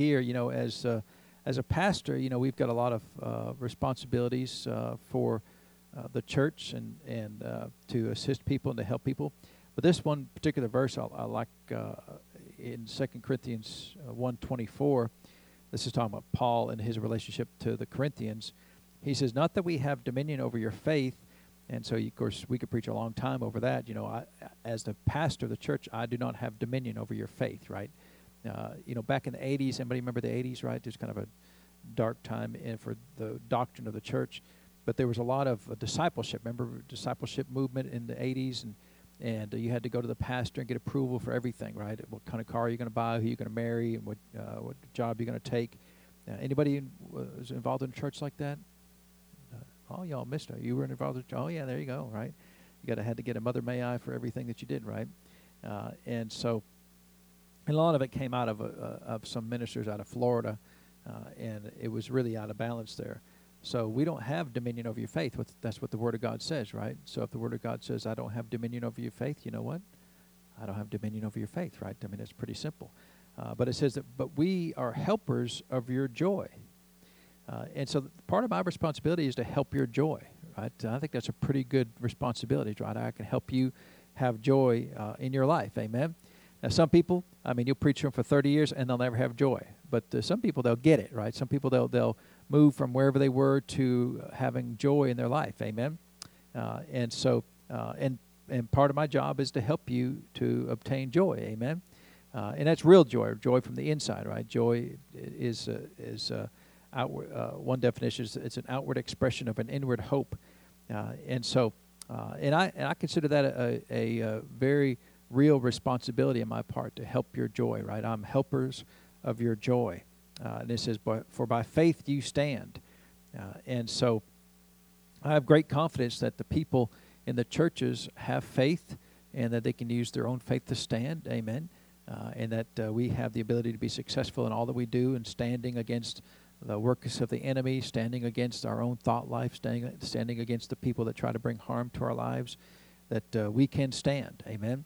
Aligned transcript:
here, 0.00 0.20
you 0.20 0.32
know, 0.32 0.50
as 0.50 0.86
uh, 0.86 1.02
as 1.44 1.58
a 1.58 1.62
pastor, 1.62 2.16
you 2.16 2.30
know, 2.30 2.38
we've 2.38 2.56
got 2.56 2.70
a 2.70 2.72
lot 2.72 2.92
of 2.94 3.02
uh, 3.22 3.52
responsibilities 3.58 4.66
uh, 4.66 4.96
for 5.10 5.42
uh, 5.94 6.08
the 6.14 6.22
church 6.22 6.72
and 6.72 6.96
and 7.06 7.42
uh, 7.42 7.66
to 7.88 8.10
assist 8.10 8.46
people 8.46 8.70
and 8.70 8.78
to 8.78 8.84
help 8.84 9.04
people. 9.04 9.30
But 9.74 9.84
this 9.84 10.02
one 10.02 10.28
particular 10.34 10.68
verse 10.68 10.96
I, 10.96 11.02
I 11.02 11.24
like 11.24 11.48
in 12.58 12.86
Second 12.86 13.22
Corinthians 13.22 13.94
one 14.06 14.38
twenty 14.38 14.64
four. 14.64 15.10
This 15.70 15.86
is 15.86 15.92
talking 15.92 16.14
about 16.14 16.24
Paul 16.32 16.70
and 16.70 16.80
his 16.80 16.98
relationship 16.98 17.48
to 17.58 17.76
the 17.76 17.86
Corinthians. 17.86 18.54
He 19.02 19.12
says, 19.12 19.34
"Not 19.34 19.52
that 19.54 19.64
we 19.64 19.78
have 19.78 20.02
dominion 20.02 20.40
over 20.40 20.56
your 20.56 20.72
faith." 20.72 21.16
And 21.68 21.84
so, 21.84 21.94
of 21.96 22.14
course, 22.16 22.46
we 22.48 22.58
could 22.58 22.70
preach 22.70 22.88
a 22.88 22.94
long 22.94 23.12
time 23.12 23.42
over 23.42 23.60
that. 23.60 23.86
You 23.86 23.94
know, 23.94 24.06
I, 24.06 24.24
as 24.64 24.82
the 24.82 24.94
pastor 25.04 25.46
of 25.46 25.50
the 25.50 25.56
church, 25.58 25.88
I 25.92 26.06
do 26.06 26.16
not 26.16 26.36
have 26.36 26.58
dominion 26.58 26.98
over 26.98 27.14
your 27.14 27.28
faith, 27.28 27.68
right? 27.68 27.90
Uh, 28.48 28.70
you 28.86 28.94
know, 28.94 29.02
back 29.02 29.26
in 29.26 29.34
the 29.34 29.38
80s, 29.38 29.80
anybody 29.80 30.00
remember 30.00 30.20
the 30.20 30.28
80s, 30.28 30.64
right? 30.64 30.82
There's 30.82 30.96
kind 30.96 31.10
of 31.10 31.18
a 31.18 31.26
dark 31.94 32.22
time 32.22 32.54
in, 32.54 32.78
for 32.78 32.96
the 33.16 33.40
doctrine 33.48 33.86
of 33.86 33.92
the 33.92 34.00
church. 34.00 34.42
But 34.86 34.96
there 34.96 35.06
was 35.06 35.18
a 35.18 35.22
lot 35.22 35.46
of 35.46 35.68
uh, 35.70 35.74
discipleship. 35.74 36.40
Remember 36.44 36.82
discipleship 36.88 37.46
movement 37.50 37.92
in 37.92 38.06
the 38.06 38.14
80s? 38.14 38.64
And, 38.64 38.74
and 39.20 39.54
uh, 39.54 39.58
you 39.58 39.70
had 39.70 39.82
to 39.82 39.88
go 39.90 40.00
to 40.00 40.08
the 40.08 40.14
pastor 40.14 40.62
and 40.62 40.68
get 40.68 40.76
approval 40.76 41.18
for 41.18 41.32
everything, 41.32 41.74
right? 41.74 42.00
What 42.08 42.24
kind 42.24 42.40
of 42.40 42.46
car 42.46 42.62
are 42.62 42.68
you're 42.68 42.78
going 42.78 42.86
to 42.86 42.94
buy, 42.94 43.20
who 43.20 43.26
you're 43.26 43.36
going 43.36 43.48
to 43.48 43.54
marry, 43.54 43.94
and 43.96 44.06
what, 44.06 44.18
uh, 44.38 44.60
what 44.60 44.76
job 44.94 45.20
you're 45.20 45.26
going 45.26 45.38
to 45.38 45.50
take. 45.50 45.78
Uh, 46.26 46.36
anybody 46.40 46.78
in, 46.78 46.90
was 47.10 47.50
involved 47.50 47.82
in 47.82 47.90
a 47.90 47.92
church 47.92 48.22
like 48.22 48.36
that? 48.38 48.58
Oh, 49.90 50.04
y'all 50.04 50.24
missed 50.24 50.50
it. 50.50 50.60
You 50.60 50.76
were 50.76 50.84
involved. 50.84 51.18
In, 51.18 51.36
oh, 51.36 51.48
yeah, 51.48 51.64
there 51.64 51.78
you 51.78 51.84
go. 51.84 52.08
Right. 52.12 52.32
You 52.82 52.86
got 52.86 52.94
to 52.94 53.02
had 53.02 53.16
to 53.16 53.22
get 53.22 53.36
a 53.36 53.40
mother 53.40 53.60
may 53.60 53.82
I 53.82 53.98
for 53.98 54.14
everything 54.14 54.46
that 54.46 54.62
you 54.62 54.68
did. 54.68 54.86
Right. 54.86 55.08
And 56.06 56.32
so, 56.32 56.62
and 57.70 57.78
a 57.78 57.80
lot 57.80 57.94
of 57.94 58.02
it 58.02 58.10
came 58.10 58.34
out 58.34 58.48
of 58.48 58.60
uh, 58.60 58.64
of 59.06 59.24
some 59.28 59.48
ministers 59.48 59.86
out 59.86 60.00
of 60.00 60.08
Florida, 60.08 60.58
uh, 61.08 61.30
and 61.38 61.70
it 61.80 61.86
was 61.86 62.10
really 62.10 62.36
out 62.36 62.50
of 62.50 62.58
balance 62.58 62.96
there. 62.96 63.22
So 63.62 63.86
we 63.86 64.04
don't 64.04 64.24
have 64.24 64.52
dominion 64.52 64.88
over 64.88 64.98
your 64.98 65.08
faith. 65.08 65.38
That's 65.60 65.80
what 65.80 65.92
the 65.92 65.96
Word 65.96 66.16
of 66.16 66.20
God 66.20 66.42
says, 66.42 66.74
right? 66.74 66.96
So 67.04 67.22
if 67.22 67.30
the 67.30 67.38
Word 67.38 67.54
of 67.54 67.62
God 67.62 67.84
says, 67.84 68.06
"I 68.06 68.14
don't 68.14 68.32
have 68.32 68.50
dominion 68.50 68.82
over 68.82 69.00
your 69.00 69.12
faith," 69.12 69.46
you 69.46 69.52
know 69.52 69.62
what? 69.62 69.82
I 70.60 70.66
don't 70.66 70.74
have 70.74 70.90
dominion 70.90 71.24
over 71.24 71.38
your 71.38 71.46
faith, 71.46 71.80
right? 71.80 71.96
I 72.02 72.06
mean, 72.08 72.18
it's 72.18 72.32
pretty 72.32 72.54
simple. 72.54 72.90
Uh, 73.38 73.54
but 73.54 73.68
it 73.68 73.74
says 73.74 73.94
that, 73.94 74.04
but 74.16 74.36
we 74.36 74.74
are 74.74 74.90
helpers 74.90 75.62
of 75.70 75.88
your 75.88 76.08
joy. 76.08 76.48
Uh, 77.48 77.66
and 77.76 77.88
so 77.88 78.08
part 78.26 78.42
of 78.42 78.50
my 78.50 78.62
responsibility 78.62 79.28
is 79.28 79.36
to 79.36 79.44
help 79.44 79.74
your 79.74 79.86
joy, 79.86 80.20
right? 80.58 80.72
I 80.84 80.98
think 80.98 81.12
that's 81.12 81.28
a 81.28 81.32
pretty 81.34 81.62
good 81.62 81.88
responsibility, 82.00 82.74
right? 82.80 82.96
I 82.96 83.12
can 83.12 83.26
help 83.26 83.52
you 83.52 83.70
have 84.14 84.40
joy 84.40 84.88
uh, 84.96 85.14
in 85.20 85.32
your 85.32 85.46
life, 85.46 85.78
amen? 85.78 86.16
Now, 86.62 86.68
some 86.68 86.88
people, 86.88 87.24
I 87.44 87.54
mean, 87.54 87.66
you'll 87.66 87.76
preach 87.76 88.02
them 88.02 88.12
for 88.12 88.22
30 88.22 88.50
years 88.50 88.72
and 88.72 88.88
they'll 88.88 88.98
never 88.98 89.16
have 89.16 89.36
joy. 89.36 89.66
But 89.90 90.04
uh, 90.14 90.20
some 90.20 90.40
people, 90.40 90.62
they'll 90.62 90.76
get 90.76 91.00
it, 91.00 91.12
right? 91.12 91.34
Some 91.34 91.48
people, 91.48 91.70
they'll, 91.70 91.88
they'll 91.88 92.16
move 92.48 92.74
from 92.74 92.92
wherever 92.92 93.18
they 93.18 93.28
were 93.28 93.60
to 93.62 94.22
having 94.32 94.76
joy 94.76 95.04
in 95.04 95.16
their 95.16 95.28
life, 95.28 95.54
amen? 95.62 95.98
Uh, 96.54 96.80
and 96.92 97.12
so, 97.12 97.44
uh, 97.70 97.94
and, 97.98 98.18
and 98.48 98.70
part 98.70 98.90
of 98.90 98.96
my 98.96 99.06
job 99.06 99.40
is 99.40 99.50
to 99.52 99.60
help 99.60 99.88
you 99.88 100.22
to 100.34 100.66
obtain 100.70 101.10
joy, 101.10 101.36
amen? 101.40 101.80
Uh, 102.34 102.52
and 102.56 102.68
that's 102.68 102.84
real 102.84 103.04
joy, 103.04 103.34
joy 103.34 103.60
from 103.60 103.74
the 103.74 103.90
inside, 103.90 104.26
right? 104.26 104.46
Joy 104.46 104.90
is, 105.14 105.68
is 105.98 106.30
outward, 106.92 107.32
uh, 107.32 107.50
one 107.50 107.80
definition 107.80 108.24
is 108.24 108.36
it's 108.36 108.56
an 108.56 108.64
outward 108.68 108.98
expression 108.98 109.48
of 109.48 109.58
an 109.58 109.68
inward 109.68 110.00
hope. 110.00 110.36
Uh, 110.92 111.12
and 111.26 111.44
so, 111.44 111.72
uh, 112.08 112.34
and 112.40 112.54
I 112.54 112.72
and 112.74 112.88
I 112.88 112.94
consider 112.94 113.28
that 113.28 113.44
a, 113.44 113.82
a, 113.90 114.18
a, 114.20 114.40
very 114.58 114.98
real 115.30 115.60
responsibility 115.60 116.42
on 116.42 116.48
my 116.48 116.62
part 116.62 116.96
to 116.96 117.04
help 117.04 117.36
your 117.36 117.48
joy. 117.48 117.82
Right, 117.82 118.04
I'm 118.04 118.22
helpers 118.22 118.84
of 119.24 119.40
your 119.40 119.56
joy. 119.56 120.02
Uh, 120.44 120.58
and 120.60 120.70
it 120.70 120.80
says, 120.80 120.98
"For 121.30 121.46
by 121.46 121.62
faith 121.62 122.08
you 122.08 122.20
stand." 122.20 122.80
Uh, 123.38 123.54
and 123.66 123.88
so, 123.88 124.22
I 125.22 125.32
have 125.32 125.46
great 125.46 125.68
confidence 125.68 126.18
that 126.20 126.38
the 126.38 126.44
people 126.44 126.90
in 127.26 127.36
the 127.36 127.44
churches 127.44 128.08
have 128.16 128.42
faith, 128.42 128.96
and 129.32 129.52
that 129.52 129.62
they 129.62 129.72
can 129.72 129.90
use 129.90 130.10
their 130.10 130.26
own 130.26 130.38
faith 130.38 130.66
to 130.66 130.74
stand. 130.74 131.28
Amen. 131.28 131.68
Uh, 132.08 132.32
and 132.34 132.50
that 132.50 132.66
uh, 132.82 132.92
we 132.92 133.10
have 133.10 133.32
the 133.32 133.40
ability 133.40 133.70
to 133.70 133.78
be 133.78 133.88
successful 133.88 134.46
in 134.46 134.52
all 134.52 134.66
that 134.66 134.72
we 134.72 134.86
do 134.86 135.14
and 135.14 135.24
standing 135.24 135.78
against 135.78 136.22
the 136.62 136.78
works 136.78 137.20
of 137.20 137.28
the 137.28 137.38
enemy, 137.38 137.80
standing 137.80 138.24
against 138.24 138.66
our 138.66 138.82
own 138.82 138.96
thought 138.96 139.30
life, 139.30 139.54
standing, 139.54 139.96
standing 140.00 140.40
against 140.40 140.70
the 140.70 140.76
people 140.76 141.04
that 141.04 141.14
try 141.14 141.30
to 141.30 141.38
bring 141.38 141.58
harm 141.58 141.90
to 141.90 142.02
our 142.04 142.14
lives, 142.14 142.56
that 143.08 143.36
uh, 143.36 143.50
we 143.50 143.66
can 143.66 143.92
stand. 143.92 144.42
Amen. 144.46 144.84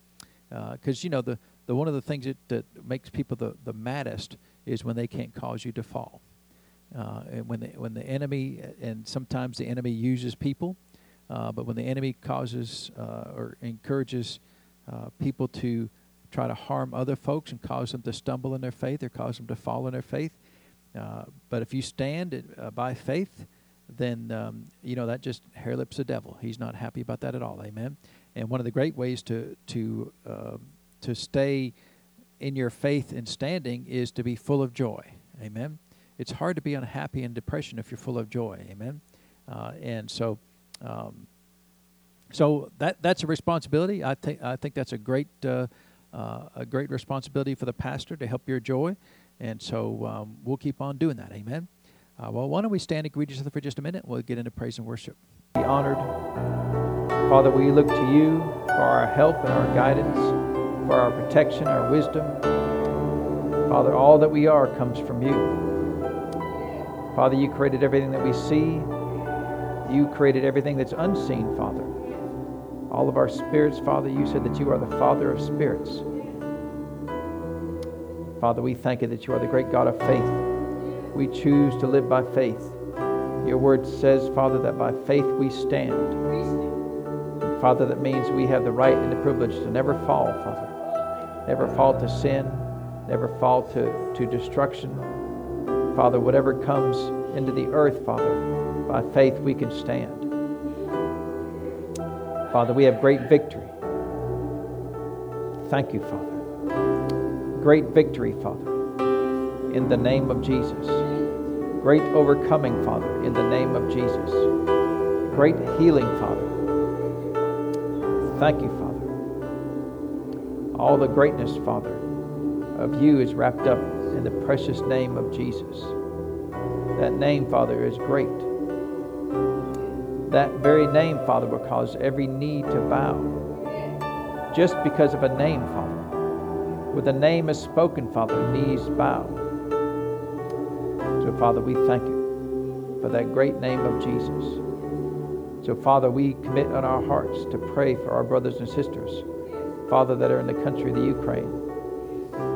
Because, 0.49 0.99
uh, 0.99 1.03
you 1.03 1.11
know, 1.11 1.23
the, 1.23 1.39
the 1.67 1.75
one 1.75 1.89
of 1.89 1.95
the 1.95 2.03
things 2.03 2.27
that, 2.27 2.37
that 2.49 2.65
makes 2.85 3.11
people 3.11 3.37
the, 3.37 3.57
the 3.65 3.73
maddest 3.73 4.37
is 4.67 4.85
when 4.85 4.97
they 4.97 5.07
can't 5.07 5.35
cause 5.35 5.65
you 5.65 5.73
to 5.73 5.83
fall. 5.83 6.21
Uh, 6.97 7.23
and 7.31 7.49
when 7.49 7.61
the, 7.61 7.69
when 7.69 7.95
the 7.95 8.03
enemy, 8.03 8.61
and 8.81 9.07
sometimes 9.07 9.59
the 9.59 9.67
enemy 9.67 9.91
uses 9.91 10.35
people, 10.35 10.77
uh, 11.29 11.51
but 11.51 11.67
when 11.67 11.77
the 11.77 11.83
enemy 11.83 12.13
causes 12.13 12.91
uh, 12.99 13.33
or 13.35 13.57
encourages 13.63 14.39
uh, 14.93 15.09
people 15.19 15.49
to 15.49 15.89
try 16.31 16.47
to 16.47 16.55
harm 16.55 16.95
other 16.95 17.17
folks 17.17 17.51
and 17.51 17.63
cause 17.63 17.93
them 17.93 18.03
to 18.03 18.13
stumble 18.13 18.55
in 18.55 18.61
their 18.61 18.71
faith 18.73 19.03
or 19.03 19.09
cause 19.09 19.39
them 19.39 19.47
to 19.47 19.57
fall 19.57 19.87
in 19.87 19.93
their 19.93 20.03
faith, 20.03 20.33
uh, 20.99 21.25
but 21.49 21.63
if 21.63 21.75
you 21.75 21.83
stand 21.83 22.55
by 22.75 22.95
faith, 22.95 23.47
then 23.89 24.31
um, 24.31 24.67
you 24.83 24.97
know 24.97 25.07
that 25.07 25.21
just 25.21 25.43
hair 25.53 25.77
lips 25.77 25.97
the 25.97 26.05
devil. 26.05 26.39
He's 26.41 26.59
not 26.59 26.75
happy 26.75 27.01
about 27.01 27.21
that 27.21 27.35
at 27.35 27.43
all. 27.43 27.63
Amen. 27.65 27.97
And 28.37 28.49
one 28.49 28.61
of 28.61 28.65
the 28.65 28.71
great 28.71 28.97
ways 28.97 29.23
to 29.25 29.57
to 29.69 30.13
uh, 30.29 30.57
to 31.03 31.15
stay 31.15 31.75
in 32.41 32.57
your 32.57 32.71
faith 32.71 33.13
and 33.13 33.29
standing 33.29 33.87
is 33.87 34.11
to 34.13 34.23
be 34.23 34.37
full 34.37 34.63
of 34.63 34.73
joy. 34.75 35.15
Amen. 35.41 35.79
It's 36.19 36.33
hard 36.33 36.57
to 36.57 36.63
be 36.63 36.75
unhappy 36.75 37.23
and 37.23 37.35
depression 37.35 37.79
if 37.79 37.91
you're 37.91 37.99
full 37.99 38.19
of 38.19 38.29
joy. 38.29 38.65
Amen. 38.71 39.01
Uh, 39.49 39.73
and 39.83 40.11
so, 40.11 40.39
um, 40.81 41.27
so 42.33 42.71
that 42.79 43.03
that's 43.03 43.23
a 43.23 43.27
responsibility. 43.27 44.05
I 44.05 44.15
think 44.15 44.43
I 44.43 44.57
think 44.57 44.75
that's 44.75 44.93
a 44.93 44.99
great 44.99 45.29
uh, 45.45 45.67
uh, 46.13 46.49
a 46.55 46.67
great 46.67 46.91
responsibility 46.91 47.55
for 47.55 47.65
the 47.65 47.73
pastor 47.73 48.17
to 48.17 48.27
help 48.27 48.49
your 48.49 48.61
joy. 48.61 48.97
And 49.41 49.61
so 49.61 50.07
um, 50.07 50.37
we'll 50.45 50.57
keep 50.57 50.81
on 50.81 50.97
doing 50.97 51.17
that. 51.17 51.33
Amen. 51.33 51.69
Uh, 52.19 52.31
well, 52.31 52.49
why 52.49 52.63
don't 52.63 52.71
we 52.71 52.79
stand 52.79 53.07
and 53.07 53.13
greet 53.13 53.31
each 53.31 53.41
other 53.41 53.51
for 53.51 53.61
just 53.61 53.79
a 53.79 53.83
minute? 53.83 54.07
We'll 54.07 54.23
get 54.23 54.39
into 54.39 54.53
praise 54.53 54.79
and 54.79 54.87
worship. 54.87 55.17
Be 55.55 55.65
honored. 55.65 56.84
Father, 57.29 57.51
we 57.51 57.71
look 57.71 57.89
to 57.89 58.13
you 58.13 58.39
for 58.67 58.73
our 58.73 59.07
help 59.07 59.37
and 59.39 59.49
our 59.49 59.75
guidance, 59.75 60.17
for 60.87 60.95
our 60.95 61.11
protection, 61.11 61.67
our 61.67 61.91
wisdom. 61.91 62.25
Father, 63.69 63.95
all 63.95 64.19
that 64.19 64.31
we 64.31 64.47
are 64.47 64.69
comes 64.77 64.99
from 64.99 65.23
you. 65.23 65.33
Father, 67.17 67.35
you 67.35 67.51
created 67.51 67.83
everything 67.83 68.11
that 68.11 68.23
we 68.23 68.33
see. 68.33 68.81
You 69.93 70.09
created 70.15 70.45
everything 70.45 70.77
that's 70.77 70.93
unseen, 70.97 71.57
Father. 71.57 71.85
All 72.91 73.09
of 73.09 73.17
our 73.17 73.29
spirits, 73.29 73.79
Father, 73.79 74.09
you 74.09 74.27
said 74.27 74.45
that 74.45 74.61
you 74.61 74.71
are 74.71 74.79
the 74.79 74.99
Father 74.99 75.33
of 75.33 75.41
spirits. 75.41 76.03
Father, 78.41 78.61
we 78.61 78.75
thank 78.75 79.01
you 79.01 79.09
that 79.09 79.27
you 79.27 79.33
are 79.33 79.39
the 79.39 79.47
great 79.47 79.73
God 79.73 79.87
of 79.87 79.99
faith. 80.01 81.15
We 81.15 81.27
choose 81.29 81.75
to 81.81 81.87
live 81.87 82.09
by 82.09 82.23
faith. 82.35 82.63
Your 83.47 83.59
word 83.59 83.87
says, 83.87 84.29
Father, 84.35 84.61
that 84.63 84.77
by 84.79 84.93
faith 85.07 85.25
we 85.25 85.49
stand. 85.49 86.74
Father, 87.61 87.87
that 87.87 88.01
means 88.01 88.31
we 88.31 88.47
have 88.47 88.65
the 88.65 88.73
right 88.73 88.97
and 88.97 89.11
the 89.11 89.17
privilege 89.17 89.53
to 89.53 89.71
never 89.71 89.95
fall, 90.07 90.27
Father. 90.27 91.45
Never 91.49 91.69
fall 91.75 91.99
to 91.99 92.09
sin, 92.09 92.51
never 93.09 93.29
fall 93.39 93.63
to, 93.73 94.15
to 94.15 94.27
destruction. 94.27 94.95
Father, 95.97 96.21
whatever 96.21 96.55
comes 96.65 96.97
into 97.37 97.53
the 97.53 97.67
earth, 97.67 98.05
Father, 98.05 98.35
by 98.89 99.03
faith 99.13 99.39
we 99.41 99.55
can 99.55 99.71
stand. 99.71 100.13
Father, 102.53 102.73
we 102.73 102.85
have 102.85 103.01
great 103.01 103.23
victory. 103.23 103.69
Thank 105.71 105.93
you, 105.93 106.01
Father 106.01 106.35
great 107.65 107.87
victory, 107.95 108.35
Father, 108.43 108.71
in 109.73 109.89
the 109.89 109.97
name 109.97 110.31
of 110.31 110.43
Jesus. 110.43 110.87
Great 111.81 112.03
overcoming, 112.13 112.85
Father, 112.85 113.25
in 113.25 113.33
the 113.33 113.49
name 113.49 113.75
of 113.75 113.89
Jesus. 113.89 114.31
Great 115.35 115.57
healing, 115.81 116.05
Father. 116.21 116.44
Thank 118.39 118.63
you, 118.63 118.69
Father. 118.69 118.95
All 120.77 120.97
the 120.97 121.07
greatness, 121.07 121.57
Father, 121.65 121.95
of 122.79 123.01
you 123.01 123.21
is 123.21 123.33
wrapped 123.33 123.69
up 123.69 123.79
in 123.79 124.25
the 124.25 124.31
precious 124.45 124.81
name 124.81 125.17
of 125.17 125.33
Jesus. 125.33 125.83
That 126.99 127.13
name, 127.13 127.49
Father, 127.49 127.87
is 127.87 127.97
great. 127.97 128.29
That 130.33 130.51
very 130.55 130.89
name, 130.89 131.21
Father, 131.27 131.47
will 131.47 131.61
cause 131.61 131.95
every 132.01 132.27
knee 132.27 132.63
to 132.63 132.81
bow. 132.91 134.53
Just 134.55 134.75
because 134.83 135.15
of 135.15 135.23
a 135.23 135.37
name, 135.37 135.61
Father. 135.69 136.91
With 136.93 137.05
the 137.05 137.13
name 137.13 137.49
is 137.49 137.61
spoken, 137.61 138.13
Father, 138.13 138.53
knees 138.53 138.89
bow. 138.91 139.29
So, 141.23 141.37
Father, 141.39 141.61
we 141.61 141.75
thank 141.87 142.03
you 142.07 142.99
for 143.01 143.09
that 143.11 143.33
great 143.33 143.61
name 143.61 143.81
of 143.81 144.03
Jesus. 144.03 144.64
So, 145.65 145.75
Father, 145.75 146.11
we 146.11 146.35
commit 146.43 146.67
on 146.67 146.85
our 146.85 147.03
hearts 147.07 147.47
to 147.47 147.57
pray 147.57 147.95
for 147.95 148.11
our 148.11 148.23
brothers 148.23 148.57
and 148.57 148.69
sisters, 148.69 149.25
Father, 149.89 150.15
that 150.15 150.31
are 150.31 150.39
in 150.39 150.47
the 150.47 150.63
country 150.63 150.91
of 150.91 150.97
the 150.97 151.03
Ukraine. 151.03 151.51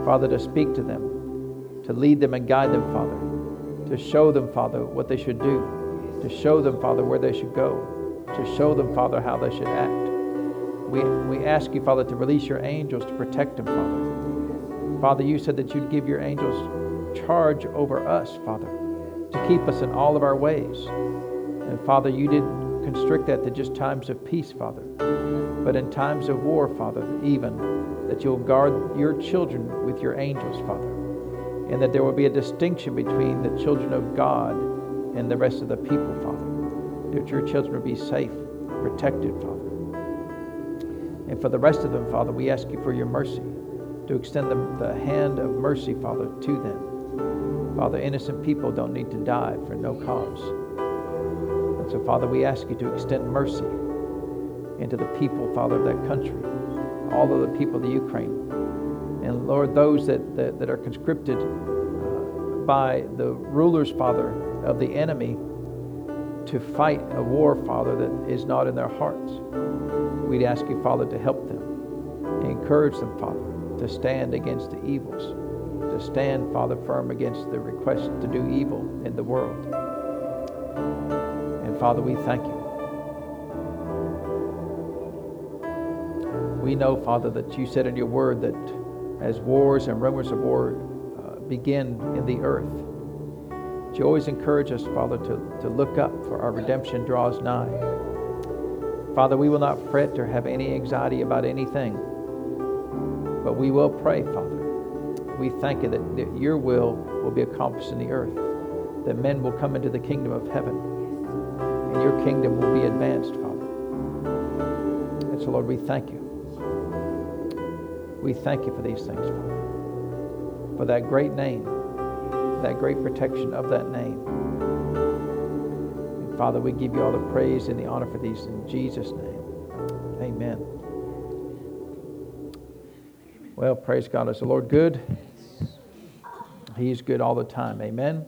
Father, 0.05 0.28
to 0.28 0.38
speak 0.38 0.75
to 0.75 0.82
them, 0.82 1.82
to 1.84 1.94
lead 1.94 2.20
them 2.20 2.34
and 2.34 2.46
guide 2.46 2.70
them, 2.70 2.82
Father, 2.93 3.96
to 3.96 3.96
show 3.96 4.31
them, 4.31 4.52
Father, 4.52 4.84
what 4.84 5.08
they 5.08 5.16
should 5.16 5.38
do, 5.38 6.20
to 6.20 6.28
show 6.28 6.60
them, 6.60 6.78
Father, 6.82 7.02
where 7.02 7.19
they 7.19 7.32
should 7.32 7.55
go, 7.55 8.25
to 8.37 8.56
show 8.58 8.75
them, 8.75 8.94
Father, 8.94 9.22
how 9.22 9.38
they 9.38 9.56
should 9.56 9.69
act. 9.69 9.90
We, 10.90 11.00
we 11.02 11.46
ask 11.46 11.72
you, 11.72 11.82
Father, 11.82 12.04
to 12.04 12.14
release 12.14 12.44
your 12.44 12.62
angels 12.62 13.06
to 13.06 13.14
protect 13.14 13.56
them, 13.56 13.66
Father. 13.66 15.00
Father, 15.00 15.25
you 15.25 15.38
said 15.38 15.56
that 15.56 15.75
you'd 15.75 15.90
give 15.90 16.06
your 16.06 16.20
angels 16.20 17.19
charge 17.26 17.64
over 17.64 18.06
us, 18.06 18.37
Father, 18.44 18.69
to 19.32 19.49
keep 19.49 19.62
us 19.62 19.81
in 19.81 19.93
all 19.93 20.14
of 20.14 20.22
our 20.22 20.37
ways. 20.37 20.84
And 20.88 21.81
Father, 21.87 22.11
you 22.11 22.28
didn't 22.28 22.67
constrict 22.93 23.26
that 23.26 23.44
to 23.44 23.50
just 23.50 23.75
times 23.75 24.08
of 24.08 24.25
peace, 24.25 24.50
Father, 24.50 24.81
but 25.62 25.76
in 25.76 25.90
times 25.90 26.31
of 26.31 26.43
war, 26.43 26.75
Father, 26.76 27.05
even 27.23 28.08
that 28.08 28.25
you'll 28.25 28.38
guard 28.38 28.99
your 28.99 29.20
children 29.20 29.85
with 29.85 30.00
your 30.00 30.19
angels, 30.19 30.58
Father, 30.67 30.88
and 31.70 31.82
that 31.82 31.93
there 31.93 32.02
will 32.02 32.12
be 32.12 32.25
a 32.25 32.31
distinction 32.31 32.94
between 32.94 33.43
the 33.43 33.62
children 33.62 33.93
of 33.93 34.17
God 34.17 34.52
and 35.14 35.31
the 35.31 35.37
rest 35.37 35.61
of 35.61 35.69
the 35.69 35.76
people, 35.76 36.14
Father, 36.23 37.19
that 37.20 37.29
your 37.29 37.46
children 37.46 37.75
will 37.75 37.82
be 37.82 37.94
safe, 37.94 38.32
protected, 38.81 39.35
Father. 39.35 39.69
And 41.29 41.38
for 41.43 41.50
the 41.50 41.58
rest 41.58 41.81
of 41.81 41.93
them, 41.93 42.11
Father, 42.11 42.32
we 42.32 42.49
ask 42.49 42.70
you 42.70 42.82
for 42.82 42.94
your 42.94 43.05
mercy, 43.05 43.43
to 44.06 44.17
extend 44.17 44.50
the, 44.50 44.55
the 44.82 44.94
hand 45.05 45.38
of 45.38 45.50
mercy, 45.50 45.93
Father, 45.93 46.31
to 46.40 46.52
them. 46.62 47.76
Father, 47.76 48.00
innocent 48.00 48.43
people 48.43 48.73
don't 48.73 48.94
need 48.94 49.11
to 49.11 49.19
die 49.19 49.56
for 49.67 49.75
no 49.75 49.94
cause. 49.94 50.67
So, 51.90 52.02
Father, 52.05 52.26
we 52.26 52.44
ask 52.44 52.69
you 52.69 52.76
to 52.76 52.93
extend 52.93 53.26
mercy 53.31 53.64
into 54.79 54.96
the 54.96 55.06
people, 55.19 55.52
Father, 55.55 55.76
of 55.76 55.85
that 55.85 56.06
country, 56.06 56.37
all 57.12 57.32
of 57.32 57.40
the 57.40 57.58
people 57.58 57.76
of 57.76 57.82
the 57.82 57.88
Ukraine. 57.88 58.31
And 59.25 59.46
Lord, 59.46 59.75
those 59.75 60.06
that, 60.06 60.37
that, 60.37 60.58
that 60.58 60.69
are 60.69 60.76
conscripted 60.76 61.38
uh, 61.38 62.64
by 62.67 63.05
the 63.17 63.32
rulers, 63.32 63.90
Father, 63.90 64.31
of 64.64 64.79
the 64.79 64.94
enemy 64.94 65.37
to 66.46 66.61
fight 66.76 67.00
a 67.14 67.23
war, 67.23 67.56
Father, 67.64 67.96
that 67.96 68.31
is 68.31 68.44
not 68.44 68.67
in 68.67 68.75
their 68.75 68.88
hearts. 68.88 69.32
We'd 70.29 70.44
ask 70.44 70.69
you, 70.69 70.82
Father, 70.82 71.06
to 71.06 71.19
help 71.19 71.49
them, 71.49 72.44
encourage 72.44 72.99
them, 72.99 73.19
Father, 73.19 73.40
to 73.79 73.88
stand 73.88 74.35
against 74.35 74.70
the 74.70 74.85
evils, 74.85 75.35
to 75.90 76.00
stand, 76.00 76.52
Father, 76.52 76.76
firm 76.87 77.11
against 77.11 77.50
the 77.50 77.58
request 77.58 78.11
to 78.20 78.26
do 78.26 78.49
evil 78.50 78.81
in 79.05 79.17
the 79.17 79.23
world. 79.23 79.75
Father, 81.78 82.02
we 82.02 82.16
thank 82.25 82.44
you. 82.44 82.64
We 86.60 86.75
know, 86.75 86.96
Father, 87.02 87.30
that 87.30 87.56
you 87.56 87.66
said 87.66 87.86
in 87.86 87.96
your 87.96 88.06
word 88.06 88.40
that 88.42 88.54
as 89.22 89.38
wars 89.40 89.86
and 89.86 90.02
rumors 90.02 90.30
of 90.30 90.38
war 90.38 90.76
uh, 91.19 91.40
begin 91.40 92.00
in 92.16 92.26
the 92.26 92.38
earth, 92.40 92.84
you 93.98 94.04
always 94.04 94.28
encourage 94.28 94.70
us, 94.70 94.84
Father, 94.84 95.19
to, 95.19 95.60
to 95.60 95.69
look 95.69 95.98
up, 95.98 96.12
for 96.26 96.40
our 96.40 96.52
redemption 96.52 97.04
draws 97.04 97.40
nigh. 97.40 97.69
Father, 99.14 99.36
we 99.36 99.48
will 99.48 99.58
not 99.58 99.90
fret 99.90 100.16
or 100.19 100.26
have 100.26 100.46
any 100.46 100.72
anxiety 100.72 101.22
about 101.22 101.44
anything, 101.44 101.94
but 103.42 103.54
we 103.54 103.72
will 103.72 103.90
pray, 103.90 104.22
Father. 104.22 105.36
We 105.40 105.50
thank 105.50 105.82
you 105.82 105.90
that, 105.90 106.16
that 106.16 106.38
your 106.38 106.58
will 106.58 106.94
will 107.25 107.32
be 107.32 107.42
accomplished 107.42 107.90
in 107.90 107.98
the 107.98 108.10
earth, 108.10 108.34
that 109.04 109.16
men 109.16 109.42
will 109.42 109.52
come 109.52 109.75
into 109.75 109.90
the 109.90 109.98
kingdom 109.98 110.30
of 110.30 110.46
heaven, 110.48 110.76
and 111.93 112.02
your 112.02 112.25
kingdom 112.25 112.58
will 112.61 112.75
be 112.75 112.87
advanced, 112.87 113.35
Father. 113.35 113.67
And 115.31 115.40
so, 115.40 115.50
Lord, 115.50 115.67
we 115.67 115.76
thank 115.76 116.11
you. 116.11 116.19
We 118.23 118.35
thank 118.35 118.67
you 118.67 118.75
for 118.75 118.82
these 118.82 119.06
things, 119.06 119.26
Father, 119.26 120.75
for 120.76 120.85
that 120.87 121.08
great 121.08 121.32
name, 121.32 121.64
that 122.62 122.79
great 122.79 123.00
protection 123.02 123.55
of 123.55 123.69
that 123.70 123.88
name. 123.90 124.25
Father, 126.37 126.61
we 126.61 126.73
give 126.73 126.94
you 126.94 127.02
all 127.02 127.12
the 127.12 127.19
praise 127.32 127.69
and 127.69 127.79
the 127.79 127.87
honor 127.87 128.11
for 128.11 128.19
these 128.19 128.46
in 128.46 128.69
Jesus' 128.69 129.11
name. 129.12 129.43
Amen. 130.20 130.58
Well, 133.56 133.75
praise 133.75 134.06
God. 134.06 134.29
Is 134.29 134.38
the 134.38 134.44
Lord 134.44 134.69
good? 134.69 135.00
He's 136.76 137.02
good 137.02 137.20
all 137.20 137.35
the 137.35 137.43
time. 137.43 137.82
Amen. 137.82 138.25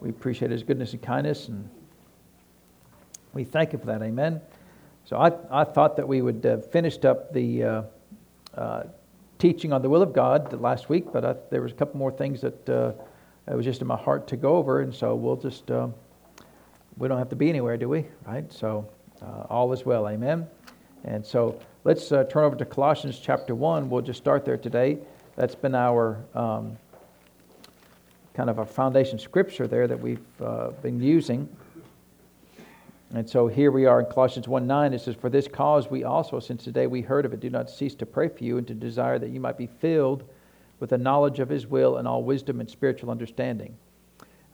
We 0.00 0.10
appreciate 0.10 0.50
his 0.50 0.62
goodness 0.62 0.92
and 0.92 1.00
kindness, 1.00 1.48
and 1.48 1.66
we 3.34 3.44
thank 3.44 3.72
you 3.72 3.78
for 3.78 3.86
that. 3.86 4.02
Amen. 4.02 4.40
So 5.04 5.18
I, 5.18 5.32
I 5.50 5.64
thought 5.64 5.96
that 5.96 6.08
we 6.08 6.22
would 6.22 6.46
uh, 6.46 6.58
finished 6.58 7.04
up 7.04 7.32
the 7.32 7.62
uh, 7.62 7.82
uh, 8.56 8.84
teaching 9.38 9.72
on 9.72 9.82
the 9.82 9.90
will 9.90 10.02
of 10.02 10.12
God 10.12 10.58
last 10.60 10.88
week, 10.88 11.12
but 11.12 11.24
I, 11.24 11.34
there 11.50 11.60
was 11.60 11.72
a 11.72 11.74
couple 11.74 11.98
more 11.98 12.12
things 12.12 12.40
that 12.40 12.68
uh, 12.68 12.92
it 13.46 13.54
was 13.54 13.66
just 13.66 13.82
in 13.82 13.86
my 13.86 13.96
heart 13.96 14.28
to 14.28 14.36
go 14.36 14.56
over, 14.56 14.80
and 14.80 14.94
so 14.94 15.14
we'll 15.14 15.36
just 15.36 15.70
um, 15.70 15.92
we 16.96 17.08
don't 17.08 17.18
have 17.18 17.28
to 17.30 17.36
be 17.36 17.48
anywhere, 17.48 17.76
do 17.76 17.88
we? 17.88 18.06
Right? 18.24 18.50
So 18.52 18.88
uh, 19.20 19.46
all 19.50 19.72
is 19.72 19.84
well. 19.84 20.08
Amen. 20.08 20.46
And 21.04 21.26
so 21.26 21.60
let's 21.82 22.12
uh, 22.12 22.24
turn 22.24 22.44
over 22.44 22.56
to 22.56 22.64
Colossians 22.64 23.18
chapter 23.18 23.54
1. 23.54 23.90
We'll 23.90 24.00
just 24.00 24.18
start 24.18 24.44
there 24.44 24.56
today. 24.56 24.98
That's 25.36 25.54
been 25.54 25.74
our 25.74 26.24
um, 26.34 26.78
kind 28.32 28.48
of 28.48 28.58
a 28.58 28.64
foundation 28.64 29.18
scripture 29.18 29.66
there 29.66 29.86
that 29.86 30.00
we've 30.00 30.24
uh, 30.40 30.70
been 30.82 31.00
using. 31.00 31.48
And 33.14 33.28
so 33.28 33.46
here 33.46 33.70
we 33.70 33.86
are 33.86 34.00
in 34.00 34.06
Colossians 34.06 34.48
1 34.48 34.66
9. 34.66 34.94
It 34.94 35.00
says, 35.00 35.14
For 35.14 35.30
this 35.30 35.48
cause 35.48 35.88
we 35.90 36.04
also, 36.04 36.40
since 36.40 36.64
the 36.64 36.72
day 36.72 36.86
we 36.86 37.00
heard 37.00 37.24
of 37.24 37.32
it, 37.32 37.40
do 37.40 37.50
not 37.50 37.70
cease 37.70 37.94
to 37.96 38.06
pray 38.06 38.28
for 38.28 38.42
you 38.42 38.58
and 38.58 38.66
to 38.66 38.74
desire 38.74 39.18
that 39.18 39.30
you 39.30 39.40
might 39.40 39.56
be 39.56 39.66
filled 39.66 40.24
with 40.80 40.90
the 40.90 40.98
knowledge 40.98 41.38
of 41.38 41.48
his 41.48 41.66
will 41.66 41.98
and 41.98 42.08
all 42.08 42.22
wisdom 42.22 42.60
and 42.60 42.68
spiritual 42.68 43.10
understanding 43.10 43.76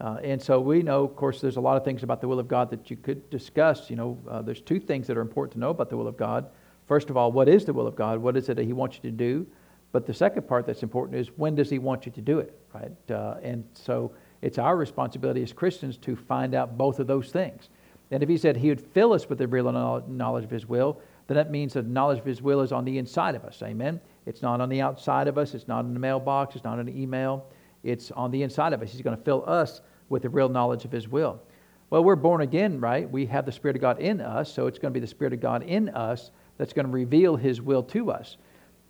uh, 0.00 0.16
and 0.22 0.40
so 0.40 0.58
we 0.60 0.82
know, 0.82 1.04
of 1.04 1.14
course, 1.14 1.40
there's 1.40 1.56
a 1.56 1.60
lot 1.60 1.76
of 1.76 1.84
things 1.84 2.02
about 2.02 2.22
the 2.22 2.28
will 2.28 2.38
of 2.38 2.48
God 2.48 2.70
that 2.70 2.90
you 2.90 2.96
could 2.96 3.28
discuss. 3.28 3.90
You 3.90 3.96
know, 3.96 4.18
uh, 4.28 4.40
there's 4.40 4.62
two 4.62 4.80
things 4.80 5.06
that 5.06 5.16
are 5.16 5.20
important 5.20 5.52
to 5.54 5.58
know 5.58 5.70
about 5.70 5.90
the 5.90 5.96
will 5.96 6.08
of 6.08 6.16
God. 6.16 6.46
First 6.88 7.10
of 7.10 7.16
all, 7.16 7.30
what 7.30 7.48
is 7.48 7.66
the 7.66 7.74
will 7.74 7.86
of 7.86 7.96
God? 7.96 8.18
What 8.18 8.36
is 8.36 8.48
it 8.48 8.54
that 8.54 8.64
He 8.64 8.72
wants 8.72 8.96
you 8.96 9.10
to 9.10 9.16
do? 9.16 9.46
But 9.92 10.06
the 10.06 10.14
second 10.14 10.48
part 10.48 10.66
that's 10.66 10.82
important 10.82 11.20
is 11.20 11.28
when 11.36 11.54
does 11.54 11.68
He 11.68 11.78
want 11.78 12.06
you 12.06 12.12
to 12.12 12.20
do 12.22 12.38
it, 12.38 12.58
right? 12.74 13.10
Uh, 13.10 13.34
and 13.42 13.64
so 13.74 14.12
it's 14.40 14.56
our 14.56 14.76
responsibility 14.76 15.42
as 15.42 15.52
Christians 15.52 15.98
to 15.98 16.16
find 16.16 16.54
out 16.54 16.78
both 16.78 16.98
of 16.98 17.06
those 17.06 17.30
things. 17.30 17.68
And 18.10 18.22
if 18.22 18.28
He 18.28 18.36
said 18.36 18.56
He 18.56 18.68
would 18.68 18.80
fill 18.80 19.12
us 19.12 19.28
with 19.28 19.38
the 19.38 19.46
real 19.46 19.70
knowledge 20.08 20.44
of 20.44 20.50
His 20.50 20.66
will, 20.66 21.00
then 21.26 21.36
that 21.36 21.50
means 21.50 21.74
the 21.74 21.82
knowledge 21.82 22.18
of 22.18 22.24
His 22.24 22.42
will 22.42 22.60
is 22.60 22.72
on 22.72 22.84
the 22.84 22.98
inside 22.98 23.34
of 23.34 23.44
us. 23.44 23.62
Amen? 23.62 24.00
It's 24.26 24.42
not 24.42 24.60
on 24.60 24.68
the 24.68 24.80
outside 24.80 25.28
of 25.28 25.38
us. 25.38 25.54
It's 25.54 25.68
not 25.68 25.84
in 25.84 25.94
the 25.94 26.00
mailbox. 26.00 26.56
It's 26.56 26.64
not 26.64 26.78
in 26.78 26.86
the 26.86 27.00
email. 27.00 27.46
It's 27.82 28.10
on 28.10 28.30
the 28.30 28.42
inside 28.42 28.72
of 28.72 28.82
us. 28.82 28.92
He's 28.92 29.02
going 29.02 29.16
to 29.16 29.22
fill 29.22 29.44
us 29.46 29.80
with 30.08 30.22
the 30.22 30.28
real 30.28 30.48
knowledge 30.48 30.84
of 30.84 30.92
His 30.92 31.08
will. 31.08 31.40
Well, 31.88 32.04
we're 32.04 32.16
born 32.16 32.40
again, 32.40 32.80
right? 32.80 33.10
We 33.10 33.26
have 33.26 33.46
the 33.46 33.52
Spirit 33.52 33.76
of 33.76 33.82
God 33.82 34.00
in 34.00 34.20
us, 34.20 34.52
so 34.52 34.66
it's 34.66 34.78
going 34.78 34.92
to 34.92 34.94
be 34.94 35.00
the 35.00 35.08
Spirit 35.08 35.32
of 35.32 35.40
God 35.40 35.62
in 35.62 35.88
us 35.88 36.30
that's 36.58 36.72
going 36.72 36.86
to 36.86 36.92
reveal 36.92 37.36
His 37.36 37.60
will 37.60 37.82
to 37.84 38.10
us. 38.10 38.36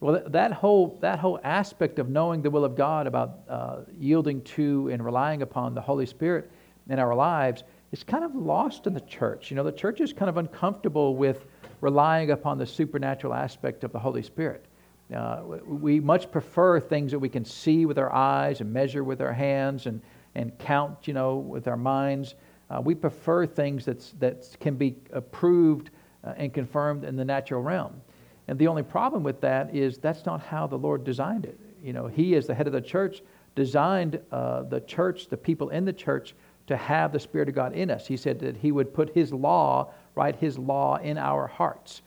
Well, 0.00 0.23
that 0.29 0.53
whole, 0.53 0.99
that 1.03 1.19
whole 1.19 1.39
aspect 1.45 1.99
of 1.99 2.09
knowing 2.09 2.41
the 2.43 2.50
will 2.50 2.65
of 2.65 2.75
God, 2.75 3.07
about 3.07 3.41
uh, 3.49 3.77
yielding 3.99 4.41
to 4.43 4.89
and 4.89 5.05
relying 5.05 5.43
upon 5.43 5.75
the 5.75 5.81
Holy 5.81 6.07
Spirit 6.07 6.50
in 6.89 6.99
our 6.99 7.15
lives, 7.15 7.65
is 7.93 8.05
kind 8.05 8.25
of 8.25 8.35
lost 8.35 8.87
in 8.87 8.95
the 8.95 9.01
church. 9.01 9.51
You 9.51 9.57
know, 9.57 9.65
the 9.65 9.73
church 9.73 10.01
is 10.01 10.13
kind 10.13 10.29
of 10.29 10.37
uncomfortable 10.37 11.17
with 11.17 11.47
relying 11.81 12.31
upon 12.31 12.59
the 12.59 12.67
supernatural 12.67 13.35
aspect 13.35 13.85
of 13.85 13.93
the 13.93 13.99
Holy 13.99 14.23
Spirit. 14.23 14.67
Uh, 15.15 15.43
we 15.67 15.99
much 15.99 16.31
prefer 16.31 16.79
things 16.79 17.11
that 17.11 17.19
we 17.19 17.29
can 17.29 17.45
see 17.45 17.85
with 17.85 17.99
our 17.99 18.13
eyes 18.13 18.61
and 18.61 18.73
measure 18.73 19.03
with 19.03 19.21
our 19.21 19.33
hands 19.33 19.87
and 19.87 20.01
and 20.35 20.57
count, 20.59 21.07
you 21.07 21.15
know, 21.15 21.37
with 21.37 21.69
our 21.69 21.77
minds. 21.77 22.35
Uh, 22.71 22.81
we 22.81 22.95
prefer 22.95 23.47
things 23.47 23.85
that's, 23.85 24.13
that 24.13 24.47
can 24.61 24.77
be 24.77 24.97
approved 25.13 25.91
uh, 26.25 26.35
and 26.37 26.55
confirmed 26.55 27.05
in 27.05 27.17
the 27.17 27.25
natural 27.25 27.63
realm. 27.63 28.01
And 28.49 28.59
the 28.59 28.67
only 28.67 28.83
problem 28.83 29.23
with 29.23 29.41
that 29.41 29.75
is 29.75 29.99
that's 29.99 30.27
not 30.27 30.41
how 30.41 30.67
the 30.67 30.79
Lord 30.79 31.05
designed 31.05 31.47
it. 31.47 31.59
You 31.83 31.93
know, 31.93 32.07
He, 32.07 32.35
as 32.37 32.47
the 32.47 32.55
head 32.55 32.67
of 32.67 32.73
the 32.73 32.81
church, 32.81 33.23
designed 33.57 34.21
uh, 34.31 34.63
the 34.63 34.81
church, 34.81 35.29
the 35.29 35.37
people 35.37 35.71
in 35.71 35.85
the 35.85 35.93
church, 35.93 36.35
to 36.71 36.77
have 36.77 37.11
the 37.11 37.19
Spirit 37.19 37.49
of 37.49 37.55
God 37.57 37.75
in 37.75 37.91
us. 37.91 38.07
He 38.07 38.17
said 38.17 38.39
that 38.41 38.57
He 38.57 38.71
would 38.71 38.95
put 38.95 39.12
His 39.12 39.33
law, 39.33 39.93
write 40.15 40.37
His 40.37 40.57
law 40.57 40.97
in 40.99 41.19
our 41.19 41.49
hearts. 41.49 42.03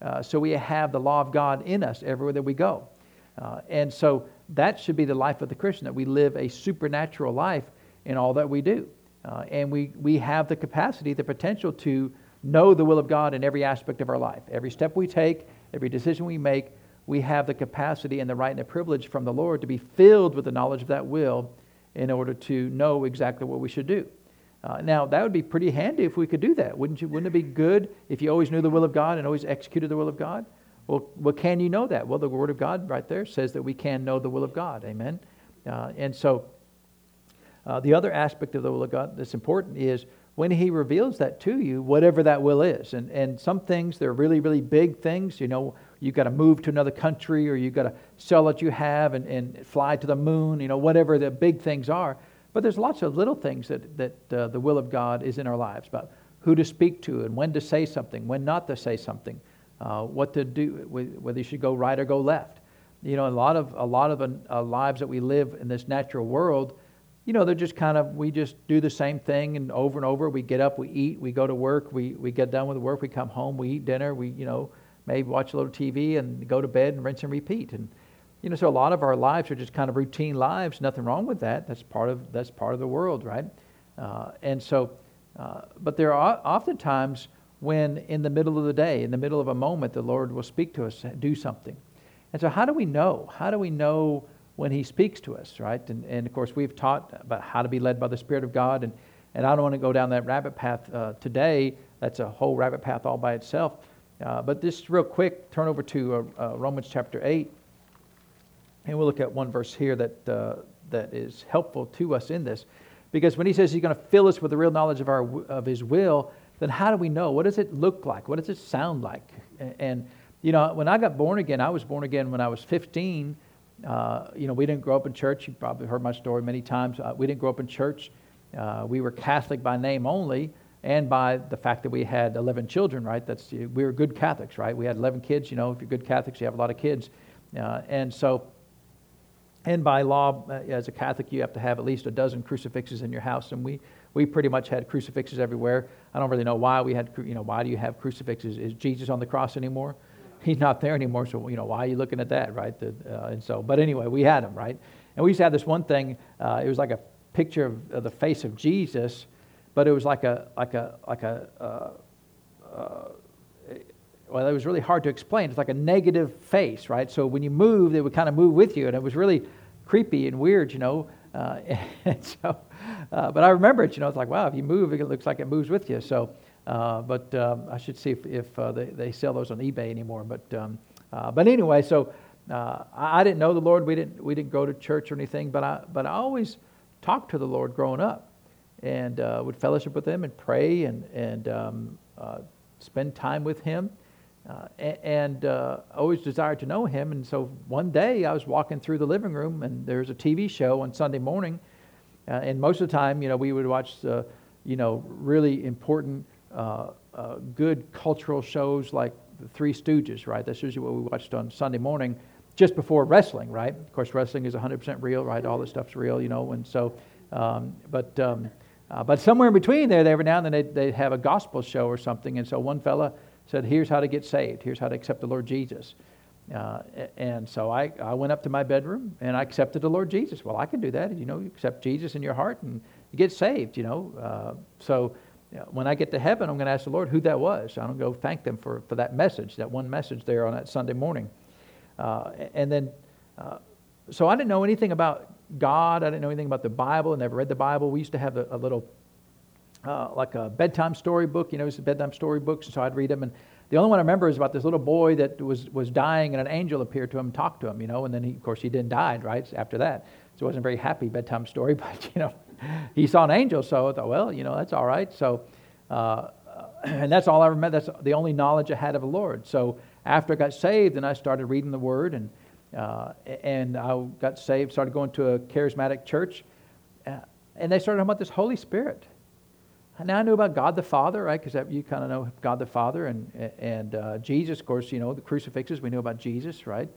Uh, 0.00 0.22
so 0.22 0.38
we 0.38 0.52
have 0.52 0.90
the 0.90 0.98
law 0.98 1.20
of 1.20 1.30
God 1.32 1.66
in 1.66 1.84
us 1.84 2.02
everywhere 2.02 2.32
that 2.32 2.42
we 2.42 2.54
go. 2.54 2.88
Uh, 3.40 3.60
and 3.68 3.92
so 3.92 4.26
that 4.50 4.80
should 4.80 4.96
be 4.96 5.04
the 5.04 5.14
life 5.14 5.42
of 5.42 5.50
the 5.50 5.54
Christian, 5.54 5.84
that 5.84 5.94
we 5.94 6.06
live 6.06 6.34
a 6.34 6.48
supernatural 6.48 7.34
life 7.34 7.64
in 8.06 8.16
all 8.16 8.32
that 8.32 8.48
we 8.48 8.62
do. 8.62 8.88
Uh, 9.22 9.44
and 9.50 9.70
we, 9.70 9.92
we 10.00 10.16
have 10.16 10.48
the 10.48 10.56
capacity, 10.56 11.12
the 11.12 11.22
potential 11.22 11.70
to 11.72 12.10
know 12.42 12.72
the 12.72 12.84
will 12.84 12.98
of 12.98 13.06
God 13.06 13.34
in 13.34 13.44
every 13.44 13.64
aspect 13.64 14.00
of 14.00 14.08
our 14.08 14.18
life. 14.18 14.42
Every 14.50 14.70
step 14.70 14.96
we 14.96 15.06
take, 15.06 15.46
every 15.74 15.90
decision 15.90 16.24
we 16.24 16.38
make, 16.38 16.68
we 17.06 17.20
have 17.20 17.46
the 17.46 17.54
capacity 17.54 18.20
and 18.20 18.30
the 18.30 18.34
right 18.34 18.50
and 18.50 18.58
the 18.58 18.64
privilege 18.64 19.10
from 19.10 19.26
the 19.26 19.32
Lord 19.32 19.60
to 19.60 19.66
be 19.66 19.76
filled 19.76 20.34
with 20.34 20.46
the 20.46 20.52
knowledge 20.52 20.80
of 20.80 20.88
that 20.88 21.04
will 21.04 21.50
in 21.96 22.10
order 22.10 22.34
to 22.34 22.70
know 22.70 23.04
exactly 23.04 23.46
what 23.46 23.60
we 23.60 23.68
should 23.68 23.88
do. 23.88 24.06
Uh, 24.62 24.80
now, 24.80 25.06
that 25.06 25.22
would 25.22 25.32
be 25.32 25.42
pretty 25.42 25.70
handy 25.70 26.04
if 26.04 26.16
we 26.16 26.26
could 26.26 26.40
do 26.40 26.54
that. 26.54 26.76
Wouldn't, 26.78 27.00
you, 27.00 27.08
wouldn't 27.08 27.26
it 27.26 27.32
be 27.32 27.42
good 27.42 27.88
if 28.08 28.22
you 28.22 28.30
always 28.30 28.50
knew 28.50 28.62
the 28.62 28.70
will 28.70 28.84
of 28.84 28.92
God 28.92 29.18
and 29.18 29.26
always 29.26 29.44
executed 29.44 29.88
the 29.90 29.96
will 29.96 30.08
of 30.08 30.16
God? 30.16 30.46
Well, 30.86 31.10
well, 31.16 31.34
can 31.34 31.60
you 31.60 31.68
know 31.68 31.86
that? 31.88 32.06
Well, 32.06 32.18
the 32.20 32.28
Word 32.28 32.50
of 32.50 32.58
God 32.58 32.88
right 32.88 33.08
there 33.08 33.26
says 33.26 33.52
that 33.52 33.62
we 33.62 33.74
can 33.74 34.04
know 34.04 34.18
the 34.20 34.30
will 34.30 34.44
of 34.44 34.52
God. 34.52 34.84
Amen. 34.84 35.18
Uh, 35.66 35.92
and 35.96 36.14
so 36.14 36.44
Uh, 37.66 37.80
the 37.80 37.94
other 37.94 38.12
aspect 38.12 38.54
of 38.54 38.62
the 38.62 38.70
will 38.70 38.84
of 38.84 38.90
God 38.90 39.16
that's 39.16 39.34
important 39.34 39.76
is 39.76 40.06
when 40.36 40.52
He 40.52 40.70
reveals 40.70 41.18
that 41.18 41.40
to 41.40 41.58
you, 41.58 41.82
whatever 41.82 42.22
that 42.22 42.40
will 42.40 42.62
is. 42.62 42.94
And, 42.94 43.10
and 43.10 43.40
some 43.40 43.60
things, 43.60 43.98
they're 43.98 44.12
really, 44.12 44.40
really 44.40 44.60
big 44.60 45.00
things. 45.00 45.40
You 45.40 45.48
know, 45.48 45.74
you've 46.00 46.14
got 46.14 46.24
to 46.24 46.30
move 46.30 46.62
to 46.62 46.70
another 46.70 46.90
country 46.90 47.48
or 47.48 47.54
you've 47.54 47.74
got 47.74 47.84
to 47.84 47.92
sell 48.16 48.44
what 48.44 48.60
you 48.62 48.70
have 48.70 49.14
and, 49.14 49.26
and 49.26 49.66
fly 49.66 49.96
to 49.96 50.06
the 50.06 50.16
moon, 50.16 50.60
you 50.60 50.68
know, 50.68 50.76
whatever 50.76 51.18
the 51.18 51.30
big 51.30 51.60
things 51.60 51.88
are. 51.88 52.16
But 52.52 52.62
there's 52.62 52.78
lots 52.78 53.02
of 53.02 53.16
little 53.16 53.34
things 53.34 53.68
that, 53.68 53.96
that 53.96 54.32
uh, 54.32 54.48
the 54.48 54.60
will 54.60 54.78
of 54.78 54.90
God 54.90 55.22
is 55.22 55.38
in 55.38 55.46
our 55.46 55.56
lives 55.56 55.88
about 55.88 56.10
who 56.40 56.54
to 56.54 56.64
speak 56.64 57.02
to 57.02 57.24
and 57.24 57.34
when 57.34 57.52
to 57.52 57.60
say 57.60 57.84
something, 57.84 58.26
when 58.26 58.44
not 58.44 58.66
to 58.68 58.76
say 58.76 58.96
something, 58.96 59.40
uh, 59.80 60.04
what 60.04 60.32
to 60.34 60.44
do, 60.44 60.86
whether 60.88 61.38
you 61.38 61.44
should 61.44 61.60
go 61.60 61.74
right 61.74 61.98
or 61.98 62.04
go 62.04 62.20
left. 62.20 62.60
You 63.02 63.16
know, 63.16 63.26
a 63.26 63.30
lot 63.30 63.56
of, 63.56 63.74
a 63.76 63.84
lot 63.84 64.10
of 64.10 64.22
uh, 64.50 64.62
lives 64.62 65.00
that 65.00 65.06
we 65.06 65.20
live 65.20 65.56
in 65.60 65.68
this 65.68 65.86
natural 65.86 66.26
world, 66.26 66.78
you 67.26 67.32
know, 67.32 67.44
they're 67.44 67.54
just 67.54 67.74
kind 67.74 67.98
of, 67.98 68.14
we 68.14 68.30
just 68.30 68.54
do 68.68 68.80
the 68.80 68.88
same 68.88 69.18
thing 69.18 69.56
and 69.56 69.70
over 69.72 69.98
and 69.98 70.06
over. 70.06 70.30
We 70.30 70.42
get 70.42 70.60
up, 70.60 70.78
we 70.78 70.88
eat, 70.90 71.20
we 71.20 71.32
go 71.32 71.46
to 71.46 71.54
work, 71.54 71.92
we, 71.92 72.14
we 72.14 72.30
get 72.30 72.52
done 72.52 72.68
with 72.68 72.78
work, 72.78 73.02
we 73.02 73.08
come 73.08 73.28
home, 73.28 73.58
we 73.58 73.70
eat 73.70 73.84
dinner, 73.84 74.14
we, 74.14 74.28
you 74.28 74.46
know, 74.46 74.70
maybe 75.06 75.28
watch 75.28 75.52
a 75.52 75.56
little 75.56 75.72
TV 75.72 76.18
and 76.18 76.46
go 76.46 76.60
to 76.60 76.68
bed 76.68 76.94
and 76.94 77.04
rinse 77.04 77.22
and 77.22 77.32
repeat. 77.32 77.72
And, 77.72 77.88
you 78.42 78.50
know, 78.50 78.56
so 78.56 78.68
a 78.68 78.70
lot 78.70 78.92
of 78.92 79.02
our 79.02 79.16
lives 79.16 79.50
are 79.50 79.54
just 79.54 79.72
kind 79.72 79.88
of 79.88 79.96
routine 79.96 80.34
lives. 80.34 80.80
Nothing 80.80 81.04
wrong 81.04 81.26
with 81.26 81.40
that. 81.40 81.66
That's 81.66 81.82
part 81.82 82.08
of, 82.08 82.32
that's 82.32 82.50
part 82.50 82.74
of 82.74 82.80
the 82.80 82.86
world, 82.86 83.24
right? 83.24 83.44
Uh, 83.98 84.32
and 84.42 84.62
so, 84.62 84.90
uh, 85.38 85.62
but 85.80 85.96
there 85.96 86.12
are 86.12 86.40
oftentimes 86.44 87.28
when 87.60 87.98
in 88.08 88.22
the 88.22 88.30
middle 88.30 88.58
of 88.58 88.64
the 88.64 88.72
day, 88.72 89.02
in 89.02 89.10
the 89.10 89.16
middle 89.16 89.40
of 89.40 89.48
a 89.48 89.54
moment, 89.54 89.92
the 89.92 90.02
Lord 90.02 90.32
will 90.32 90.42
speak 90.42 90.74
to 90.74 90.84
us, 90.84 91.04
do 91.18 91.34
something. 91.34 91.76
And 92.32 92.40
so, 92.40 92.48
how 92.48 92.64
do 92.64 92.72
we 92.72 92.84
know? 92.84 93.30
How 93.34 93.50
do 93.50 93.58
we 93.58 93.70
know 93.70 94.24
when 94.56 94.70
He 94.70 94.82
speaks 94.82 95.20
to 95.22 95.36
us, 95.36 95.58
right? 95.58 95.86
And, 95.88 96.04
and 96.04 96.26
of 96.26 96.32
course, 96.32 96.54
we've 96.54 96.76
taught 96.76 97.18
about 97.20 97.42
how 97.42 97.62
to 97.62 97.68
be 97.68 97.78
led 97.78 97.98
by 97.98 98.08
the 98.08 98.16
Spirit 98.16 98.44
of 98.44 98.52
God. 98.52 98.84
And, 98.84 98.92
and 99.34 99.46
I 99.46 99.54
don't 99.54 99.62
want 99.62 99.74
to 99.74 99.78
go 99.78 99.92
down 99.92 100.10
that 100.10 100.26
rabbit 100.26 100.54
path 100.56 100.92
uh, 100.92 101.14
today. 101.14 101.76
That's 102.00 102.20
a 102.20 102.28
whole 102.28 102.56
rabbit 102.56 102.82
path 102.82 103.06
all 103.06 103.16
by 103.16 103.34
itself. 103.34 103.78
Uh, 104.24 104.40
but 104.40 104.62
just 104.62 104.88
real 104.88 105.04
quick, 105.04 105.50
turn 105.50 105.68
over 105.68 105.82
to 105.82 106.14
uh, 106.14 106.22
uh, 106.42 106.56
Romans 106.56 106.88
chapter 106.90 107.20
8. 107.22 107.50
And 108.86 108.96
we'll 108.96 109.06
look 109.06 109.20
at 109.20 109.30
one 109.30 109.50
verse 109.50 109.74
here 109.74 109.96
that, 109.96 110.28
uh, 110.28 110.56
that 110.90 111.12
is 111.12 111.44
helpful 111.48 111.86
to 111.86 112.14
us 112.14 112.30
in 112.30 112.44
this. 112.44 112.64
Because 113.12 113.36
when 113.36 113.46
he 113.46 113.52
says 113.52 113.72
he's 113.72 113.82
going 113.82 113.94
to 113.94 114.00
fill 114.00 114.26
us 114.26 114.40
with 114.40 114.50
the 114.50 114.56
real 114.56 114.70
knowledge 114.70 115.00
of, 115.00 115.08
our, 115.08 115.44
of 115.46 115.66
his 115.66 115.84
will, 115.84 116.32
then 116.60 116.68
how 116.68 116.90
do 116.90 116.96
we 116.96 117.08
know? 117.08 117.30
What 117.30 117.42
does 117.42 117.58
it 117.58 117.74
look 117.74 118.06
like? 118.06 118.28
What 118.28 118.38
does 118.38 118.48
it 118.48 118.58
sound 118.58 119.02
like? 119.02 119.28
And, 119.78 120.08
you 120.42 120.52
know, 120.52 120.72
when 120.72 120.88
I 120.88 120.96
got 120.96 121.18
born 121.18 121.38
again, 121.38 121.60
I 121.60 121.68
was 121.68 121.84
born 121.84 122.04
again 122.04 122.30
when 122.30 122.40
I 122.40 122.48
was 122.48 122.62
15. 122.64 123.36
Uh, 123.86 124.28
you 124.34 124.46
know, 124.46 124.54
we 124.54 124.64
didn't 124.64 124.80
grow 124.80 124.96
up 124.96 125.06
in 125.06 125.12
church. 125.12 125.46
You 125.46 125.54
probably 125.54 125.86
heard 125.86 126.02
my 126.02 126.12
story 126.12 126.42
many 126.42 126.62
times. 126.62 126.98
Uh, 127.00 127.12
we 127.16 127.26
didn't 127.26 127.40
grow 127.40 127.50
up 127.50 127.60
in 127.60 127.66
church. 127.66 128.10
We 128.86 129.02
were 129.02 129.10
Catholic 129.10 129.62
by 129.62 129.76
name 129.76 130.06
only 130.06 130.50
and 130.82 131.08
by 131.08 131.38
the 131.38 131.56
fact 131.56 131.82
that 131.82 131.90
we 131.90 132.04
had 132.04 132.36
11 132.36 132.68
children, 132.68 133.04
right? 133.04 133.26
That's, 133.26 133.50
we 133.50 133.84
were 133.84 133.92
good 133.92 134.14
Catholics, 134.14 134.58
right? 134.58 134.76
We 134.76 134.86
had 134.86 134.96
11 134.96 135.20
kids. 135.20 135.50
You 135.50 135.56
know, 135.56 135.72
if 135.72 135.80
you're 135.80 135.88
good 135.88 136.06
Catholics, 136.06 136.40
you 136.40 136.44
have 136.44 136.54
a 136.54 136.58
lot 136.58 136.70
of 136.70 136.76
kids. 136.76 137.10
Uh, 137.58 137.82
and 137.88 138.12
so, 138.12 138.46
and 139.64 139.82
by 139.82 140.02
law, 140.02 140.44
uh, 140.48 140.52
as 140.68 140.86
a 140.86 140.92
Catholic, 140.92 141.32
you 141.32 141.40
have 141.40 141.52
to 141.54 141.60
have 141.60 141.78
at 141.78 141.84
least 141.84 142.06
a 142.06 142.10
dozen 142.10 142.42
crucifixes 142.42 143.02
in 143.02 143.10
your 143.10 143.20
house. 143.20 143.50
And 143.50 143.64
we, 143.64 143.80
we 144.14 144.24
pretty 144.24 144.48
much 144.48 144.68
had 144.68 144.88
crucifixes 144.88 145.40
everywhere. 145.40 145.88
I 146.14 146.20
don't 146.20 146.30
really 146.30 146.44
know 146.44 146.54
why 146.54 146.80
we 146.82 146.94
had, 146.94 147.10
you 147.18 147.34
know, 147.34 147.42
why 147.42 147.64
do 147.64 147.70
you 147.70 147.76
have 147.76 147.98
crucifixes? 147.98 148.56
Is 148.56 148.72
Jesus 148.74 149.08
on 149.08 149.18
the 149.18 149.26
cross 149.26 149.56
anymore? 149.56 149.96
He's 150.42 150.58
not 150.58 150.80
there 150.80 150.94
anymore, 150.94 151.26
so, 151.26 151.48
you 151.48 151.56
know, 151.56 151.64
why 151.64 151.78
are 151.78 151.86
you 151.86 151.96
looking 151.96 152.20
at 152.20 152.28
that, 152.28 152.54
right? 152.54 152.78
The, 152.78 152.94
uh, 153.10 153.28
and 153.28 153.42
so, 153.42 153.62
but 153.62 153.80
anyway, 153.80 154.06
we 154.06 154.22
had 154.22 154.44
them, 154.44 154.54
right? 154.54 154.78
And 155.16 155.24
we 155.24 155.30
used 155.30 155.38
to 155.38 155.44
have 155.44 155.52
this 155.52 155.66
one 155.66 155.82
thing, 155.82 156.16
uh, 156.38 156.62
it 156.64 156.68
was 156.68 156.78
like 156.78 156.92
a 156.92 157.00
picture 157.32 157.66
of, 157.66 157.90
of, 157.90 158.04
the 158.04 158.10
face 158.10 158.44
of 158.44 158.54
Jesus, 158.54 159.26
but 159.76 159.86
it 159.86 159.92
was 159.92 160.06
like 160.06 160.24
a, 160.24 160.48
like 160.56 160.72
a, 160.72 160.94
like 161.06 161.22
a, 161.22 161.48
uh, 161.60 161.90
uh, 162.74 163.08
well, 164.26 164.46
it 164.48 164.52
was 164.52 164.64
really 164.64 164.80
hard 164.80 165.02
to 165.02 165.10
explain. 165.10 165.50
It's 165.50 165.58
like 165.58 165.68
a 165.68 165.74
negative 165.74 166.34
face, 166.34 166.88
right? 166.88 167.10
So 167.10 167.26
when 167.26 167.42
you 167.42 167.50
move, 167.50 167.94
it 167.94 168.00
would 168.00 168.14
kind 168.14 168.26
of 168.26 168.34
move 168.34 168.54
with 168.54 168.74
you, 168.74 168.86
and 168.86 168.96
it 168.96 169.02
was 169.02 169.14
really 169.14 169.42
creepy 169.84 170.28
and 170.28 170.38
weird, 170.38 170.72
you 170.72 170.78
know. 170.78 171.10
Uh, 171.34 171.60
and 172.06 172.24
so, 172.24 172.56
uh, 173.12 173.30
but 173.30 173.44
I 173.44 173.50
remember 173.50 173.84
it, 173.84 173.94
you 173.96 174.00
know. 174.00 174.08
It's 174.08 174.16
like, 174.16 174.28
wow, 174.28 174.46
if 174.46 174.54
you 174.54 174.62
move, 174.62 174.94
it 174.94 175.08
looks 175.10 175.26
like 175.26 175.40
it 175.40 175.46
moves 175.46 175.68
with 175.68 175.90
you. 175.90 176.00
So, 176.00 176.30
uh, 176.66 177.02
but 177.02 177.34
um, 177.34 177.64
I 177.70 177.76
should 177.76 177.98
see 177.98 178.12
if, 178.12 178.24
if 178.24 178.58
uh, 178.58 178.72
they, 178.72 178.86
they 178.86 179.12
sell 179.12 179.34
those 179.34 179.50
on 179.50 179.58
eBay 179.58 179.90
anymore. 179.90 180.24
But, 180.24 180.54
um, 180.54 180.78
but 181.10 181.46
anyway, 181.46 181.82
so 181.82 182.14
I, 182.50 183.22
didn't 183.22 183.38
know 183.38 183.52
the 183.52 183.60
Lord. 183.60 183.86
We 183.86 183.94
didn't 183.94 184.24
we 184.24 184.34
didn't 184.34 184.50
go 184.50 184.64
to 184.64 184.72
church 184.72 185.12
or 185.12 185.16
anything. 185.16 185.50
But 185.50 185.64
I 185.64 185.82
but 185.92 186.06
I 186.06 186.12
always 186.12 186.56
talked 187.02 187.32
to 187.32 187.38
the 187.38 187.46
Lord 187.46 187.74
growing 187.74 188.00
up, 188.00 188.25
and 188.82 189.18
would 189.44 189.56
fellowship 189.56 189.94
with 189.94 190.06
Him 190.06 190.24
and 190.24 190.36
pray 190.36 190.84
and 190.84 191.04
and 191.14 191.48
um, 191.48 191.98
spend 192.78 193.14
time 193.14 193.44
with 193.44 193.60
Him. 193.60 193.90
Uh, 194.48 194.68
and 195.02 195.44
uh, 195.44 195.78
always 195.96 196.20
desired 196.20 196.60
to 196.60 196.66
know 196.66 196.86
him. 196.86 197.10
And 197.10 197.26
so 197.26 197.46
one 197.66 197.90
day 197.90 198.24
I 198.24 198.32
was 198.32 198.46
walking 198.46 198.78
through 198.78 198.98
the 198.98 199.06
living 199.06 199.32
room, 199.32 199.64
and 199.64 199.84
there's 199.84 200.08
a 200.08 200.14
TV 200.14 200.48
show 200.48 200.82
on 200.82 200.94
Sunday 200.94 201.18
morning. 201.18 201.58
Uh, 202.28 202.34
and 202.44 202.60
most 202.60 202.80
of 202.80 202.88
the 202.88 202.92
time, 202.96 203.22
you 203.22 203.28
know, 203.28 203.36
we 203.36 203.52
would 203.52 203.66
watch, 203.66 203.96
you 204.04 204.76
know, 204.76 205.02
really 205.08 205.64
important, 205.64 206.24
uh, 206.54 206.90
uh, 207.14 207.36
good 207.54 207.90
cultural 207.92 208.40
shows 208.40 208.92
like 208.92 209.12
the 209.40 209.48
Three 209.48 209.72
Stooges, 209.72 210.28
right? 210.28 210.44
That's 210.46 210.62
usually 210.62 210.84
what 210.84 210.94
we 210.94 211.00
watched 211.02 211.34
on 211.34 211.50
Sunday 211.50 211.78
morning, 211.78 212.16
just 212.54 212.76
before 212.76 213.04
wrestling, 213.04 213.50
right? 213.50 213.74
Of 213.74 213.92
course, 213.92 214.14
wrestling 214.14 214.46
is 214.46 214.54
100% 214.54 214.98
real, 215.00 215.24
right? 215.24 215.44
All 215.44 215.58
this 215.58 215.70
stuff's 215.70 215.96
real, 215.96 216.22
you 216.22 216.28
know. 216.28 216.52
And 216.52 216.66
so, 216.66 216.94
um, 217.32 217.74
but 217.90 218.18
um, 218.20 218.48
uh, 218.90 219.02
but 219.02 219.18
somewhere 219.20 219.48
in 219.48 219.54
between 219.54 219.88
there, 219.88 220.06
every 220.06 220.24
now 220.24 220.38
and 220.38 220.46
then 220.46 220.52
they'd, 220.52 220.74
they'd 220.74 220.94
have 220.94 221.12
a 221.12 221.18
gospel 221.18 221.62
show 221.62 221.86
or 221.86 221.96
something. 221.96 222.38
And 222.38 222.46
so 222.46 222.58
one 222.58 222.80
fella 222.80 223.12
said, 223.46 223.64
Here's 223.64 223.88
how 223.88 224.00
to 224.00 224.08
get 224.08 224.24
saved. 224.24 224.62
Here's 224.62 224.78
how 224.78 224.88
to 224.88 224.94
accept 224.94 225.20
the 225.20 225.26
Lord 225.26 225.46
Jesus. 225.46 225.94
Uh, 226.54 226.82
and 227.16 227.48
so 227.48 227.72
I, 227.72 227.92
I 228.00 228.14
went 228.14 228.32
up 228.32 228.42
to 228.44 228.48
my 228.48 228.62
bedroom 228.62 229.16
and 229.20 229.36
I 229.36 229.42
accepted 229.42 229.82
the 229.82 229.90
Lord 229.90 230.08
Jesus. 230.08 230.44
Well, 230.44 230.56
I 230.56 230.66
can 230.66 230.80
do 230.80 230.92
that. 230.92 231.16
You 231.16 231.26
know, 231.26 231.40
you 231.40 231.46
accept 231.48 231.82
Jesus 231.82 232.14
in 232.14 232.22
your 232.22 232.34
heart 232.34 232.62
and 232.62 232.80
you 233.10 233.16
get 233.16 233.32
saved, 233.32 233.76
you 233.76 233.82
know. 233.82 234.12
Uh, 234.16 234.54
so 234.78 235.16
when 235.70 235.86
I 235.86 235.94
get 235.94 236.10
to 236.12 236.18
heaven, 236.18 236.48
I'm 236.48 236.56
going 236.56 236.66
to 236.66 236.72
ask 236.72 236.84
the 236.84 236.90
Lord 236.90 237.08
who 237.08 237.20
that 237.22 237.38
was. 237.38 237.78
I 237.78 237.86
don't 237.86 237.98
go 237.98 238.12
thank 238.12 238.44
them 238.44 238.56
for, 238.56 238.82
for 238.88 238.94
that 238.96 239.14
message, 239.14 239.56
that 239.56 239.70
one 239.70 239.88
message 239.88 240.24
there 240.24 240.46
on 240.46 240.54
that 240.54 240.68
Sunday 240.68 240.92
morning. 240.92 241.30
Uh, 241.98 242.30
and 242.54 242.70
then, 242.70 242.90
uh, 243.38 243.58
so 244.10 244.28
I 244.28 244.36
didn't 244.36 244.48
know 244.48 244.64
anything 244.64 244.92
about 244.92 245.32
God. 245.58 246.02
I 246.02 246.06
didn't 246.06 246.22
know 246.22 246.28
anything 246.28 246.46
about 246.46 246.62
the 246.62 246.68
Bible. 246.68 247.12
I 247.12 247.16
never 247.16 247.36
read 247.36 247.48
the 247.48 247.54
Bible. 247.54 247.90
We 247.90 248.00
used 248.00 248.12
to 248.12 248.18
have 248.18 248.36
a, 248.36 248.46
a 248.50 248.56
little 248.56 248.88
uh, 249.86 250.10
like 250.14 250.34
a 250.34 250.50
bedtime 250.50 250.94
story 250.94 251.26
book. 251.26 251.52
You 251.52 251.58
know, 251.58 251.66
it's 251.66 251.76
bedtime 251.76 252.12
story 252.12 252.40
books, 252.40 252.68
so 252.68 252.82
I'd 252.82 252.96
read 252.96 253.10
them. 253.10 253.22
And 253.22 253.32
the 253.68 253.76
only 253.76 253.90
one 253.90 253.98
I 253.98 254.02
remember 254.02 254.28
is 254.28 254.36
about 254.36 254.52
this 254.52 254.64
little 254.64 254.78
boy 254.78 255.16
that 255.16 255.40
was, 255.40 255.68
was 255.70 255.90
dying, 255.90 256.34
and 256.34 256.40
an 256.40 256.52
angel 256.52 256.82
appeared 256.82 257.10
to 257.12 257.18
him 257.18 257.26
and 257.26 257.34
talked 257.34 257.60
to 257.62 257.68
him, 257.68 257.80
you 257.80 257.86
know, 257.86 258.04
and 258.04 258.14
then, 258.14 258.22
he, 258.22 258.30
of 258.30 258.42
course, 258.42 258.60
he 258.60 258.68
didn't 258.68 258.90
die, 258.90 259.18
right, 259.22 259.52
after 259.54 259.78
that. 259.78 260.06
So 260.36 260.44
it 260.44 260.46
wasn't 260.46 260.62
a 260.62 260.62
very 260.62 260.76
happy 260.76 261.08
bedtime 261.08 261.46
story, 261.46 261.74
but, 261.74 262.10
you 262.14 262.20
know, 262.20 262.34
he 262.94 263.06
saw 263.06 263.24
an 263.24 263.30
angel, 263.30 263.62
so 263.62 263.88
I 263.88 263.92
thought, 263.92 264.08
well, 264.08 264.32
you 264.32 264.44
know, 264.44 264.54
that's 264.56 264.72
all 264.72 264.86
right. 264.86 265.12
So, 265.12 265.42
uh, 265.90 266.28
and 266.84 267.10
that's 267.10 267.28
all 267.28 267.42
I 267.42 267.48
remember. 267.48 267.80
That's 267.80 268.02
the 268.02 268.14
only 268.14 268.32
knowledge 268.32 268.70
I 268.70 268.76
had 268.76 268.94
of 268.94 269.02
the 269.02 269.08
Lord. 269.08 269.46
So 269.46 269.78
after 270.04 270.32
I 270.32 270.36
got 270.36 270.54
saved, 270.54 270.96
and 270.96 271.04
I 271.04 271.12
started 271.12 271.46
reading 271.46 271.70
the 271.70 271.78
Word, 271.78 272.14
and, 272.14 272.30
uh, 272.76 273.12
and 273.42 273.76
I 273.76 274.00
got 274.20 274.38
saved, 274.38 274.72
started 274.72 274.92
going 274.92 275.10
to 275.12 275.30
a 275.30 275.38
charismatic 275.38 276.04
church, 276.04 276.44
uh, 277.06 277.18
and 277.56 277.72
they 277.72 277.78
started 277.78 277.98
talking 277.98 278.02
about 278.02 278.18
this 278.18 278.28
Holy 278.28 278.56
Spirit. 278.56 279.06
Now 280.04 280.18
I 280.18 280.22
knew 280.22 280.34
about 280.34 280.54
God 280.54 280.76
the 280.76 280.82
Father, 280.82 281.22
right? 281.22 281.42
Because 281.42 281.72
you 281.72 281.82
kind 281.82 282.04
of 282.04 282.10
know 282.10 282.30
God 282.42 282.58
the 282.58 282.66
Father 282.66 283.06
and 283.06 283.50
and 283.58 283.94
uh, 283.94 284.18
Jesus, 284.18 284.60
of 284.60 284.66
course. 284.66 284.92
You 284.92 284.98
know 284.98 285.14
the 285.14 285.22
crucifixes. 285.22 285.80
We 285.80 285.88
knew 285.88 285.98
about 285.98 286.18
Jesus, 286.18 286.66
right? 286.66 286.88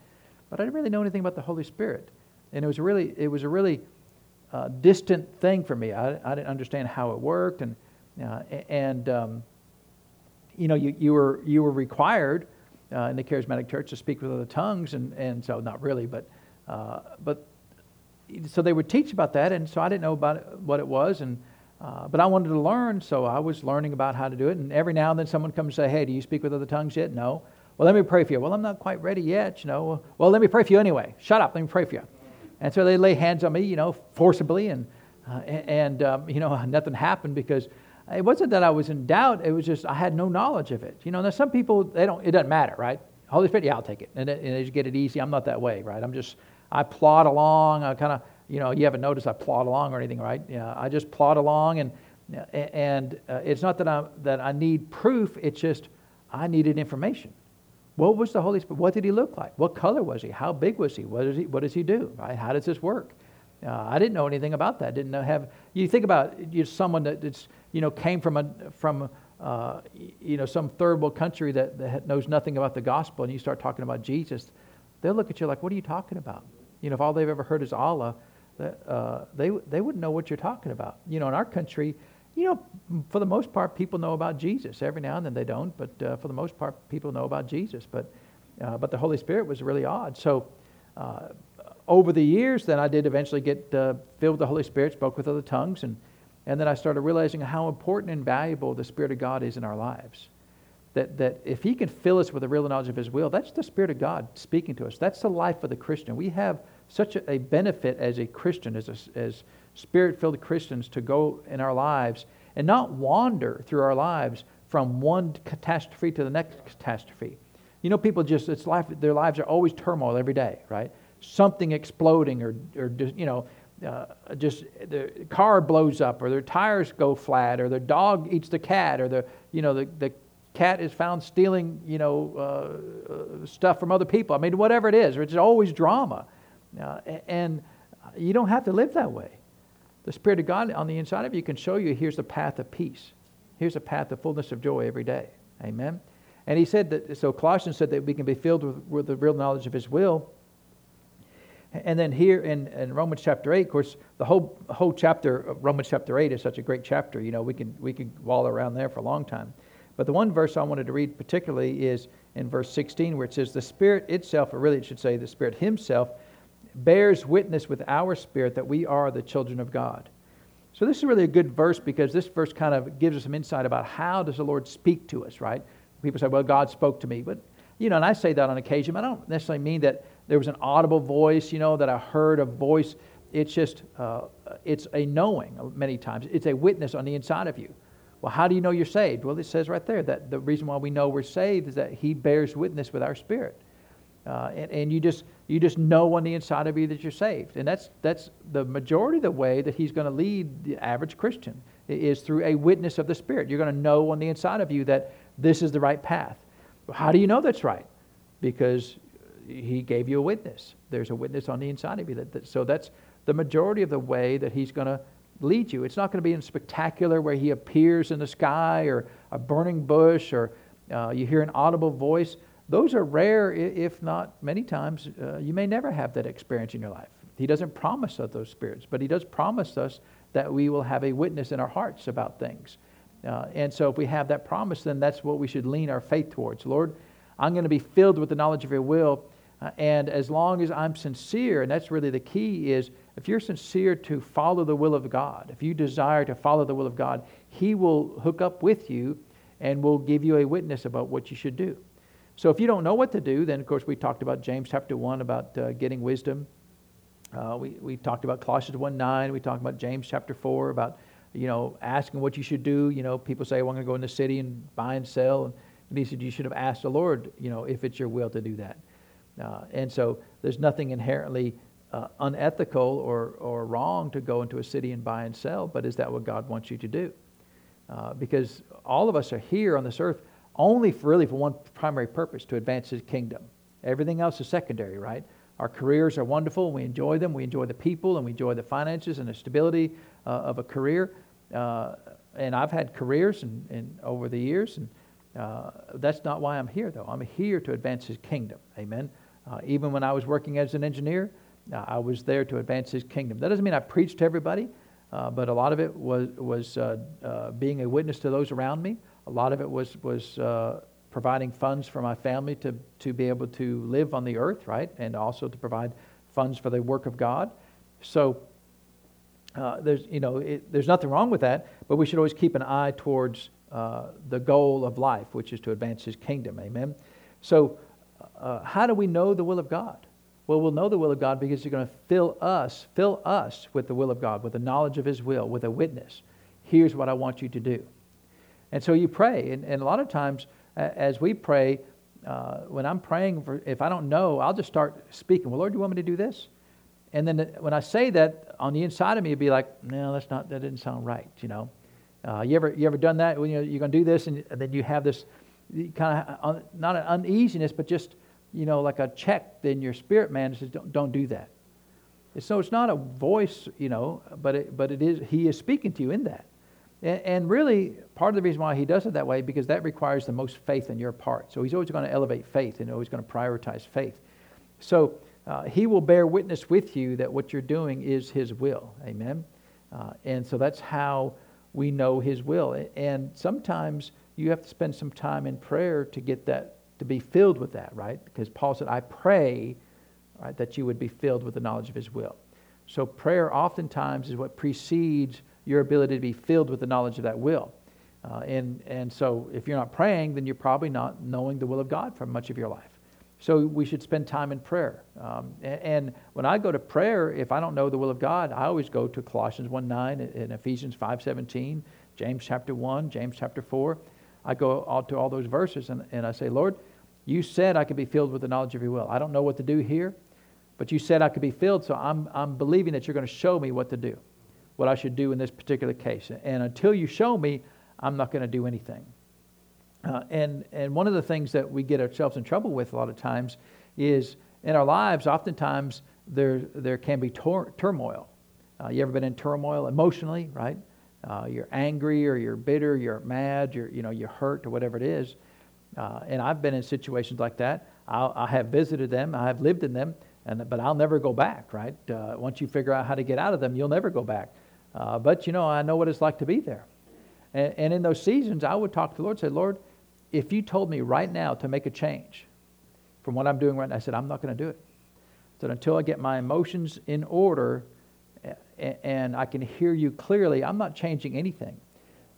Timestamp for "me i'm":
427.37-428.17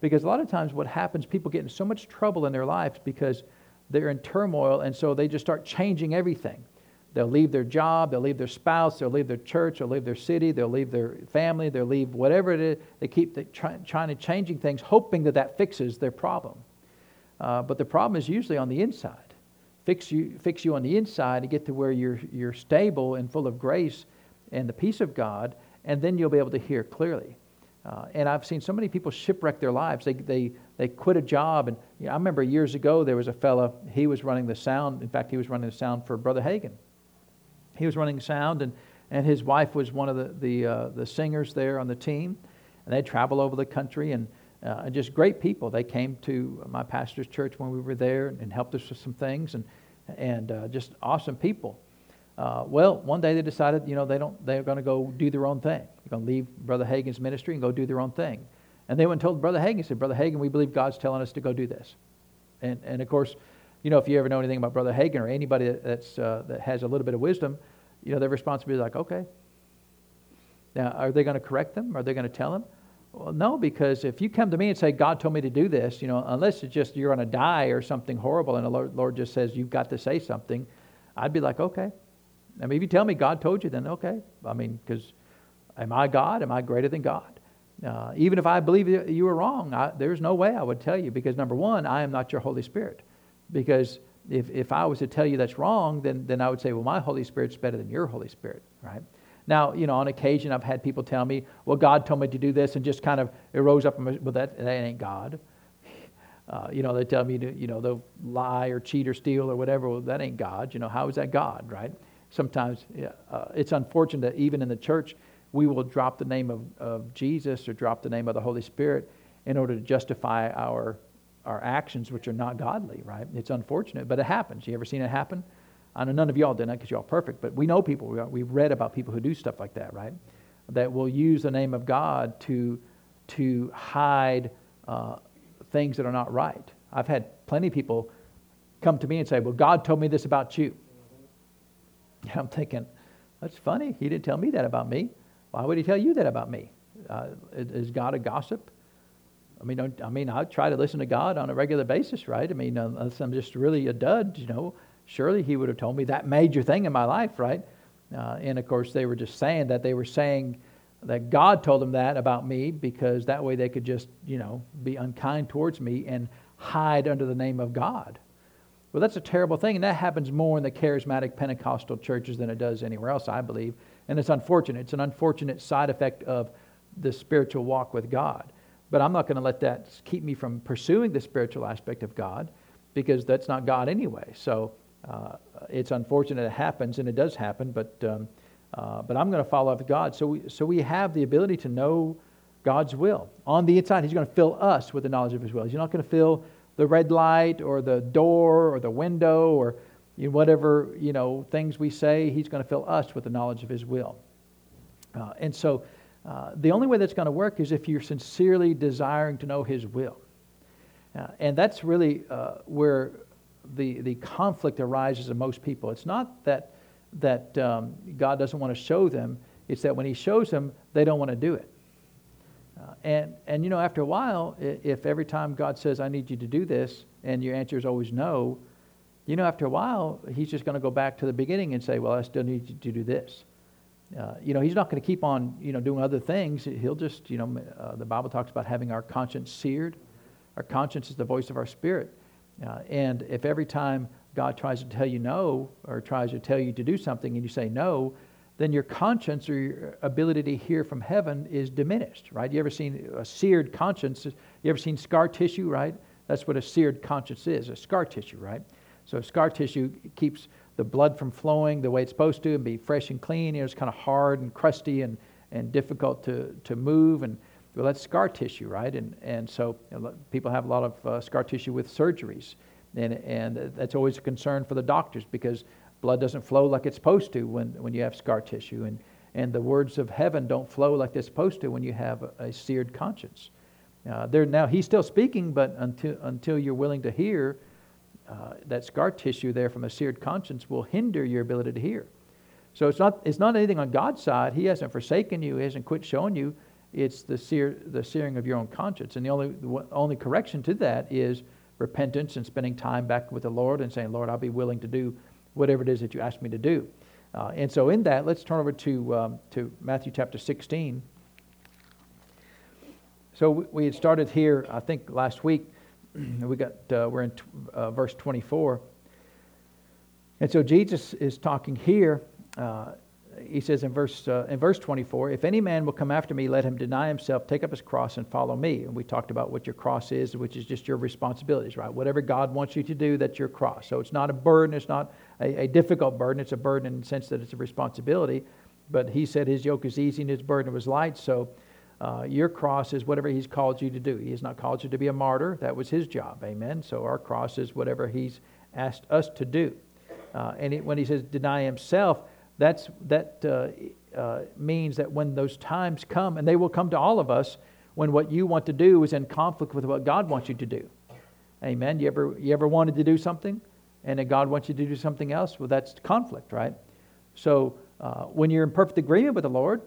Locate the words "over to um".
308.60-309.40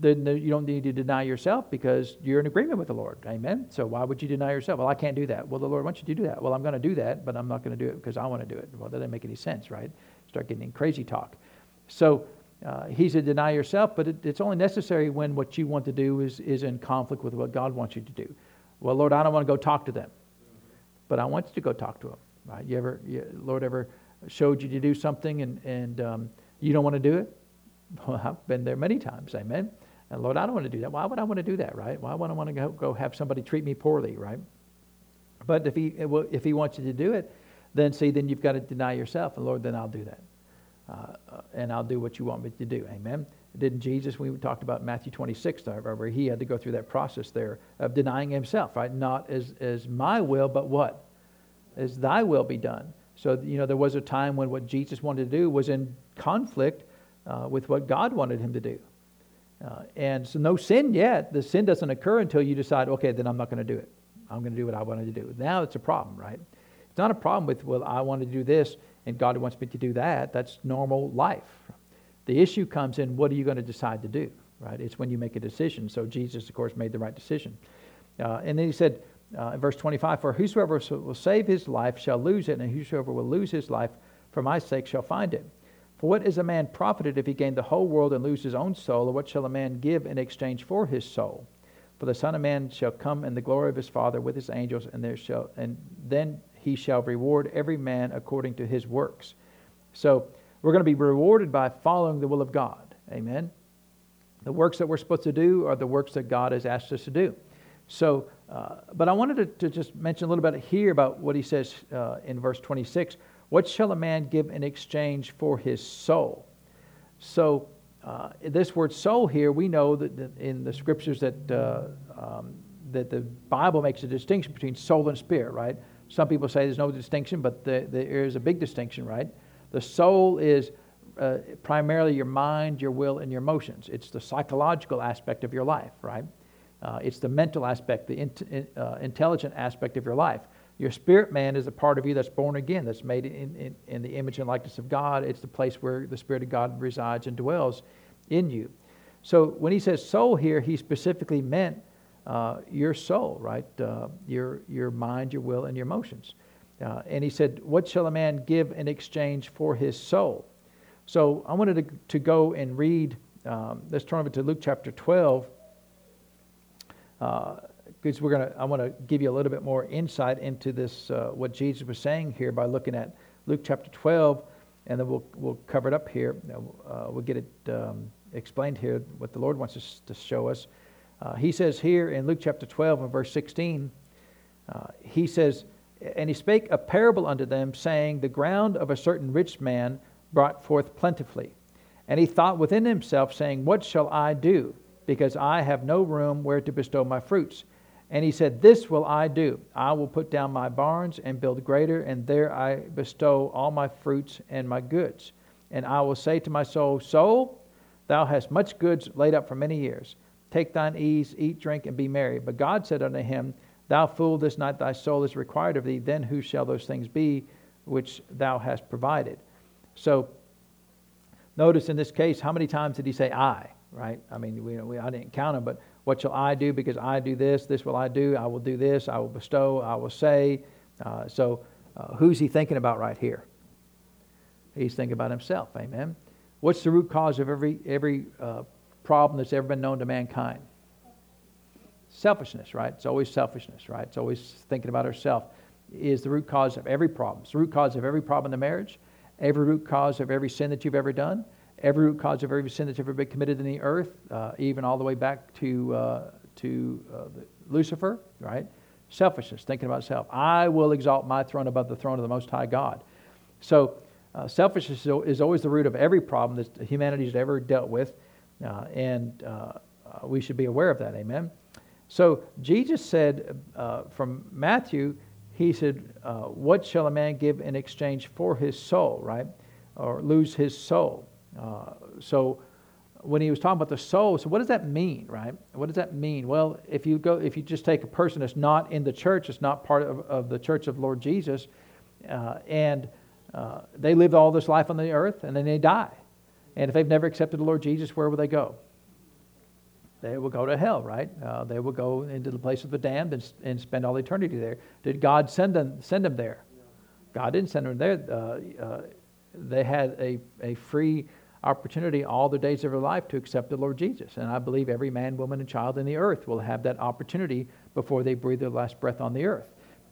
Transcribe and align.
then 0.00 0.26
you 0.26 0.50
don't 0.50 0.64
need 0.64 0.82
to 0.82 0.92
deny 0.92 1.22
yourself 1.22 1.70
because 1.70 2.16
you're 2.20 2.40
in 2.40 2.46
agreement 2.46 2.78
with 2.78 2.88
the 2.88 2.94
Lord. 2.94 3.18
Amen. 3.26 3.66
So 3.68 3.86
why 3.86 4.02
would 4.02 4.20
you 4.20 4.26
deny 4.26 4.50
yourself? 4.50 4.78
Well, 4.78 4.88
I 4.88 4.94
can't 4.94 5.14
do 5.14 5.26
that. 5.26 5.46
Well, 5.46 5.60
the 5.60 5.68
Lord 5.68 5.84
wants 5.84 6.00
you 6.00 6.06
to 6.06 6.14
do 6.14 6.24
that. 6.24 6.42
Well, 6.42 6.54
I'm 6.54 6.62
going 6.62 6.72
to 6.74 6.80
do 6.80 6.94
that, 6.96 7.24
but 7.24 7.36
I'm 7.36 7.46
not 7.46 7.62
going 7.62 7.78
to 7.78 7.84
do 7.84 7.88
it 7.88 7.96
because 7.96 8.16
I 8.16 8.26
want 8.26 8.46
to 8.46 8.54
do 8.54 8.58
it. 8.58 8.68
Well, 8.76 8.88
that 8.88 8.96
doesn't 8.96 9.10
make 9.10 9.24
any 9.24 9.36
sense, 9.36 9.70
right? 9.70 9.90
Start 10.28 10.48
getting 10.48 10.72
crazy 10.72 11.04
talk. 11.04 11.36
So 11.92 12.24
uh, 12.64 12.86
he 12.86 13.08
said, 13.08 13.26
deny 13.26 13.50
yourself, 13.50 13.94
but 13.94 14.08
it, 14.08 14.24
it's 14.24 14.40
only 14.40 14.56
necessary 14.56 15.10
when 15.10 15.34
what 15.34 15.58
you 15.58 15.66
want 15.66 15.84
to 15.84 15.92
do 15.92 16.20
is, 16.20 16.40
is 16.40 16.62
in 16.62 16.78
conflict 16.78 17.22
with 17.22 17.34
what 17.34 17.52
God 17.52 17.74
wants 17.74 17.94
you 17.94 18.02
to 18.02 18.12
do. 18.12 18.34
Well, 18.80 18.94
Lord, 18.94 19.12
I 19.12 19.22
don't 19.22 19.32
want 19.32 19.46
to 19.46 19.52
go 19.52 19.58
talk 19.58 19.84
to 19.86 19.92
them, 19.92 20.10
but 21.08 21.18
I 21.18 21.26
want 21.26 21.48
you 21.48 21.54
to 21.54 21.60
go 21.60 21.72
talk 21.72 22.00
to 22.00 22.08
them. 22.08 22.18
Right? 22.46 22.64
You 22.64 22.78
ever, 22.78 23.00
you, 23.06 23.26
Lord, 23.44 23.62
ever 23.62 23.88
showed 24.26 24.62
you 24.62 24.68
to 24.70 24.80
do 24.80 24.94
something 24.94 25.42
and, 25.42 25.62
and 25.64 26.00
um, 26.00 26.30
you 26.60 26.72
don't 26.72 26.82
want 26.82 26.94
to 26.94 27.00
do 27.00 27.18
it? 27.18 27.36
Well, 28.06 28.18
I've 28.24 28.46
been 28.48 28.64
there 28.64 28.74
many 28.74 28.98
times, 28.98 29.34
amen. 29.34 29.70
And 30.08 30.22
Lord, 30.22 30.38
I 30.38 30.46
don't 30.46 30.54
want 30.54 30.64
to 30.64 30.70
do 30.70 30.80
that. 30.80 30.90
Why 30.90 31.04
would 31.04 31.18
I 31.18 31.24
want 31.24 31.36
to 31.36 31.42
do 31.42 31.58
that, 31.58 31.76
right? 31.76 32.00
Why 32.00 32.14
would 32.14 32.30
I 32.30 32.32
want 32.32 32.48
to 32.48 32.54
go, 32.54 32.70
go 32.70 32.94
have 32.94 33.14
somebody 33.14 33.42
treat 33.42 33.64
me 33.64 33.74
poorly, 33.74 34.16
right? 34.16 34.38
But 35.46 35.66
if 35.66 35.74
he, 35.74 35.88
if 35.98 36.42
he 36.42 36.54
wants 36.54 36.78
you 36.78 36.84
to 36.84 36.94
do 36.94 37.12
it, 37.12 37.30
then 37.74 37.92
see, 37.92 38.10
then 38.10 38.30
you've 38.30 38.40
got 38.40 38.52
to 38.52 38.60
deny 38.60 38.94
yourself. 38.94 39.36
And 39.36 39.44
Lord, 39.44 39.62
then 39.62 39.74
I'll 39.74 39.88
do 39.88 40.04
that. 40.04 40.20
Uh, 40.88 41.14
and 41.54 41.72
I'll 41.72 41.84
do 41.84 42.00
what 42.00 42.18
you 42.18 42.24
want 42.24 42.42
me 42.42 42.50
to 42.50 42.64
do. 42.64 42.86
Amen. 42.92 43.26
Didn't 43.58 43.80
Jesus, 43.80 44.18
we 44.18 44.30
talked 44.38 44.62
about 44.62 44.82
Matthew 44.82 45.12
26, 45.12 45.68
I 45.68 45.76
remember, 45.76 46.08
he 46.08 46.26
had 46.26 46.38
to 46.38 46.44
go 46.44 46.56
through 46.56 46.72
that 46.72 46.88
process 46.88 47.30
there 47.30 47.58
of 47.78 47.94
denying 47.94 48.30
himself, 48.30 48.74
right? 48.74 48.92
Not 48.92 49.28
as, 49.28 49.54
as 49.60 49.86
my 49.86 50.20
will, 50.20 50.48
but 50.48 50.68
what? 50.68 51.04
As 51.76 51.98
thy 51.98 52.22
will 52.22 52.44
be 52.44 52.56
done. 52.56 52.92
So, 53.14 53.38
you 53.42 53.58
know, 53.58 53.66
there 53.66 53.76
was 53.76 53.94
a 53.94 54.00
time 54.00 54.36
when 54.36 54.50
what 54.50 54.66
Jesus 54.66 55.02
wanted 55.02 55.30
to 55.30 55.36
do 55.36 55.50
was 55.50 55.68
in 55.68 55.94
conflict 56.16 56.84
uh, 57.26 57.46
with 57.48 57.68
what 57.68 57.86
God 57.86 58.12
wanted 58.12 58.40
him 58.40 58.52
to 58.54 58.60
do. 58.60 58.78
Uh, 59.64 59.82
and 59.96 60.26
so, 60.26 60.38
no 60.38 60.56
sin 60.56 60.92
yet. 60.92 61.32
The 61.32 61.42
sin 61.42 61.64
doesn't 61.64 61.88
occur 61.88 62.20
until 62.20 62.42
you 62.42 62.54
decide, 62.54 62.88
okay, 62.88 63.12
then 63.12 63.26
I'm 63.26 63.36
not 63.36 63.48
going 63.48 63.64
to 63.64 63.72
do 63.72 63.78
it. 63.78 63.88
I'm 64.30 64.40
going 64.40 64.52
to 64.52 64.56
do 64.56 64.66
what 64.66 64.74
I 64.74 64.82
wanted 64.82 65.14
to 65.14 65.20
do. 65.20 65.34
Now 65.36 65.62
it's 65.62 65.76
a 65.76 65.78
problem, 65.78 66.16
right? 66.16 66.40
It's 66.88 66.98
not 66.98 67.10
a 67.10 67.14
problem 67.14 67.46
with, 67.46 67.64
well, 67.64 67.84
I 67.84 68.00
want 68.00 68.22
to 68.22 68.26
do 68.26 68.42
this 68.42 68.76
and 69.06 69.18
God 69.18 69.36
wants 69.36 69.60
me 69.60 69.66
to 69.68 69.78
do 69.78 69.92
that. 69.94 70.32
That's 70.32 70.58
normal 70.64 71.10
life. 71.10 71.42
The 72.26 72.38
issue 72.38 72.66
comes 72.66 72.98
in 72.98 73.16
what 73.16 73.30
are 73.30 73.34
you 73.34 73.44
going 73.44 73.56
to 73.56 73.62
decide 73.62 74.02
to 74.02 74.08
do, 74.08 74.30
right? 74.60 74.80
It's 74.80 74.98
when 74.98 75.10
you 75.10 75.18
make 75.18 75.36
a 75.36 75.40
decision. 75.40 75.88
So 75.88 76.06
Jesus, 76.06 76.48
of 76.48 76.54
course, 76.54 76.76
made 76.76 76.92
the 76.92 76.98
right 76.98 77.14
decision. 77.14 77.56
Uh, 78.20 78.40
and 78.44 78.58
then 78.58 78.66
he 78.66 78.72
said 78.72 79.02
uh, 79.36 79.52
in 79.54 79.60
verse 79.60 79.76
25, 79.76 80.20
For 80.20 80.32
whosoever 80.32 80.80
will 80.90 81.14
save 81.14 81.46
his 81.46 81.66
life 81.66 81.98
shall 81.98 82.18
lose 82.18 82.48
it, 82.48 82.60
and 82.60 82.70
whosoever 82.70 83.12
will 83.12 83.28
lose 83.28 83.50
his 83.50 83.70
life 83.70 83.90
for 84.30 84.42
my 84.42 84.58
sake 84.58 84.86
shall 84.86 85.02
find 85.02 85.34
it. 85.34 85.44
For 85.98 86.08
what 86.08 86.26
is 86.26 86.38
a 86.38 86.42
man 86.42 86.68
profited 86.72 87.18
if 87.18 87.26
he 87.26 87.34
gain 87.34 87.54
the 87.54 87.62
whole 87.62 87.86
world 87.86 88.12
and 88.12 88.24
lose 88.24 88.42
his 88.42 88.54
own 88.54 88.74
soul, 88.74 89.08
or 89.08 89.12
what 89.12 89.28
shall 89.28 89.44
a 89.44 89.48
man 89.48 89.80
give 89.80 90.06
in 90.06 90.18
exchange 90.18 90.64
for 90.64 90.86
his 90.86 91.04
soul? 91.04 91.46
For 91.98 92.06
the 92.06 92.14
Son 92.14 92.34
of 92.34 92.40
Man 92.40 92.68
shall 92.68 92.90
come 92.90 93.24
in 93.24 93.34
the 93.34 93.40
glory 93.40 93.70
of 93.70 93.76
his 93.76 93.88
Father 93.88 94.20
with 94.20 94.34
his 94.34 94.50
angels, 94.50 94.88
and 94.92 95.04
there 95.04 95.16
shall 95.16 95.50
and 95.56 95.76
then 96.08 96.40
he 96.62 96.76
shall 96.76 97.02
reward 97.02 97.50
every 97.52 97.76
man 97.76 98.12
according 98.12 98.54
to 98.54 98.66
his 98.66 98.86
works. 98.86 99.34
So 99.92 100.28
we're 100.62 100.72
going 100.72 100.80
to 100.80 100.84
be 100.84 100.94
rewarded 100.94 101.50
by 101.50 101.68
following 101.68 102.20
the 102.20 102.28
will 102.28 102.40
of 102.40 102.52
God. 102.52 102.94
Amen. 103.10 103.50
The 104.44 104.52
works 104.52 104.78
that 104.78 104.86
we're 104.86 104.96
supposed 104.96 105.24
to 105.24 105.32
do 105.32 105.66
are 105.66 105.76
the 105.76 105.86
works 105.86 106.12
that 106.14 106.24
God 106.24 106.52
has 106.52 106.66
asked 106.66 106.92
us 106.92 107.04
to 107.04 107.10
do. 107.10 107.34
So, 107.88 108.28
uh, 108.48 108.76
but 108.94 109.08
I 109.08 109.12
wanted 109.12 109.36
to, 109.36 109.46
to, 109.46 109.70
just 109.70 109.94
mention 109.96 110.26
a 110.26 110.28
little 110.28 110.42
bit 110.42 110.62
here 110.62 110.92
about 110.92 111.18
what 111.18 111.36
he 111.36 111.42
says 111.42 111.74
uh, 111.92 112.16
in 112.24 112.40
verse 112.40 112.60
26. 112.60 113.16
What 113.48 113.68
shall 113.68 113.92
a 113.92 113.96
man 113.96 114.28
give 114.28 114.50
in 114.50 114.62
exchange 114.62 115.32
for 115.32 115.58
his 115.58 115.84
soul? 115.84 116.46
So, 117.18 117.68
uh, 118.04 118.30
this 118.42 118.74
word 118.74 118.92
soul 118.92 119.26
here, 119.26 119.52
we 119.52 119.68
know 119.68 119.94
that, 119.96 120.36
in 120.38 120.64
the 120.64 120.72
scriptures 120.72 121.20
that, 121.20 121.50
uh, 121.50 121.88
um, 122.18 122.54
that 122.90 123.10
the 123.10 123.20
Bible 123.20 123.82
makes 123.82 124.02
a 124.02 124.06
distinction 124.06 124.52
between 124.52 124.74
soul 124.74 125.08
and 125.08 125.16
spirit, 125.16 125.52
right? 125.52 125.76
Some 126.12 126.28
people 126.28 126.46
say 126.46 126.66
there's 126.66 126.76
no 126.76 126.90
distinction, 126.90 127.40
but 127.40 127.64
the, 127.64 127.86
there 127.88 128.24
is 128.24 128.36
a 128.36 128.40
big 128.40 128.60
distinction, 128.60 129.06
right? 129.06 129.28
The 129.70 129.80
soul 129.80 130.38
is 130.38 130.70
uh, 131.18 131.38
primarily 131.62 132.12
your 132.12 132.26
mind, 132.26 132.82
your 132.82 132.90
will, 132.90 133.20
and 133.20 133.32
your 133.32 133.38
emotions. 133.38 133.88
It's 133.90 134.10
the 134.10 134.20
psychological 134.20 135.00
aspect 135.00 135.42
of 135.42 135.54
your 135.54 135.64
life, 135.64 135.92
right? 136.02 136.24
Uh, 136.82 136.98
it's 137.02 137.18
the 137.18 137.30
mental 137.30 137.64
aspect, 137.64 138.08
the 138.08 138.66
uh, 138.76 138.96
intelligent 139.00 139.54
aspect 139.56 139.96
of 139.96 140.04
your 140.04 140.14
life. 140.14 140.42
Your 140.76 140.90
spirit 140.90 141.32
man 141.32 141.56
is 141.56 141.66
a 141.66 141.72
part 141.72 141.96
of 141.98 142.04
you 142.04 142.12
that's 142.12 142.28
born 142.28 142.56
again, 142.56 142.84
that's 142.84 143.04
made 143.04 143.24
in, 143.24 143.74
in, 143.86 144.02
the 144.02 144.14
image 144.14 144.38
and 144.38 144.46
likeness 144.46 144.76
of 144.78 144.90
God. 144.90 145.24
It's 145.24 145.40
the 145.40 145.46
place 145.46 145.76
where 145.76 146.06
the 146.06 146.16
Spirit 146.16 146.42
of 146.42 146.50
God 146.50 146.78
resides 146.78 147.26
and 147.26 147.36
dwells 147.36 147.82
in 148.28 148.50
you. 148.50 148.70
So 149.22 149.46
when 149.46 149.72
he 149.72 149.78
says 149.78 150.06
soul 150.06 150.36
here, 150.36 150.60
he 150.60 150.76
specifically 150.76 151.40
meant 151.40 151.78
uh, 152.26 152.58
your 152.70 152.94
soul, 152.94 153.36
right? 153.40 153.66
Uh, 153.80 154.08
your, 154.26 154.62
your 154.68 154.90
mind, 154.90 155.32
your 155.32 155.42
will, 155.42 155.64
and 155.66 155.76
your 155.76 155.84
emotions. 155.84 156.34
Uh, 156.80 157.02
and 157.06 157.22
he 157.22 157.30
said, 157.30 157.60
What 157.62 157.86
shall 157.86 158.06
a 158.06 158.10
man 158.10 158.44
give 158.46 158.72
in 158.72 158.88
exchange 158.88 159.50
for 159.54 159.74
his 159.74 159.98
soul? 159.98 160.46
So 161.06 161.44
I 161.46 161.54
wanted 161.54 161.74
to, 161.76 161.94
to 162.08 162.18
go 162.18 162.54
and 162.54 162.76
read, 162.76 163.16
um, 163.44 163.82
let's 163.90 164.04
turn 164.04 164.20
over 164.20 164.30
to 164.30 164.42
Luke 164.42 164.58
chapter 164.60 164.92
12 164.92 165.46
because 167.18 168.18
uh, 168.18 168.20
we're 168.20 168.36
to, 168.36 168.52
I 168.58 168.64
want 168.64 168.82
to 168.82 168.90
give 169.06 169.22
you 169.22 169.30
a 169.30 169.34
little 169.34 169.50
bit 169.50 169.62
more 169.62 169.84
insight 169.84 170.38
into 170.38 170.72
this, 170.72 171.10
uh, 171.10 171.30
what 171.32 171.52
Jesus 171.52 171.86
was 171.86 171.98
saying 171.98 172.32
here 172.32 172.50
by 172.50 172.66
looking 172.66 172.94
at 172.94 173.14
Luke 173.46 173.60
chapter 173.62 173.90
12, 173.90 174.42
and 174.86 174.98
then 174.98 175.06
we'll, 175.06 175.24
we'll 175.36 175.58
cover 175.66 175.86
it 175.86 175.94
up 175.94 176.08
here. 176.08 176.36
Uh, 176.52 177.06
we'll 177.08 177.22
get 177.22 177.36
it 177.36 177.50
um, 177.68 178.10
explained 178.32 178.78
here, 178.78 179.00
what 179.18 179.32
the 179.32 179.38
Lord 179.38 179.56
wants 179.56 179.76
us 179.76 180.02
to 180.06 180.14
show 180.14 180.48
us. 180.48 180.66
Uh, 181.22 181.34
he 181.34 181.52
says 181.52 181.78
here 181.78 182.10
in 182.10 182.26
Luke 182.26 182.40
chapter 182.40 182.66
12 182.66 183.02
and 183.02 183.12
verse 183.12 183.32
16, 183.32 183.90
uh, 184.68 184.86
he 185.00 185.26
says, 185.26 185.64
And 186.16 186.28
he 186.28 186.34
spake 186.34 186.66
a 186.70 186.76
parable 186.76 187.26
unto 187.26 187.46
them, 187.46 187.72
saying, 187.72 188.20
The 188.20 188.28
ground 188.28 188.76
of 188.76 188.90
a 188.90 188.96
certain 188.96 189.32
rich 189.32 189.60
man 189.60 190.00
brought 190.32 190.62
forth 190.62 190.96
plentifully. 190.96 191.54
And 192.08 192.20
he 192.20 192.26
thought 192.26 192.58
within 192.58 192.84
himself, 192.84 193.32
saying, 193.32 193.64
What 193.64 193.82
shall 193.84 194.08
I 194.10 194.34
do? 194.34 194.74
because 195.06 195.36
I 195.36 195.62
have 195.62 195.84
no 195.84 196.02
room 196.02 196.42
where 196.42 196.60
to 196.60 196.72
bestow 196.72 197.04
my 197.04 197.20
fruits. 197.20 197.64
And 198.10 198.24
he 198.24 198.30
said, 198.30 198.60
This 198.60 198.90
will 198.90 199.04
I 199.04 199.28
do. 199.28 199.60
I 199.74 199.92
will 199.92 200.06
put 200.06 200.30
down 200.30 200.52
my 200.52 200.68
barns 200.68 201.18
and 201.18 201.40
build 201.40 201.64
greater, 201.64 202.02
and 202.02 202.26
there 202.26 202.52
I 202.52 202.76
bestow 202.76 203.50
all 203.54 203.70
my 203.70 203.88
fruits 203.88 204.40
and 204.50 204.68
my 204.68 204.80
goods. 204.80 205.32
And 205.70 205.86
I 205.86 206.00
will 206.02 206.14
say 206.14 206.38
to 206.40 206.50
my 206.50 206.62
soul, 206.62 207.00
Soul, 207.00 207.60
thou 208.06 208.26
hast 208.26 208.50
much 208.50 208.78
goods 208.78 209.08
laid 209.14 209.34
up 209.34 209.48
for 209.48 209.54
many 209.54 209.78
years. 209.78 210.16
Take 210.52 210.72
thine 210.72 210.96
ease, 210.96 211.34
eat, 211.38 211.58
drink, 211.58 211.86
and 211.86 211.96
be 211.96 212.06
merry. 212.06 212.38
But 212.38 212.56
God 212.56 212.86
said 212.86 213.02
unto 213.02 213.20
him, 213.20 213.54
Thou 213.88 214.06
fool, 214.06 214.38
this 214.38 214.58
night 214.58 214.78
thy 214.78 214.92
soul 214.92 215.24
is 215.24 215.34
required 215.34 215.76
of 215.76 215.84
thee. 215.84 215.98
Then 215.98 216.22
who 216.22 216.40
shall 216.40 216.64
those 216.64 216.86
things 216.86 217.08
be 217.08 217.44
which 217.84 218.22
thou 218.30 218.58
hast 218.58 218.88
provided? 218.88 219.38
So, 219.94 220.28
notice 221.56 221.88
in 221.88 221.96
this 221.96 222.10
case, 222.10 222.38
how 222.38 222.52
many 222.52 222.66
times 222.66 222.96
did 222.96 223.06
he 223.06 223.12
say 223.12 223.32
I? 223.32 223.70
right? 223.92 224.18
I 224.30 224.38
mean, 224.38 224.64
we, 224.64 224.76
we, 224.78 224.98
I 224.98 225.10
didn't 225.10 225.32
count 225.32 225.54
them, 225.54 225.64
but 225.64 225.80
what 226.04 226.20
shall 226.20 226.32
I 226.32 226.54
do 226.54 226.72
because 226.72 226.96
I 226.96 227.20
do 227.20 227.36
this? 227.36 227.66
This 227.66 227.84
will 227.84 227.94
I 227.94 228.08
do. 228.08 228.34
I 228.36 228.46
will 228.46 228.58
do 228.58 228.76
this. 228.76 229.08
I 229.08 229.18
will 229.18 229.28
bestow. 229.28 229.80
I 229.80 229.94
will 229.94 230.10
say. 230.10 230.64
Uh, 231.04 231.28
so, 231.28 231.60
uh, 231.96 232.14
who's 232.14 232.38
he 232.38 232.48
thinking 232.48 232.78
about 232.78 232.98
right 232.98 233.18
here? 233.18 233.44
He's 234.74 234.94
thinking 234.94 235.12
about 235.12 235.30
himself. 235.30 235.68
Amen. 235.76 236.16
What's 236.60 236.82
the 236.82 236.90
root 236.90 237.10
cause 237.10 237.38
of 237.38 237.48
every 237.48 237.78
every 237.86 238.26
uh, 238.40 238.62
problem 239.04 239.38
that's 239.38 239.52
ever 239.52 239.66
been 239.66 239.80
known 239.80 239.98
to 239.98 240.06
mankind? 240.06 240.60
Selfishness, 242.08 242.74
right? 242.74 242.92
It's 242.92 243.06
always 243.06 243.30
selfishness, 243.30 243.88
right? 243.88 244.04
It's 244.04 244.18
always 244.18 244.54
thinking 244.68 244.88
about 244.88 245.06
ourselves. 245.06 245.46
Is 245.92 246.22
the 246.22 246.30
root 246.30 246.46
cause 246.46 246.76
of 246.76 246.86
every 246.86 247.08
problem. 247.08 247.42
It's 247.42 247.52
the 247.52 247.58
root 247.58 247.72
cause 247.72 247.96
of 247.96 248.04
every 248.04 248.22
problem 248.22 248.52
in 248.52 248.58
the 248.58 248.64
marriage, 248.64 248.98
every 249.38 249.64
root 249.66 249.86
cause 249.86 250.20
of 250.20 250.30
every 250.30 250.48
sin 250.48 250.70
that 250.70 250.84
you've 250.84 250.94
ever 250.94 251.12
done, 251.12 251.44
every 251.82 252.06
root 252.06 252.18
cause 252.18 252.42
of 252.42 252.52
every 252.52 252.70
sin 252.70 252.86
that's 252.86 252.98
ever 252.98 253.12
been 253.12 253.26
committed 253.26 253.58
in 253.58 253.66
the 253.66 253.80
earth, 253.80 254.10
uh, 254.30 254.52
even 254.58 254.84
all 254.84 254.96
the 254.96 255.04
way 255.04 255.14
back 255.14 255.52
to, 255.54 255.94
uh, 255.94 256.30
to 256.56 257.04
uh, 257.12 257.24
Lucifer, 257.68 258.20
right? 258.40 258.66
Selfishness, 259.10 259.64
thinking 259.64 259.86
about 259.86 260.04
self. 260.04 260.26
I 260.30 260.68
will 260.68 260.92
exalt 260.92 261.26
my 261.26 261.42
throne 261.42 261.66
above 261.66 261.88
the 261.88 261.96
throne 261.96 262.18
of 262.18 262.22
the 262.22 262.28
Most 262.28 262.48
High 262.48 262.66
God. 262.66 263.02
So, 263.60 263.96
uh, 264.34 264.48
selfishness 264.48 265.06
is 265.06 265.40
always 265.42 265.60
the 265.60 265.68
root 265.68 265.84
of 265.84 265.94
every 265.94 266.20
problem 266.20 266.56
that 266.56 266.88
humanity 266.88 267.26
has 267.26 267.36
ever 267.36 267.60
dealt 267.60 267.90
with, 267.90 268.14
and 268.62 269.42
uh, 269.42 269.72
we 270.24 270.40
should 270.40 270.56
be 270.56 270.66
aware 270.66 270.90
of 270.90 270.98
that. 270.98 271.14
Amen. 271.14 271.50
So, 272.08 272.42
Jesus 272.60 273.04
said 273.04 273.58
from 274.10 274.44
Matthew, 274.52 275.16
he 275.54 275.72
said, 275.72 276.12
What 276.22 276.84
shall 276.84 277.06
a 277.06 277.10
man 277.10 277.38
give 277.38 277.60
in 277.60 277.74
exchange 277.76 278.28
for 278.34 278.56
his 278.56 278.78
soul, 278.78 279.20
right? 279.22 279.46
Or 279.96 280.22
lose 280.22 280.54
his 280.54 280.76
soul. 280.76 281.28
Uh, 281.58 281.92
so 282.18 282.62
when 283.20 283.40
he 283.40 283.50
was 283.50 283.58
talking 283.58 283.78
about 283.78 283.88
the 283.88 283.98
soul, 283.98 284.38
so 284.38 284.48
what 284.48 284.58
does 284.58 284.68
that 284.68 284.88
mean, 284.88 285.26
right? 285.28 285.54
What 285.72 285.86
does 285.86 285.94
that 285.96 286.14
mean? 286.14 286.48
Well, 286.48 286.80
if 286.88 287.06
you 287.06 287.18
go, 287.18 287.36
if 287.36 287.56
you 287.56 287.62
just 287.62 287.84
take 287.84 288.02
a 288.02 288.06
person 288.06 288.40
that's 288.40 288.56
not 288.56 288.90
in 288.90 289.04
the 289.04 289.12
church, 289.12 289.48
it's 289.48 289.60
not 289.60 289.84
part 289.84 290.02
of, 290.02 290.20
of 290.20 290.48
the 290.48 290.58
church 290.58 290.86
of 290.88 290.98
Lord 290.98 291.20
Jesus, 291.20 291.68
uh, 292.28 292.56
and 292.66 293.08
uh, 293.54 293.82
they 293.96 294.14
live 294.14 294.34
all 294.34 294.50
this 294.50 294.68
life 294.68 294.90
on 294.90 294.96
the 294.96 295.12
earth, 295.12 295.44
and 295.44 295.54
then 295.54 295.64
they 295.64 295.78
die. 295.78 296.10
And 296.76 296.88
if 296.88 296.94
they've 296.94 297.06
never 297.06 297.26
accepted 297.26 297.58
the 297.60 297.64
Lord 297.64 297.82
Jesus, 297.82 298.16
where 298.16 298.30
will 298.30 298.36
they 298.36 298.48
go? 298.48 298.76
They 300.22 300.38
will 300.38 300.50
go 300.50 300.64
to 300.64 300.76
hell, 300.76 301.02
right? 301.02 301.28
Uh, 301.44 301.64
they 301.64 301.80
will 301.80 301.92
go 301.92 302.22
into 302.22 302.50
the 302.50 302.58
place 302.58 302.84
of 302.84 302.90
the 302.90 302.98
damned 302.98 303.32
and, 303.32 303.52
and 303.64 303.80
spend 303.80 304.06
all 304.06 304.16
eternity 304.16 304.56
there. 304.56 304.78
Did 305.02 305.20
God 305.20 305.50
send 305.50 305.74
them, 305.74 306.00
send 306.00 306.24
them 306.24 306.36
there? 306.36 306.64
God 307.32 307.52
didn't 307.52 307.70
send 307.70 307.86
them 307.86 307.98
there. 307.98 308.24
Uh, 308.30 308.82
uh, 308.82 309.02
they 309.54 309.82
had 309.82 310.16
a, 310.18 310.38
a 310.62 310.74
free 310.74 311.26
opportunity 311.64 312.24
all 312.24 312.48
the 312.48 312.58
days 312.58 312.84
of 312.84 312.92
their 312.92 313.00
life 313.00 313.28
to 313.28 313.36
accept 313.36 313.70
the 313.70 313.76
Lord 313.76 313.96
Jesus. 313.96 314.36
And 314.36 314.46
I 314.46 314.58
believe 314.58 314.88
every 314.88 315.10
man, 315.10 315.36
woman, 315.36 315.60
and 315.60 315.68
child 315.68 315.98
in 315.98 316.06
the 316.06 316.16
earth 316.16 316.46
will 316.46 316.58
have 316.58 316.82
that 316.84 316.98
opportunity 316.98 317.68
before 317.94 318.22
they 318.22 318.34
breathe 318.34 318.60
their 318.60 318.70
last 318.70 318.98
breath 319.00 319.20
on 319.20 319.32
the 319.32 319.44
earth. 319.44 319.66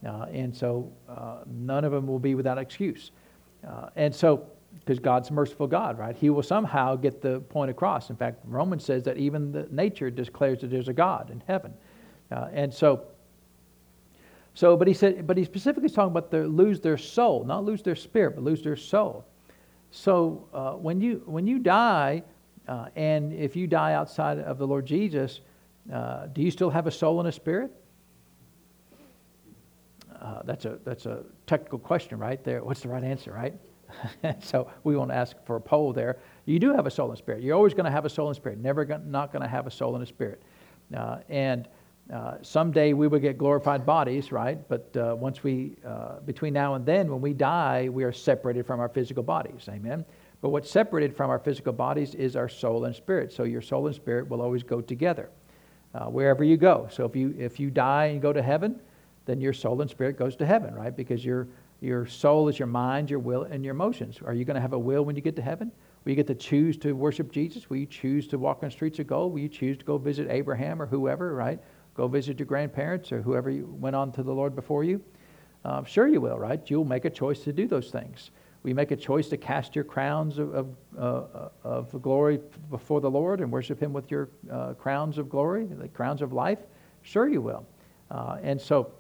Uh, 0.07 0.27
and 0.33 0.55
so 0.55 0.93
uh, 1.09 1.39
none 1.47 1.85
of 1.85 1.93
them 1.93 2.07
will 2.07 2.19
be 2.19 2.35
without 2.35 2.59
excuse. 2.59 3.11
Uh, 3.67 3.89
and 3.97 4.15
so, 4.15 4.47
because 4.79 4.99
God's 4.99 5.31
merciful 5.31 5.67
God, 5.67 5.99
right? 5.99 6.17
He 6.17 6.31
will 6.31 6.43
somehow 6.43 6.97
get 6.97 7.21
the 7.21 7.41
point 7.41 7.71
across. 7.71 8.11
In 8.11 8.17
fact, 8.17 8.41
Romans 8.45 8.85
says 8.85 9.03
that 9.05 9.17
even 9.17 9.53
the 9.53 9.69
nature 9.71 10.11
declares 10.11 10.61
that 10.61 10.71
there's 10.71 10.89
a 10.89 10.93
God 10.93 11.31
in 11.31 11.43
heaven. 11.47 11.75
Uh, 12.31 12.49
and 12.53 12.73
so, 12.73 13.03
so, 14.55 14.77
but 14.77 14.89
he 14.89 14.95
said, 14.95 15.27
but 15.27 15.37
he 15.37 15.45
specifically 15.45 15.87
is 15.87 15.93
talking 15.93 16.11
about 16.11 16.31
the 16.31 16.47
lose 16.47 16.81
their 16.81 16.99
soul, 16.99 17.45
not 17.45 17.65
lose 17.65 17.83
their 17.83 17.97
spirit, 17.97 18.35
but 18.35 18.45
lose 18.45 18.63
their 18.63 18.77
soul. 18.77 19.25
So 19.91 20.49
uh, 20.53 20.73
when 20.73 21.01
you 21.01 21.23
when 21.27 21.47
you 21.47 21.59
die, 21.59 22.23
uh, 22.69 22.87
and 22.95 23.33
if 23.33 23.57
you 23.57 23.67
die 23.67 23.95
outside 23.95 24.39
of 24.39 24.59
the 24.59 24.67
Lord 24.67 24.87
Jesus, 24.87 25.41
uh, 25.93 26.27
do 26.27 26.43
you 26.43 26.51
still 26.51 26.71
have 26.71 26.87
a 26.87 26.91
soul 26.91 27.19
and 27.21 27.29
a 27.29 27.33
spirit? 27.33 27.73
Uh, 30.21 30.43
that's 30.45 30.65
a 30.65 30.79
that's 30.85 31.07
a 31.07 31.25
technical 31.47 31.79
question, 31.79 32.19
right 32.19 32.43
there. 32.45 32.63
What's 32.63 32.81
the 32.81 32.89
right 32.89 33.03
answer, 33.03 33.33
right? 33.33 33.55
so 34.41 34.71
we 34.85 34.97
won't 34.97 35.11
ask 35.13 35.37
for 35.45 35.57
a 35.57 35.61
poll 35.61 35.93
there. 35.93 36.19
You 36.47 36.59
do 36.59 36.73
have 36.75 36.87
a 36.87 36.91
soul 36.91 37.11
and 37.11 37.19
spirit. 37.19 37.43
You're 37.43 37.57
always 37.57 37.75
going 37.75 37.85
to 37.85 37.91
have 37.91 38.05
a 38.05 38.11
soul 38.11 38.29
and 38.29 38.37
spirit. 38.37 38.59
Never 38.59 38.85
gonna, 38.85 39.05
not 39.07 39.33
going 39.33 39.43
to 39.43 39.49
have 39.49 39.67
a 39.67 39.71
soul 39.71 39.95
and 39.95 40.03
a 40.03 40.07
spirit. 40.07 40.43
Uh, 40.95 41.19
and 41.29 41.69
uh, 42.13 42.35
someday 42.43 42.93
we 42.93 43.07
will 43.07 43.21
get 43.21 43.39
glorified 43.39 43.87
bodies, 43.87 44.33
right? 44.33 44.69
But 44.69 44.97
uh, 44.97 45.15
once 45.17 45.45
we, 45.45 45.77
uh, 45.87 46.21
between 46.21 46.53
now 46.53 46.75
and 46.75 46.85
then, 46.85 47.11
when 47.11 47.21
we 47.21 47.33
die, 47.33 47.89
we 47.89 48.03
are 48.03 48.13
separated 48.13 48.67
from 48.67 48.81
our 48.81 48.89
physical 48.89 49.23
bodies. 49.23 49.69
Amen. 49.69 50.05
But 50.41 50.51
what's 50.51 50.71
separated 50.71 51.15
from 51.15 51.31
our 51.31 51.39
physical 51.39 51.73
bodies 51.73 52.15
is 52.15 52.35
our 52.35 52.49
soul 52.49 52.87
and 52.87 52.95
spirit. 52.95 53.33
So 53.33 53.45
your 53.45 53.63
soul 53.63 53.87
and 53.87 53.95
spirit 53.95 54.29
will 54.29 54.43
always 54.43 54.63
go 54.63 54.81
together 54.81 55.31
uh, 55.95 56.07
wherever 56.07 56.43
you 56.43 56.57
go. 56.57 56.89
So 56.91 57.05
if 57.05 57.15
you 57.15 57.35
if 57.39 57.61
you 57.61 57.71
die 57.71 58.07
and 58.07 58.23
go 58.23 58.33
to 58.33 58.43
heaven, 58.43 58.81
then 59.27 59.41
your 59.41 59.53
soul 59.53 59.81
and 59.81 59.91
spirit 59.91 60.19
goes 60.19 60.37
to 60.37 60.47
heaven, 60.47 60.75
right? 60.75 60.97
Because 60.97 61.25
your 61.25 61.47
your 61.81 62.07
soul 62.07 62.49
is 62.49 62.59
your 62.59 62.69
mind, 62.69 63.11
your 63.11 63.19
will, 63.19 63.43
and 63.43 63.65
your 63.65 63.73
emotions. 63.73 64.19
Are 64.25 64.35
you 64.35 64.45
going 64.45 64.57
to 64.57 64.61
have 64.61 64.75
a 64.75 64.79
will 64.79 65.05
when 65.05 65.17
you 65.17 65.23
get 65.23 65.37
to 65.37 65.43
heaven? 65.43 65.73
Will 66.05 66.11
you 66.11 66.17
get 66.17 66.27
to 66.27 66.35
choose 66.35 66.77
to 66.79 66.93
worship 66.93 67.33
Jesus? 67.33 67.69
Will 67.71 67.79
you 67.79 67.87
choose 67.87 68.27
to 68.29 68.39
walk 68.39 68.63
on 68.63 68.71
streets 68.71 68.99
of 68.99 69.07
gold? 69.07 69.33
Will 69.33 69.41
you 69.41 69.49
choose 69.49 69.79
to 69.79 69.85
go 69.85 69.99
visit 69.99 70.29
Abraham 70.31 70.81
or 70.81 70.87
whoever, 70.87 71.35
right? 71.35 71.59
Go 71.95 72.09
visit 72.09 72.39
your 72.39 72.47
grandparents 72.47 73.13
or 73.13 73.23
whoever 73.23 73.51
you 73.51 73.67
went 73.79 73.97
on 73.97 74.13
to 74.13 74.23
the 74.23 74.33
Lord 74.33 74.55
before 74.55 74.85
you. 74.85 75.03
Uh, 75.65 75.85
sure, 75.85 76.09
you 76.09 76.21
will, 76.21 76.39
right? 76.39 76.61
You'll 76.71 76.85
make 76.85 77.05
a 77.05 77.11
choice 77.11 77.41
to 77.41 77.53
do 77.53 77.67
those 77.67 77.91
things. 77.91 78.31
We 78.63 78.75
make 78.75 78.91
a 78.91 78.97
choice 78.97 79.29
to 79.29 79.37
cast 79.37 79.75
your 79.75 79.85
crowns 79.85 80.39
of, 80.39 80.55
of, 80.55 80.77
uh, 80.99 81.49
of 81.65 82.03
glory 82.03 82.41
before 82.71 83.01
the 83.01 83.11
Lord 83.11 83.41
and 83.41 83.51
worship 83.51 83.83
Him 83.83 83.93
with 83.93 84.11
your 84.11 84.29
uh, 84.51 84.75
crowns 84.75 85.19
of 85.19 85.29
glory, 85.29 85.67
the 85.67 85.89
crowns 85.89 86.21
of 86.23 86.33
life? 86.33 86.59
Sure, 87.03 87.27
you 87.29 87.41
will. 87.41 87.67
Uh, 88.11 88.39
and 88.43 88.61
so, 88.61 88.93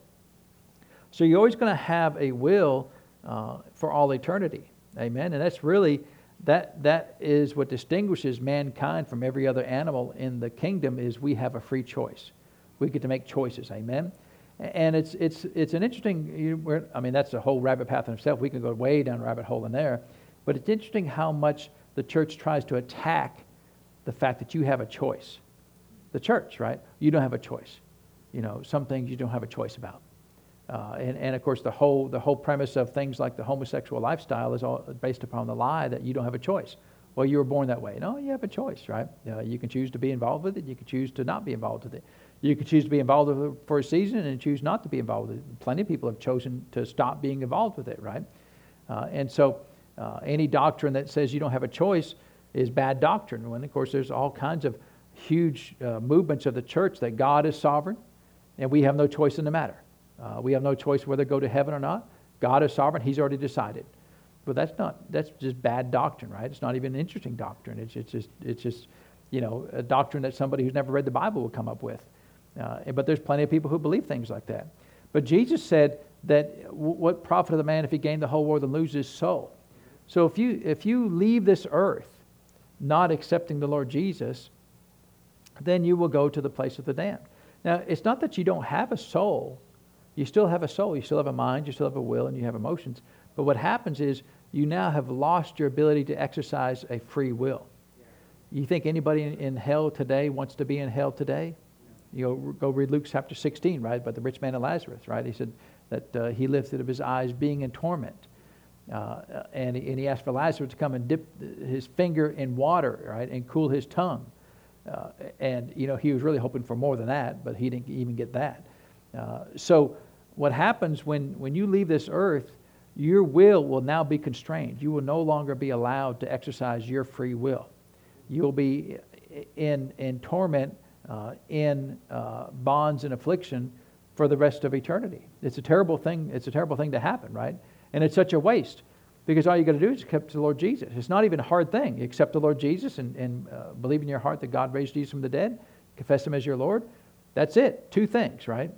so 1.11 1.25
you're 1.25 1.39
always 1.39 1.57
going 1.57 1.73
to 1.73 1.83
have 1.83 2.17
a 2.19 2.33
will 2.33 2.91
uh, 3.27 3.59
for 3.75 3.91
all 3.91 4.11
eternity. 4.13 4.71
Amen. 4.99 5.33
And 5.33 5.43
that's 5.43 5.63
really 5.63 6.01
that 6.45 6.83
that 6.83 7.17
is 7.21 7.55
what 7.55 7.69
distinguishes 7.69 8.41
mankind 8.41 9.07
from 9.07 9.23
every 9.23 9.47
other 9.47 9.63
animal 9.65 10.13
in 10.13 10.41
the 10.41 10.49
kingdom 10.49 10.99
is 10.99 11.21
we 11.21 11.35
have 11.35 11.55
a 11.55 11.61
free 11.61 11.83
choice. 11.83 12.33
We 12.79 12.89
get 12.89 13.03
to 13.03 13.09
make 13.09 13.27
choices. 13.27 13.71
Amen. 13.71 14.13
And 14.59 14.97
it's 14.97 15.15
it's 15.15 15.45
it's 15.55 15.75
an 15.75 15.83
interesting. 15.83 16.87
I 16.95 17.01
mean, 17.01 17.13
that's 17.13 17.35
a 17.35 17.41
whole 17.41 17.61
rabbit 17.61 17.89
path 17.89 18.09
in 18.09 18.15
itself. 18.15 18.41
We 18.41 18.51
can 18.51 18.61
go 18.61 18.73
way 18.73 19.03
down 19.03 19.21
a 19.21 19.25
rabbit 19.25 19.45
hole 19.45 19.65
in 19.67 19.73
there. 19.73 20.01
But 20.45 20.57
it's 20.57 20.69
interesting 20.69 21.07
how 21.07 21.33
much 21.33 21.71
the 21.95 22.03
church 22.03 22.39
tries 22.39 22.65
to 22.67 22.77
attack 22.77 23.45
the 24.05 24.13
fact 24.13 24.39
that 24.39 24.55
you 24.55 24.63
have 24.63 24.81
a 24.81 24.87
choice. 24.87 25.39
The 26.13 26.21
church, 26.21 26.59
right? 26.59 26.81
You 26.99 27.11
don't 27.11 27.23
have 27.23 27.35
a 27.35 27.39
choice. 27.39 27.81
You 28.33 28.43
know, 28.43 28.63
some 28.65 28.87
things 28.87 29.11
you 29.11 29.17
don't 29.17 29.31
have 29.31 29.43
a 29.43 29.47
choice 29.47 29.77
about. 29.77 30.01
Uh, 30.71 30.97
and, 30.99 31.19
and 31.19 31.35
of 31.35 31.43
course, 31.43 31.63
the 31.63 31.71
whole, 31.71 32.09
the 32.09 32.21
whole 32.21 32.37
premise 32.37 32.77
of 32.77 32.91
things 32.91 33.19
like 33.19 33.37
the 33.37 33.43
homosexual 33.43 34.01
lifestyle 34.01 34.55
is 34.55 34.63
all 34.63 34.79
based 35.01 35.25
upon 35.25 35.47
the 35.49 35.55
lie 35.55 35.89
that 35.89 36.03
you 36.03 36.15
don't 36.15 36.25
have 36.25 36.35
a 36.35 36.39
choice. 36.39 36.77
Well, 37.17 37.27
you 37.27 37.39
were 37.39 37.45
born 37.45 37.67
that 37.67 37.83
way. 37.83 37.99
No, 38.01 38.19
you 38.19 38.31
have 38.31 38.45
a 38.45 38.49
choice, 38.49 38.89
right? 38.89 39.09
Uh, 39.29 39.41
you 39.41 39.59
can 39.59 39.69
choose 39.69 39.91
to 39.91 39.99
be 39.99 40.13
involved 40.13 40.45
with 40.45 40.57
it. 40.57 40.65
You 40.65 40.77
can 40.77 40.87
choose 40.87 41.11
to 41.13 41.25
not 41.25 41.45
be 41.45 41.53
involved 41.53 41.83
with 41.83 41.95
it. 41.95 42.05
You 42.41 42.55
can 42.55 42.67
choose 42.67 42.85
to 42.85 42.91
be 42.91 43.01
involved 43.01 43.35
with 43.35 43.53
it 43.53 43.59
for 43.67 43.81
a 43.81 43.85
season 43.85 44.19
and 44.19 44.41
choose 44.41 44.63
not 44.63 44.85
to 44.85 44.89
be 44.89 45.01
involved 45.01 45.31
with 45.31 45.39
it. 45.39 45.59
Plenty 45.59 45.83
of 45.83 45.89
people 45.89 46.09
have 46.09 46.21
chosen 46.21 46.65
to 46.71 46.87
stop 46.87 47.21
being 47.21 47.43
involved 47.43 47.77
with 47.77 47.89
it, 47.89 48.01
right? 48.01 48.23
Uh, 48.89 49.09
and 49.11 49.31
so, 49.31 49.61
uh, 49.99 50.21
any 50.25 50.47
doctrine 50.47 50.93
that 50.93 51.11
says 51.11 51.35
you 51.35 51.41
don't 51.41 51.51
have 51.51 51.65
a 51.65 51.69
choice 51.69 52.15
is 52.55 52.71
bad 52.71 53.01
doctrine. 53.01 53.51
When, 53.51 53.65
of 53.65 53.73
course, 53.73 53.91
there's 53.91 54.11
all 54.11 54.31
kinds 54.31 54.65
of 54.65 54.79
huge 55.13 55.75
uh, 55.85 55.99
movements 56.01 56.47
of 56.47 56.55
the 56.55 56.63
church 56.63 57.01
that 57.01 57.17
God 57.17 57.45
is 57.45 57.59
sovereign 57.59 57.97
and 58.57 58.71
we 58.71 58.83
have 58.83 58.95
no 58.95 59.07
choice 59.07 59.39
in 59.39 59.45
the 59.45 59.51
matter. 59.51 59.77
Uh, 60.23 60.41
we 60.41 60.53
have 60.53 60.63
no 60.63 60.75
choice 60.75 61.07
whether 61.07 61.25
to 61.25 61.29
go 61.29 61.41
to 61.41 61.49
heaven 61.49 61.73
or 61.73 61.79
not. 61.79 62.09
God 62.41 62.63
is 62.63 62.73
sovereign. 62.73 63.03
He's 63.03 63.19
already 63.19 63.37
decided. 63.37 63.87
But 64.45 64.57
that's 64.57 64.77
not, 64.79 65.11
that's 65.13 65.31
just 65.39 65.61
bad 65.61 65.91
doctrine, 65.91 66.31
right? 66.31 66.51
It's 66.51 66.63
not 66.63 66.77
even 66.77 66.95
an 66.95 67.01
interesting 67.01 67.37
doctrine. 67.37 67.79
It's, 67.79 67.97
it's, 67.97 68.11
just, 68.11 68.31
it's 68.43 68.63
just, 68.63 68.89
you 69.31 69.41
know, 69.41 69.69
a 69.73 69.83
doctrine 69.83 70.23
that 70.23 70.35
somebody 70.35 70.65
who's 70.65 70.75
never 70.75 70.93
read 70.93 71.05
the 71.05 71.11
Bible 71.11 71.43
would 71.43 71.53
come 71.53 71.69
up 71.69 71.83
with. 71.83 72.03
Uh, 72.59 72.93
but 72.93 73.07
there's 73.07 73.21
plenty 73.21 73.43
of 73.43 73.51
people 73.51 73.71
who 73.71 73.79
believe 73.79 74.07
things 74.07 74.31
like 74.31 74.47
that. 74.47 74.69
But 75.13 75.25
Jesus 75.25 75.63
said 75.63 75.99
that 76.25 76.73
what 76.73 77.23
profit 77.23 77.53
of 77.53 77.59
the 77.59 77.65
man 77.65 77.85
if 77.85 77.91
he 77.91 77.99
gained 77.99 78.23
the 78.23 78.29
whole 78.29 78.45
world 78.45 78.65
and 78.65 78.73
loses 78.73 78.95
his 78.95 79.09
soul? 79.09 79.53
So 80.07 80.27
if 80.27 80.39
you, 80.39 80.61
if 80.65 80.85
you 80.85 81.09
leave 81.09 81.45
this 81.45 81.67
earth 81.71 82.09
not 82.81 83.11
accepting 83.11 83.61
the 83.61 83.69
Lord 83.69 83.89
Jesus, 83.89 84.51
then 85.61 85.85
you 85.85 85.97
will 85.97 86.09
go 86.09 86.29
to 86.29 86.41
the 86.41 86.51
place 86.51 86.79
of 86.79 86.85
the 86.85 86.93
damned. 86.93 87.19
Now, 87.65 87.83
it's 87.87 88.05
not 88.05 88.21
that 88.21 88.39
you 88.39 88.45
don't 88.45 88.65
have 88.65 88.91
a 88.91 88.97
soul 88.97 89.61
you 90.15 90.25
still 90.25 90.47
have 90.47 90.63
a 90.63 90.69
soul, 90.69 90.97
you 90.97 91.03
still 91.03 91.19
have 91.19 91.27
a 91.27 91.33
mind, 91.33 91.67
you 91.67 91.73
still 91.73 91.87
have 91.87 91.97
a 91.97 92.03
will, 92.03 92.27
and 92.27 92.37
you 92.37 92.45
have 92.45 92.55
emotions. 92.55 93.03
But 93.37 93.45
what 93.45 93.57
happens 93.57 94.01
is 94.01 94.23
you 94.53 94.67
now 94.67 94.91
have 94.91 95.09
lost 95.09 95.59
your 95.59 95.69
ability 95.69 96.05
to 96.05 96.15
exercise 96.15 96.85
a 96.91 96.99
free 96.99 97.33
will. 97.33 97.67
You 98.51 98.67
think 98.67 98.87
anybody 98.87 99.23
in, 99.23 99.35
in 99.35 99.57
hell 99.57 99.91
today 99.91 100.29
wants 100.29 100.55
to 100.57 100.65
be 100.65 100.79
in 100.79 100.89
hell 100.89 101.13
today? 101.13 101.55
You 102.13 102.27
go, 102.27 102.35
go 102.53 102.71
read 102.71 102.91
Luke 102.91 103.05
chapter 103.07 103.37
16, 103.37 103.81
right, 103.81 104.01
about 104.01 104.17
the 104.17 104.21
rich 104.21 104.41
man 104.41 104.55
and 104.55 104.63
Lazarus, 104.63 105.07
right? 105.07 105.25
He 105.25 105.33
said 105.33 105.53
that 105.91 106.17
uh, 106.17 106.27
he 106.31 106.49
lifted 106.49 106.81
up 106.81 106.89
his 106.89 107.01
eyes 107.01 107.33
being 107.33 107.63
in 107.63 107.71
torment. 107.71 108.27
Uh, 108.93 109.45
and, 109.53 109.77
he, 109.77 109.89
and 109.89 109.99
he 109.99 110.09
asked 110.09 110.25
for 110.25 110.33
Lazarus 110.33 110.71
to 110.71 110.77
come 110.77 110.95
and 110.95 111.07
dip 111.07 111.25
his 111.41 111.87
finger 111.87 112.31
in 112.31 112.57
water, 112.57 113.05
right, 113.09 113.31
and 113.31 113.47
cool 113.47 113.69
his 113.69 113.87
tongue. 113.87 114.27
Uh, 114.91 115.11
and, 115.39 115.73
you 115.77 115.87
know, 115.87 115.95
he 115.95 116.13
was 116.13 116.23
really 116.23 116.39
hoping 116.39 116.65
for 116.65 116.75
more 116.75 116.97
than 116.97 117.07
that, 117.07 117.45
but 117.45 117.55
he 117.55 117.71
didn't 117.71 117.89
even 117.89 118.17
get 118.17 118.33
that. 118.33 118.67
Uh, 119.17 119.45
so 119.57 119.97
what 120.37 120.53
happens 120.53 121.05
when, 121.05 121.39
when 121.39 121.55
you 121.55 121.67
leave 121.67 121.89
this 121.89 122.09
earth, 122.11 122.53
your 122.97 123.23
will 123.23 123.65
will 123.65 123.81
now 123.81 124.05
be 124.05 124.19
constrained. 124.19 124.81
You 124.81 124.91
will 124.91 125.03
no 125.03 125.21
longer 125.21 125.55
be 125.55 125.71
allowed 125.71 126.21
to 126.21 126.33
exercise 126.33 126.89
your 126.89 127.05
free 127.05 127.35
will. 127.35 127.69
You'll 128.29 128.53
be 128.53 128.99
in, 129.57 129.93
in 129.99 130.21
torment, 130.21 130.77
uh, 131.09 131.35
in 131.49 131.99
uh, 132.11 132.49
bonds 132.51 133.05
and 133.05 133.15
affliction 133.15 133.73
for 134.15 134.29
the 134.29 134.37
rest 134.37 134.65
of 134.65 134.75
eternity. 134.75 135.27
It's 135.43 135.59
a 135.59 135.63
terrible 135.63 135.97
thing. 135.97 136.31
It's 136.33 136.47
a 136.47 136.51
terrible 136.51 136.77
thing 136.77 136.93
to 136.93 137.01
happen, 137.01 137.33
right? 137.33 137.57
And 137.93 138.05
it's 138.05 138.15
such 138.15 138.33
a 138.33 138.41
waste 138.41 138.83
because 139.27 139.47
all 139.47 139.57
you 139.57 139.65
got 139.65 139.73
to 139.73 139.79
do 139.79 139.91
is 139.91 140.03
accept 140.03 140.33
the 140.33 140.41
Lord 140.41 140.59
Jesus. 140.59 140.91
It's 140.97 141.09
not 141.09 141.25
even 141.25 141.41
a 141.41 141.43
hard 141.43 141.71
thing. 141.71 141.99
You 141.99 142.05
accept 142.05 142.33
the 142.33 142.41
Lord 142.41 142.59
Jesus 142.59 142.99
and, 142.99 143.17
and 143.17 143.49
uh, 143.49 143.73
believe 143.81 144.03
in 144.03 144.09
your 144.09 144.19
heart 144.19 144.41
that 144.41 144.49
God 144.49 144.73
raised 144.73 144.95
Jesus 144.95 145.11
from 145.11 145.21
the 145.21 145.29
dead, 145.29 145.61
confess 145.97 146.27
Him 146.27 146.35
as 146.35 146.45
your 146.45 146.57
Lord. 146.57 146.83
That's 147.35 147.57
it. 147.57 147.91
Two 147.91 148.07
things, 148.07 148.49
right? 148.49 148.71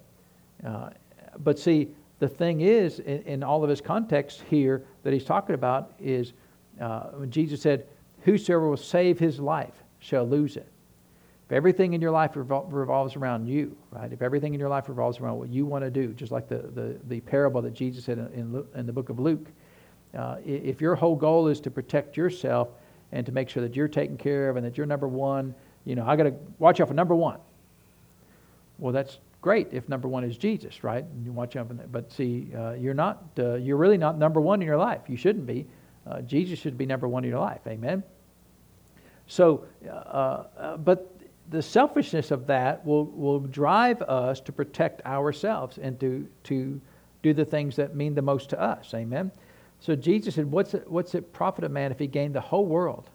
Uh, 0.67 0.91
but 1.39 1.59
see, 1.59 1.89
the 2.19 2.29
thing 2.29 2.61
is, 2.61 3.01
in, 3.01 3.23
in, 3.23 3.43
all 3.43 3.65
of 3.65 3.71
his 3.71 3.81
context 3.81 4.43
here 4.49 4.85
that 5.03 5.13
he's 5.13 5.25
talking 5.25 5.55
about 5.55 5.93
is 5.99 6.35
uh, 6.81 7.05
when 7.15 7.31
Jesus 7.31 7.61
said, 7.61 7.87
Whosoever 8.23 8.69
will 8.69 8.77
save 8.77 9.19
his 9.19 9.41
life 9.41 9.75
shall 9.99 10.25
lose 10.25 10.57
it. 10.57 10.69
If 11.47 11.53
everything 11.53 11.93
in 11.93 12.01
your 12.01 12.13
life 12.13 12.35
revol- 12.35 12.67
revolves 12.71 13.17
around 13.17 13.49
you, 13.49 13.77
right? 13.91 14.13
If 14.13 14.23
everything 14.23 14.55
in 14.55 14.61
your 14.61 14.69
life 14.69 14.89
revolves 14.89 15.19
around 15.19 15.39
what 15.39 15.49
you 15.49 15.67
want 15.67 15.83
to 15.85 15.91
do, 15.91 16.13
just 16.13 16.31
like 16.31 16.49
the, 16.49 16.59
the, 16.59 16.97
the 17.09 17.21
parable 17.21 17.61
that 17.63 17.75
Jesus 17.75 18.05
said 18.05 18.19
in, 18.19 18.27
in, 18.33 18.65
in 18.77 18.87
the 18.87 18.93
book 18.93 19.09
of 19.09 19.19
Luke, 19.19 19.49
uh, 20.17 20.37
if 20.45 20.81
your 20.81 20.95
whole 20.95 21.17
goal 21.17 21.49
is 21.49 21.61
to 21.61 21.71
protect 21.71 22.17
yourself 22.17 22.69
and 23.11 23.27
to 23.27 23.33
make 23.33 23.49
sure 23.49 23.63
that 23.63 23.75
you're 23.75 23.89
taken 23.89 24.17
care 24.17 24.49
of 24.49 24.57
and 24.57 24.65
that 24.65 24.77
you're 24.77 24.87
number 24.87 25.09
one, 25.09 25.55
you 25.85 25.97
know, 25.97 26.07
I 26.07 26.17
got 26.17 26.25
to 26.25 26.35
watch 26.59 26.81
out 26.81 26.89
for 26.89 26.95
number 26.95 27.15
one. 27.15 27.39
Well, 28.79 28.93
that's 28.93 29.19
great 29.43 29.68
if 29.72 29.88
number 29.88 30.09
one 30.09 30.24
is 30.24 30.38
Jesus, 30.38 30.82
right? 30.82 31.05
And 31.05 31.26
you 31.26 31.32
watch 31.32 31.57
out 31.57 31.68
for 31.68 31.74
that. 31.74 31.93
But 31.93 32.11
see, 32.11 32.49
uh, 32.57 32.72
you're 32.72 32.95
not, 32.95 33.24
uh, 33.38 33.57
you're 33.57 33.76
really 33.76 33.99
not 33.99 34.16
number 34.16 34.40
one 34.40 34.62
in 34.62 34.66
your 34.66 34.78
life. 34.78 35.03
You 35.09 35.18
shouldn't 35.18 35.47
be. 35.47 35.66
Uh, 36.07 36.22
Jesus 36.22 36.59
should 36.59 36.78
be 36.78 36.86
number 36.86 37.07
one 37.07 37.24
in 37.24 37.30
your 37.30 37.40
life. 37.40 37.61
Amen. 37.66 38.03
So, 39.26 39.64
uh, 39.86 39.90
uh, 39.90 40.76
but 40.78 41.20
the 41.51 41.61
selfishness 41.61 42.30
of 42.30 42.47
that 42.47 42.84
will, 42.86 43.07
will 43.07 43.40
drive 43.40 44.01
us 44.03 44.40
to 44.40 44.53
protect 44.53 45.05
ourselves 45.05 45.78
and 45.78 45.99
to, 46.01 46.26
to 46.45 46.80
do 47.22 47.34
the 47.34 47.45
things 47.45 47.76
that 47.76 47.95
mean 47.95 48.14
the 48.14 48.22
most 48.22 48.49
to 48.51 48.61
us. 48.61 48.95
Amen. 48.95 49.30
So 49.80 49.97
Jesus 49.97 50.36
said, 50.36 50.51
what's 50.51 50.74
it, 50.74 50.88
what's 50.88 51.14
it 51.14 51.32
profit 51.32 51.64
a 51.64 51.68
man 51.68 51.90
if 51.90 51.99
he 51.99 52.07
gained 52.07 52.34
the 52.34 52.40
whole 52.40 52.66
world 52.66 53.11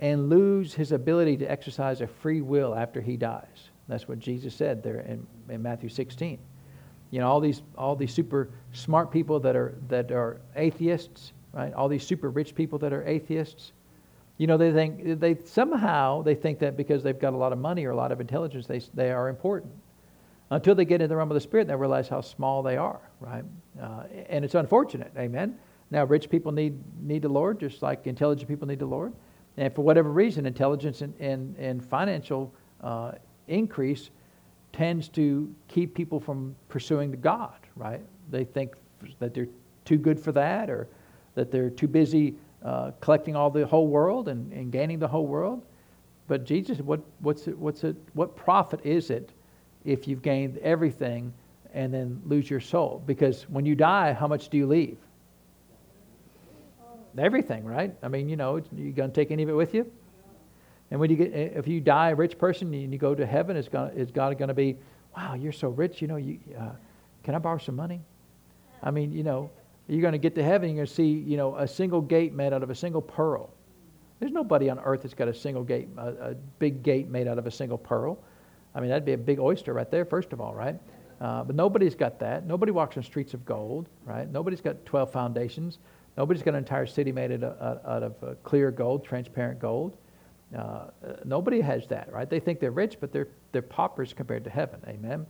and 0.00 0.28
lose 0.28 0.74
his 0.74 0.90
ability 0.90 1.36
to 1.38 1.50
exercise 1.50 2.00
a 2.00 2.06
free 2.06 2.40
will 2.40 2.74
after 2.74 3.00
he 3.00 3.16
dies? 3.16 3.70
That's 3.88 4.08
what 4.08 4.18
Jesus 4.18 4.54
said 4.54 4.82
there 4.82 5.00
in, 5.00 5.26
in 5.48 5.62
Matthew 5.62 5.88
16. 5.88 6.38
You 7.10 7.20
know, 7.20 7.28
all 7.28 7.40
these, 7.40 7.62
all 7.76 7.94
these 7.94 8.12
super 8.12 8.50
smart 8.72 9.10
people 9.10 9.38
that 9.40 9.54
are, 9.54 9.74
that 9.88 10.10
are 10.10 10.40
atheists, 10.56 11.32
right? 11.52 11.72
All 11.74 11.88
these 11.88 12.04
super 12.06 12.30
rich 12.30 12.54
people 12.54 12.78
that 12.80 12.92
are 12.92 13.06
atheists. 13.06 13.72
You 14.38 14.46
know, 14.46 14.56
they 14.56 14.72
think, 14.72 15.20
they 15.20 15.36
somehow, 15.44 16.22
they 16.22 16.34
think 16.34 16.58
that 16.58 16.76
because 16.76 17.02
they've 17.02 17.18
got 17.18 17.34
a 17.34 17.36
lot 17.36 17.52
of 17.52 17.58
money 17.58 17.84
or 17.84 17.90
a 17.90 17.96
lot 17.96 18.10
of 18.10 18.20
intelligence, 18.20 18.66
they, 18.66 18.80
they 18.94 19.12
are 19.12 19.28
important. 19.28 19.72
Until 20.50 20.74
they 20.74 20.84
get 20.84 21.00
in 21.00 21.08
the 21.08 21.16
realm 21.16 21.30
of 21.30 21.34
the 21.34 21.40
Spirit, 21.40 21.68
they 21.68 21.76
realize 21.76 22.08
how 22.08 22.20
small 22.20 22.62
they 22.62 22.76
are, 22.76 23.00
right? 23.20 23.44
Uh, 23.80 24.04
and 24.28 24.44
it's 24.44 24.54
unfortunate, 24.54 25.12
amen? 25.16 25.56
Now, 25.90 26.04
rich 26.04 26.28
people 26.28 26.52
need, 26.52 26.78
need 27.00 27.22
the 27.22 27.28
Lord, 27.28 27.60
just 27.60 27.82
like 27.82 28.06
intelligent 28.06 28.48
people 28.48 28.66
need 28.66 28.80
the 28.80 28.86
Lord. 28.86 29.12
And 29.56 29.72
for 29.72 29.82
whatever 29.82 30.10
reason, 30.10 30.46
intelligence 30.46 31.00
and, 31.00 31.14
and, 31.20 31.56
and 31.56 31.84
financial 31.84 32.52
uh, 32.80 33.12
increase 33.48 34.10
tends 34.72 35.08
to 35.08 35.54
keep 35.68 35.94
people 35.94 36.18
from 36.18 36.54
pursuing 36.68 37.10
the 37.10 37.16
God, 37.16 37.54
right? 37.76 38.00
They 38.30 38.44
think 38.44 38.74
that 39.18 39.34
they're 39.34 39.48
too 39.84 39.98
good 39.98 40.18
for 40.18 40.32
that 40.32 40.68
or 40.70 40.88
that 41.34 41.50
they're 41.50 41.70
too 41.70 41.88
busy 41.88 42.34
uh, 42.64 42.92
collecting 43.00 43.36
all 43.36 43.50
the 43.50 43.66
whole 43.66 43.86
world 43.86 44.28
and, 44.28 44.52
and 44.52 44.72
gaining 44.72 44.98
the 44.98 45.08
whole 45.08 45.26
world. 45.26 45.62
But 46.26 46.44
Jesus, 46.44 46.78
what, 46.78 47.00
what's 47.20 47.46
it, 47.46 47.58
what's 47.58 47.84
it, 47.84 47.96
what 48.14 48.34
profit 48.34 48.80
is 48.84 49.10
it 49.10 49.30
if 49.84 50.08
you've 50.08 50.22
gained 50.22 50.58
everything 50.58 51.32
and 51.74 51.92
then 51.92 52.22
lose 52.24 52.48
your 52.48 52.60
soul? 52.60 53.02
Because 53.06 53.42
when 53.48 53.66
you 53.66 53.74
die, 53.74 54.12
how 54.12 54.26
much 54.26 54.48
do 54.48 54.56
you 54.56 54.66
leave? 54.66 54.96
Everything, 57.16 57.64
right? 57.64 57.94
I 58.02 58.08
mean, 58.08 58.28
you 58.28 58.36
know, 58.36 58.60
you 58.74 58.90
going 58.90 59.10
to 59.10 59.14
take 59.14 59.30
any 59.30 59.42
of 59.42 59.48
it 59.48 59.52
with 59.52 59.74
you? 59.74 59.90
And 60.94 61.00
when 61.00 61.10
you 61.10 61.16
get, 61.16 61.32
if 61.34 61.66
you 61.66 61.80
die 61.80 62.10
a 62.10 62.14
rich 62.14 62.38
person 62.38 62.72
and 62.72 62.92
you 62.92 63.00
go 63.00 63.16
to 63.16 63.26
heaven, 63.26 63.56
is 63.56 63.66
God, 63.66 63.96
is 63.96 64.12
God 64.12 64.38
going 64.38 64.46
to 64.46 64.54
be, 64.54 64.76
wow, 65.16 65.34
you're 65.34 65.50
so 65.50 65.70
rich, 65.70 66.00
you 66.00 66.06
know, 66.06 66.14
you, 66.14 66.38
uh, 66.56 66.70
can 67.24 67.34
I 67.34 67.38
borrow 67.38 67.58
some 67.58 67.74
money? 67.74 68.00
I 68.80 68.92
mean, 68.92 69.10
you 69.10 69.24
know, 69.24 69.50
you're 69.88 70.02
going 70.02 70.12
to 70.12 70.18
get 70.18 70.36
to 70.36 70.42
heaven, 70.44 70.68
and 70.68 70.76
you're 70.76 70.84
going 70.84 70.86
to 70.86 70.94
see, 70.94 71.10
you 71.28 71.36
know, 71.36 71.56
a 71.56 71.66
single 71.66 72.00
gate 72.00 72.32
made 72.32 72.52
out 72.52 72.62
of 72.62 72.70
a 72.70 72.76
single 72.76 73.02
pearl. 73.02 73.50
There's 74.20 74.30
nobody 74.30 74.70
on 74.70 74.78
earth 74.78 75.02
that's 75.02 75.14
got 75.14 75.26
a 75.26 75.34
single 75.34 75.64
gate, 75.64 75.88
a, 75.96 76.30
a 76.30 76.34
big 76.60 76.84
gate 76.84 77.08
made 77.08 77.26
out 77.26 77.38
of 77.38 77.48
a 77.48 77.50
single 77.50 77.76
pearl. 77.76 78.16
I 78.72 78.78
mean, 78.78 78.90
that'd 78.90 79.04
be 79.04 79.14
a 79.14 79.18
big 79.18 79.40
oyster 79.40 79.72
right 79.72 79.90
there, 79.90 80.04
first 80.04 80.32
of 80.32 80.40
all, 80.40 80.54
right? 80.54 80.78
Uh, 81.20 81.42
but 81.42 81.56
nobody's 81.56 81.96
got 81.96 82.20
that. 82.20 82.46
Nobody 82.46 82.70
walks 82.70 82.96
on 82.96 83.02
streets 83.02 83.34
of 83.34 83.44
gold, 83.44 83.88
right? 84.04 84.30
Nobody's 84.30 84.60
got 84.60 84.86
12 84.86 85.10
foundations. 85.10 85.80
Nobody's 86.16 86.44
got 86.44 86.54
an 86.54 86.58
entire 86.58 86.86
city 86.86 87.10
made 87.10 87.32
out 87.32 87.42
of, 87.42 87.84
out 87.84 88.02
of 88.04 88.14
uh, 88.22 88.34
clear 88.44 88.70
gold, 88.70 89.04
transparent 89.04 89.58
gold. 89.58 89.96
Uh, 90.56 90.86
nobody 91.24 91.60
has 91.60 91.86
that, 91.88 92.12
right? 92.12 92.28
They 92.28 92.40
think 92.40 92.60
they're 92.60 92.70
rich, 92.70 92.98
but 93.00 93.12
they're, 93.12 93.28
they're 93.52 93.62
paupers 93.62 94.12
compared 94.12 94.44
to 94.44 94.50
heaven. 94.50 94.80
Amen? 94.86 95.26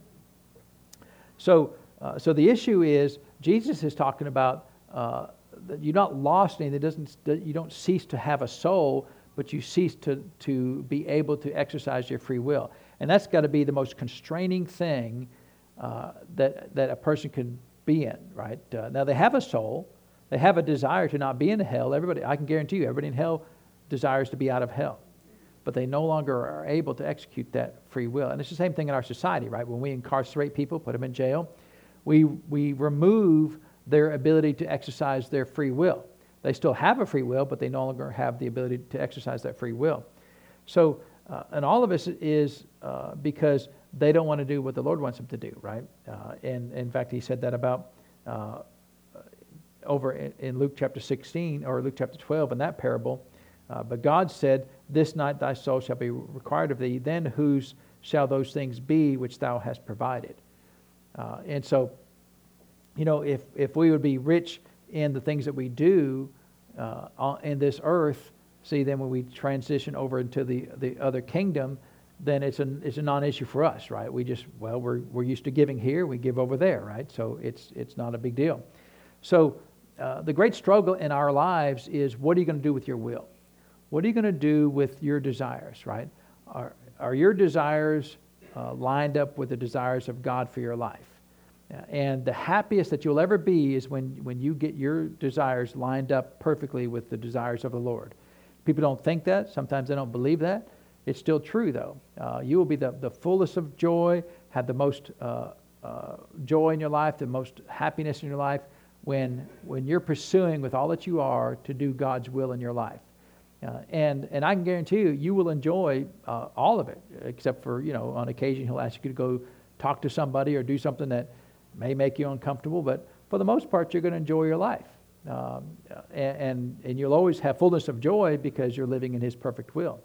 So, 1.39 1.75
uh, 2.01 2.18
so 2.18 2.33
the 2.33 2.49
issue 2.49 2.83
is 2.83 3.18
Jesus 3.41 3.83
is 3.83 3.95
talking 3.95 4.27
about 4.27 4.68
uh, 4.93 5.29
that 5.66 5.83
you're 5.83 5.95
not 5.95 6.14
lost 6.14 6.61
anything. 6.61 6.81
That 6.81 6.87
doesn't, 6.87 7.16
you 7.47 7.53
don't 7.53 7.72
cease 7.72 8.05
to 8.07 8.16
have 8.16 8.43
a 8.43 8.49
soul, 8.49 9.09
but 9.37 9.53
you 9.53 9.61
cease 9.61 9.95
to, 9.97 10.22
to 10.41 10.83
be 10.85 11.07
able 11.09 11.37
to 11.39 11.51
exercise 11.53 12.11
your 12.11 12.18
free 12.18 12.39
will. 12.39 12.70
And 13.01 13.09
that's 13.09 13.27
got 13.27 13.41
to 13.41 13.49
be 13.49 13.64
the 13.64 13.72
most 13.72 13.97
constraining 13.97 14.66
thing 14.66 15.29
uh, 15.81 16.12
that, 16.37 16.75
that 16.75 16.91
a 16.91 16.97
person 16.97 17.31
can 17.31 17.59
be 17.85 18.05
in, 18.05 18.18
right? 18.35 18.61
Uh, 18.75 18.89
now, 18.91 19.05
they 19.05 19.14
have 19.14 19.35
a 19.35 19.41
soul, 19.41 19.89
they 20.31 20.39
have 20.39 20.59
a 20.59 20.62
desire 20.62 21.09
to 21.09 21.18
not 21.18 21.39
be 21.39 21.51
in 21.51 21.61
hell. 21.61 21.95
Everybody, 21.95 22.25
I 22.25 22.37
can 22.37 22.47
guarantee 22.47 22.77
you, 22.77 22.85
everybody 22.85 23.09
in 23.09 23.14
hell 23.14 23.45
desires 23.89 24.31
to 24.31 24.37
be 24.37 24.51
out 24.51 24.62
of 24.62 24.70
hell. 24.70 24.99
But 25.65 25.75
they 25.75 25.87
no 25.87 26.05
longer 26.05 26.37
are 26.37 26.67
able 26.67 26.95
to 26.95 27.07
execute 27.07 27.51
that 27.53 27.81
free 27.89 28.07
will. 28.07 28.31
And 28.31 28.41
it's 28.41 28.51
the 28.51 28.57
same 28.57 28.75
thing 28.75 28.89
in 28.89 28.95
our 28.95 29.03
society, 29.03 29.49
right? 29.49 29.67
When 29.67 29.81
we 29.81 29.91
incarcerate 29.91 30.55
people, 30.55 30.79
put 30.79 30.93
them 30.93 31.05
in 31.05 31.12
jail, 31.15 31.49
we, 32.05 32.25
we 32.25 32.75
remove 32.75 33.59
their 33.87 34.12
ability 34.12 34.53
to 34.55 34.71
exercise 34.71 35.29
their 35.29 35.45
free 35.45 35.71
will. 35.71 36.05
They 36.43 36.53
still 36.53 36.75
have 36.75 37.01
a 37.01 37.07
free 37.07 37.23
will, 37.23 37.47
but 37.47 37.59
they 37.59 37.71
no 37.71 37.87
longer 37.87 38.11
have 38.11 38.39
the 38.39 38.47
ability 38.47 38.79
to 38.91 39.01
exercise 39.01 39.43
that 39.43 39.59
free 39.59 39.73
will. 39.73 40.05
So, 40.67 41.01
uh, 41.31 41.45
and 41.53 41.65
all 41.65 41.83
of 41.83 41.89
this 41.89 42.07
is 42.07 42.65
uh, 42.83 43.15
because 43.15 43.69
they 43.99 44.12
don't 44.12 44.27
want 44.27 44.41
to 44.41 44.45
do 44.45 44.61
what 44.61 44.75
the 44.75 44.83
Lord 44.83 45.01
wants 45.01 45.19
them 45.19 45.27
to 45.29 45.37
do, 45.37 45.57
right? 45.62 45.85
Uh, 46.07 46.35
and 46.43 46.73
in 46.75 46.91
fact, 46.91 47.11
he 47.11 47.21
said 47.21 47.41
that 47.41 47.55
about 47.55 47.93
uh, 48.27 48.59
over 49.87 50.12
in, 50.12 50.33
in, 50.39 50.59
Luke 50.59 50.75
chapter 50.77 51.01
16 51.01 51.65
or 51.65 51.83
Luke 51.83 51.95
chapter 51.97 52.19
12 52.19 52.53
in 52.53 52.59
that 52.59 52.79
parable. 52.79 53.25
Uh, 53.71 53.83
but 53.83 54.03
God 54.03 54.31
said, 54.31 54.69
This 54.91 55.16
night 55.16 55.41
thy 55.41 55.55
soul 55.55 55.80
shall 55.80 55.97
be 55.97 56.11
required 56.11 56.70
of 56.70 56.78
thee, 56.78 56.99
then 56.99 57.24
whose 57.24 57.74
shall 58.01 58.26
those 58.26 58.53
things 58.53 58.78
be 58.78 59.16
which 59.16 59.39
thou 59.39 59.59
hast 59.59 59.85
provided? 59.87 60.35
Uh, 61.16 61.39
and 61.47 61.64
so, 61.64 61.91
you 62.97 63.05
know, 63.05 63.22
if, 63.22 63.43
if 63.55 63.76
we 63.76 63.91
would 63.91 64.03
be 64.03 64.18
rich 64.18 64.61
in 64.93 65.12
the 65.12 65.20
things 65.20 65.45
that 65.45 65.55
we 65.55 65.68
do 65.68 66.28
uh, 66.78 67.37
in 67.43 67.59
this 67.59 67.80
earth, 67.82 68.30
see, 68.62 68.82
then 68.82 68.99
when 68.99 69.11
we 69.11 69.22
transition 69.22 69.97
over 69.97 70.20
into 70.20 70.45
the, 70.45 70.68
the 70.76 70.99
other 70.99 71.20
kingdom, 71.20 71.78
then 72.20 72.43
it's 72.43 72.61
a, 72.61 72.68
it's 72.82 72.99
a 72.99 73.03
non-issue 73.03 73.45
for 73.45 73.64
us, 73.64 73.91
right? 73.91 74.12
We 74.12 74.24
just, 74.24 74.47
well, 74.59 74.80
we're, 74.80 75.01
we're 75.12 75.24
used 75.24 75.45
to 75.45 75.51
giving 75.51 75.78
here, 75.78 76.07
we 76.07 76.18
give 76.18 76.39
over 76.39 76.57
there, 76.57 76.80
right? 76.80 77.11
So 77.11 77.39
it's, 77.43 77.72
it's 77.74 77.97
not 77.97 78.14
a 78.14 78.18
big 78.18 78.35
deal. 78.35 78.62
So 79.22 79.57
uh, 79.99 80.22
the 80.22 80.32
great 80.32 80.55
struggle 80.55 80.95
in 80.95 81.12
our 81.12 81.32
lives 81.32 81.89
is 81.89 82.16
what 82.16 82.37
are 82.37 82.41
you 82.41 82.47
going 82.47 82.59
to 82.59 82.62
do 82.62 82.72
with 82.72 82.87
your 82.87 82.97
will? 82.97 83.26
What 83.95 84.03
are 84.03 84.09
you 84.09 84.13
going 84.13 84.25
to 84.25 84.33
do 84.33 84.71
with 84.71 85.01
your 85.05 85.21
desires, 85.21 85.87
right? 85.87 86.09
Are, 86.49 86.73
are 86.99 87.15
your 87.15 87.33
desires 87.33 88.17
uh, 88.57 88.75
lined 88.75 89.17
up 89.17 89.39
with 89.39 89.51
the 89.51 89.57
desires 89.57 90.09
of 90.09 90.21
God 90.21 90.51
for 90.51 90.59
your 90.59 90.75
life? 90.75 91.07
And 91.91 92.25
the 92.25 92.33
happiest 92.33 92.91
that 92.91 93.05
you'll 93.05 93.21
ever 93.21 93.39
be 93.39 93.77
is 93.77 93.89
when, 93.89 94.19
when 94.25 94.41
you 94.41 94.53
get 94.53 94.75
your 94.75 95.07
desires 95.07 95.77
lined 95.77 96.11
up 96.11 96.41
perfectly 96.41 96.89
with 96.89 97.09
the 97.09 97.17
desires 97.17 97.65
of 97.65 97.71
the 97.71 97.79
Lord. 97.79 98.17
People 98.65 98.81
don't 98.81 99.03
think 99.05 99.23
that. 99.27 99.49
Sometimes 99.49 99.91
they 99.91 99.95
don't 99.95 100.11
believe 100.11 100.41
that. 100.41 100.67
It's 101.07 101.21
still 101.21 101.39
true, 101.39 101.71
though. 101.71 101.97
Uh, 102.21 102.41
you 102.43 102.59
will 102.59 102.65
be 102.65 102.75
the, 102.75 102.97
the 103.01 103.13
fullest 103.13 103.57
of 103.57 103.77
joy, 103.77 104.25
have 104.51 104.67
the 104.67 104.75
most 104.75 105.13
uh, 105.21 105.51
uh, 105.85 106.17
joy 106.45 106.71
in 106.71 106.81
your 106.81 106.91
life, 106.91 107.17
the 107.17 107.27
most 107.27 107.61
happiness 107.69 108.25
in 108.25 108.29
your 108.29 108.39
life 108.39 108.63
when, 109.03 109.49
when 109.63 109.87
you're 109.87 110.01
pursuing 110.01 110.61
with 110.61 110.75
all 110.75 110.89
that 110.89 111.07
you 111.07 111.21
are 111.21 111.55
to 111.63 111.73
do 111.73 111.93
God's 111.93 112.29
will 112.29 112.51
in 112.51 112.61
your 112.61 112.73
life. 112.73 112.99
Uh, 113.65 113.79
and, 113.91 114.29
and 114.31 114.45
I 114.45 114.55
can 114.55 114.65
guarantee 114.65 115.01
you, 115.01 115.11
you 115.11 115.35
will 115.35 115.49
enjoy 115.49 116.07
uh, 116.27 116.49
all 116.57 116.81
of 116.81 116.89
it, 116.89 117.01
except 117.23 117.62
for, 117.62 117.81
you 117.83 117.93
know, 117.93 118.11
on 118.11 118.29
occasion 118.29 118.65
he'll 118.65 118.81
ask 118.81 119.03
you 119.03 119.11
to 119.11 119.15
go 119.15 119.41
talk 119.79 120.03
to 120.03 120.11
somebody 120.11 120.57
or 120.57 120.62
do 120.62 120.77
something 120.77 121.09
that 121.09 121.33
may 121.75 121.95
make 121.95 122.19
you 122.19 122.31
uncomfortable, 122.31 122.83
but 122.83 123.09
for 123.31 123.39
the 123.39 123.45
most 123.45 123.71
part, 123.71 123.95
you're 123.95 124.03
going 124.03 124.12
to 124.12 124.19
enjoy 124.19 124.45
your 124.45 124.57
life. 124.57 124.87
Um, 125.29 125.65
and, 126.12 126.37
and, 126.37 126.81
and 126.85 126.99
you'll 126.99 127.15
always 127.15 127.39
have 127.41 127.59
fullness 127.59 127.89
of 127.89 127.99
joy 128.01 128.37
because 128.37 128.77
you're 128.77 128.87
living 128.87 129.15
in 129.15 129.21
his 129.21 129.35
perfect 129.35 129.75
will. 129.75 130.01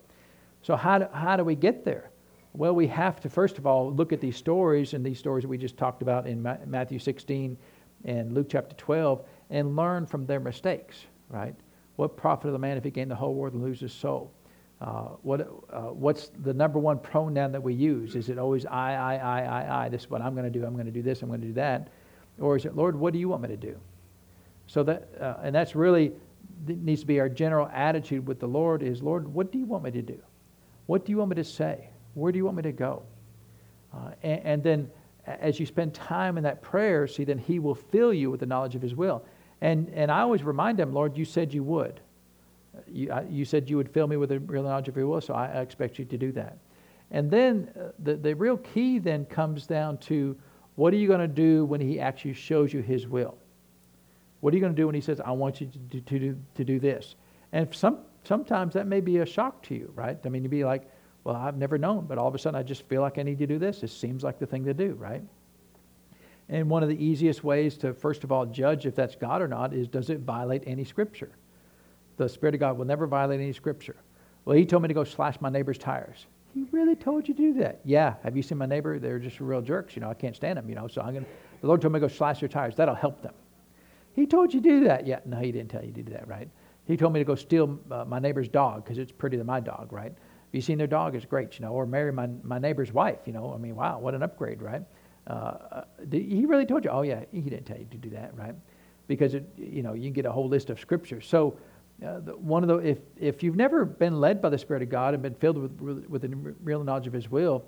So, 0.62 0.76
how 0.76 1.00
do, 1.00 1.08
how 1.12 1.36
do 1.36 1.44
we 1.44 1.56
get 1.56 1.84
there? 1.84 2.12
Well, 2.54 2.74
we 2.74 2.88
have 2.88 3.20
to, 3.22 3.30
first 3.30 3.58
of 3.58 3.68
all, 3.68 3.94
look 3.94 4.14
at 4.14 4.22
these 4.22 4.38
stories 4.38 4.94
and 4.94 5.06
these 5.06 5.20
stories 5.20 5.46
we 5.46 5.58
just 5.58 5.78
talked 5.78 6.02
about 6.02 6.26
in 6.26 6.42
Matthew 6.66 6.98
16 6.98 7.58
and 8.06 8.34
Luke 8.34 8.48
chapter 8.50 8.76
12 8.76 9.24
and 9.50 9.76
learn 9.76 10.06
from 10.06 10.26
their 10.26 10.40
mistakes, 10.40 11.06
right? 11.30 11.54
What 12.00 12.16
profit 12.16 12.46
of 12.46 12.54
the 12.54 12.60
man 12.60 12.78
if 12.78 12.86
he 12.86 12.92
gain 12.92 13.10
the 13.10 13.16
whole 13.16 13.34
world 13.34 13.56
and 13.56 13.62
lose 13.62 13.82
his 13.82 13.92
soul? 13.92 14.32
Uh, 14.80 15.10
what, 15.22 15.42
uh, 15.42 15.92
what's 15.92 16.32
the 16.44 16.54
number 16.54 16.80
one 16.80 16.98
pronoun 16.98 17.52
that 17.52 17.62
we 17.62 17.74
use? 17.74 18.16
Is 18.16 18.30
it 18.30 18.38
always 18.38 18.66
I, 18.66 18.94
I, 18.94 19.16
I, 19.16 19.42
I, 19.42 19.86
I? 19.86 19.90
This 19.90 20.04
is 20.04 20.10
what 20.10 20.22
I'm 20.22 20.34
going 20.34 20.50
to 20.50 20.60
do. 20.60 20.66
I'm 20.66 20.76
going 20.76 20.86
to 20.86 20.94
do 20.94 21.02
this. 21.02 21.22
I'm 21.22 21.28
going 21.28 21.42
to 21.42 21.48
do 21.48 21.54
that. 21.56 21.90
Or 22.40 22.56
is 22.56 22.64
it, 22.64 22.74
Lord, 22.74 22.96
what 22.96 23.12
do 23.12 23.20
you 23.20 23.28
want 23.28 23.42
me 23.42 23.50
to 23.50 23.58
do? 23.58 23.78
So 24.66 24.82
that, 24.84 25.10
uh, 25.20 25.44
and 25.44 25.54
that's 25.54 25.76
really 25.76 26.14
needs 26.66 27.02
to 27.02 27.06
be 27.06 27.20
our 27.20 27.28
general 27.28 27.68
attitude 27.74 28.26
with 28.26 28.40
the 28.40 28.48
Lord 28.48 28.82
is, 28.82 29.04
Lord, 29.04 29.28
what 29.28 29.52
do 29.52 29.58
you 29.58 29.66
want 29.66 29.84
me 29.84 29.92
to 29.92 30.02
do? 30.02 30.20
What 30.86 31.04
do 31.04 31.12
you 31.12 31.18
want 31.18 31.32
me 31.32 31.36
to 31.36 31.44
say? 31.44 31.90
Where 32.14 32.32
do 32.32 32.38
you 32.38 32.46
want 32.46 32.56
me 32.56 32.64
to 32.64 32.72
go? 32.72 33.04
Uh, 33.94 34.12
and, 34.24 34.42
and, 34.46 34.64
then 34.64 34.90
as 35.26 35.60
you 35.60 35.66
spend 35.66 35.94
time 35.94 36.38
in 36.38 36.46
that 36.46 36.62
prayer, 36.62 37.08
see, 37.08 37.26
then 37.26 37.40
He 37.40 37.60
will 37.60 37.76
fill 37.76 38.14
you 38.14 38.32
with 38.32 38.40
the 38.40 38.46
knowledge 38.46 38.76
of 38.76 38.82
His 38.82 38.96
will. 38.96 39.26
And, 39.62 39.90
and 39.94 40.12
I 40.12 40.22
always 40.22 40.44
remind 40.44 40.80
Him, 40.80 40.94
Lord, 40.94 41.18
you 41.18 41.26
said 41.26 41.54
you 41.54 41.64
would. 41.64 42.00
You, 42.88 43.12
I, 43.12 43.22
you 43.24 43.46
said 43.46 43.70
you 43.70 43.78
would 43.78 43.90
fill 43.90 44.08
me 44.08 44.18
with 44.18 44.30
the 44.30 44.40
real 44.40 44.64
knowledge 44.64 44.88
of 44.88 44.96
your 44.96 45.08
will, 45.08 45.22
so 45.22 45.34
I, 45.34 45.48
I 45.48 45.62
expect 45.62 46.00
you 46.00 46.06
to 46.06 46.18
do 46.18 46.32
that. 46.34 46.58
And 47.12 47.30
then 47.30 47.72
uh, 47.78 47.90
the, 48.00 48.16
the 48.16 48.36
real 48.36 48.58
key 48.58 49.00
then 49.00 49.26
comes 49.26 49.66
down 49.66 49.98
to 50.00 50.38
what 50.76 50.94
are 50.94 50.98
you 50.98 51.08
going 51.08 51.20
to 51.20 51.28
do 51.28 51.66
when 51.66 51.82
He 51.82 52.00
actually 52.00 52.34
shows 52.34 52.74
you 52.74 52.82
His 52.82 53.08
will? 53.08 53.38
What 54.40 54.54
are 54.54 54.58
you 54.58 54.62
going 54.62 54.74
to 54.74 54.82
do 54.82 54.86
when 54.86 54.96
He 54.96 55.02
says, 55.02 55.20
I 55.20 55.32
want 55.32 55.60
you 55.60 55.68
to, 55.68 55.80
to, 55.80 56.02
to, 56.02 56.20
do, 56.20 56.38
to 56.56 56.64
do 56.64 56.80
this? 56.80 57.16
And 57.52 57.74
some, 57.74 58.00
sometimes 58.24 58.76
that 58.76 58.88
may 58.88 59.02
be 59.02 59.18
a 59.18 59.26
shock 59.26 59.62
to 59.64 59.76
you, 59.76 59.92
right? 59.96 60.18
I 60.24 60.30
mean, 60.30 60.44
you'd 60.44 60.52
be 60.52 60.64
like, 60.64 60.90
well, 61.24 61.36
I've 61.36 61.58
never 61.58 61.78
known, 61.78 62.06
but 62.06 62.18
all 62.18 62.28
of 62.28 62.36
a 62.36 62.40
sudden 62.40 62.58
I 62.58 62.64
just 62.64 62.88
feel 62.88 63.02
like 63.02 63.18
I 63.18 63.24
need 63.24 63.40
to 63.40 63.48
do 63.48 63.60
this. 63.60 63.84
It 63.84 63.90
seems 63.90 64.24
like 64.24 64.40
the 64.40 64.46
thing 64.46 64.64
to 64.66 64.74
do, 64.74 64.94
right? 64.94 65.24
And 66.50 66.70
one 66.70 66.82
of 66.82 66.90
the 66.90 67.04
easiest 67.04 67.44
ways 67.44 67.78
to, 67.78 67.94
first 67.94 68.24
of 68.24 68.32
all, 68.32 68.46
judge 68.46 68.86
if 68.86 68.96
that's 68.96 69.16
God 69.16 69.42
or 69.42 69.48
not 69.48 69.74
is 69.74 69.88
does 69.88 70.10
it 70.10 70.22
violate 70.22 70.64
any 70.66 70.84
scripture? 70.84 71.32
The 72.18 72.28
Spirit 72.28 72.56
of 72.56 72.60
God 72.60 72.78
will 72.78 72.86
never 72.86 73.08
violate 73.08 73.40
any 73.40 73.54
scripture. 73.54 73.96
Well, 74.46 74.58
He 74.58 74.66
told 74.66 74.82
me 74.82 74.88
to 74.88 74.94
go 74.94 75.04
slash 75.04 75.40
my 75.42 75.50
neighbor's 75.50 75.78
tires. 75.78 76.26
He 76.54 76.66
really 76.72 76.96
told 76.96 77.28
you 77.28 77.36
to 77.36 77.42
do 77.42 77.54
that. 77.60 77.80
Yeah. 77.86 78.16
Have 78.24 78.36
you 78.36 78.42
seen 78.42 78.58
my 78.58 78.66
neighbor? 78.66 78.98
They're 78.98 79.20
just 79.20 79.40
real 79.40 79.62
jerks. 79.62 79.96
You 79.96 80.02
know, 80.02 80.10
I 80.10 80.16
can't 80.16 80.36
stand 80.36 80.58
them, 80.58 80.68
you 80.68 80.76
know, 80.76 80.88
so 80.88 81.02
I'm 81.02 81.14
going 81.14 81.24
to, 81.24 81.30
the 81.62 81.68
Lord 81.68 81.82
told 81.82 81.94
me 81.94 82.00
to 82.00 82.08
go 82.08 82.14
slash 82.14 82.40
their 82.40 82.50
tires. 82.50 82.76
That'll 82.76 82.96
help 82.96 83.22
them. 83.22 83.34
He 84.14 84.26
told 84.26 84.54
you 84.54 84.60
to 84.60 84.68
do 84.68 84.84
that. 84.86 85.06
Yeah. 85.06 85.20
No, 85.26 85.38
He 85.38 85.52
didn't 85.52 85.70
tell 85.70 85.84
you 85.84 85.92
to 85.92 86.02
do 86.02 86.12
that, 86.14 86.28
right? 86.28 86.50
He 86.86 86.98
told 86.98 87.14
me 87.14 87.20
to 87.20 87.24
go 87.24 87.36
steal 87.36 87.80
uh, 87.92 88.06
my 88.06 88.18
neighbor's 88.18 88.48
dog 88.48 88.84
because 88.84 88.98
it's 88.98 89.12
prettier 89.12 89.38
than 89.38 89.46
my 89.46 89.60
dog, 89.60 89.94
right? 89.94 90.12
Have 90.12 90.54
you 90.56 90.62
seen 90.62 90.80
their 90.80 90.88
dog? 90.88 91.14
It's 91.14 91.26
great, 91.26 91.60
you 91.60 91.66
know. 91.66 91.72
Or 91.74 91.86
marry 91.86 92.12
my, 92.12 92.28
my 92.42 92.58
neighbor's 92.58 92.92
wife, 92.92 93.20
you 93.28 93.34
know. 93.34 93.54
I 93.54 93.58
mean, 93.60 93.76
wow, 93.76 94.00
what 94.00 94.16
an 94.16 94.24
upgrade, 94.24 94.64
right? 94.64 94.82
Uh, 95.30 95.84
he 96.12 96.46
really 96.46 96.66
told 96.66 96.84
you? 96.84 96.90
Oh, 96.90 97.04
yeah, 97.04 97.24
he 97.32 97.42
didn't 97.42 97.66
tell 97.66 97.78
you 97.78 97.86
to 97.92 97.98
do 97.98 98.10
that, 98.10 98.36
right? 98.36 98.56
Because, 99.08 99.36
it, 99.36 99.48
you 99.58 99.84
know, 99.84 99.94
you 99.94 100.04
can 100.04 100.14
get 100.14 100.26
a 100.26 100.32
whole 100.32 100.48
list 100.48 100.70
of 100.70 100.80
scriptures. 100.80 101.28
So, 101.28 101.58
uh, 102.06 102.20
the, 102.22 102.38
one 102.38 102.64
of 102.64 102.70
the, 102.70 102.78
if, 102.78 102.98
if 103.18 103.44
you've 103.44 103.56
never 103.56 103.86
been 103.86 104.20
led 104.20 104.42
by 104.42 104.50
the 104.50 104.58
Spirit 104.58 104.82
of 104.82 104.90
God 104.90 105.14
and 105.14 105.22
been 105.22 105.36
filled 105.36 105.58
with, 105.58 106.06
with 106.08 106.22
the 106.22 106.30
real 106.64 106.84
knowledge 106.84 107.08
of 107.08 107.14
His 107.14 107.30
will, 107.30 107.64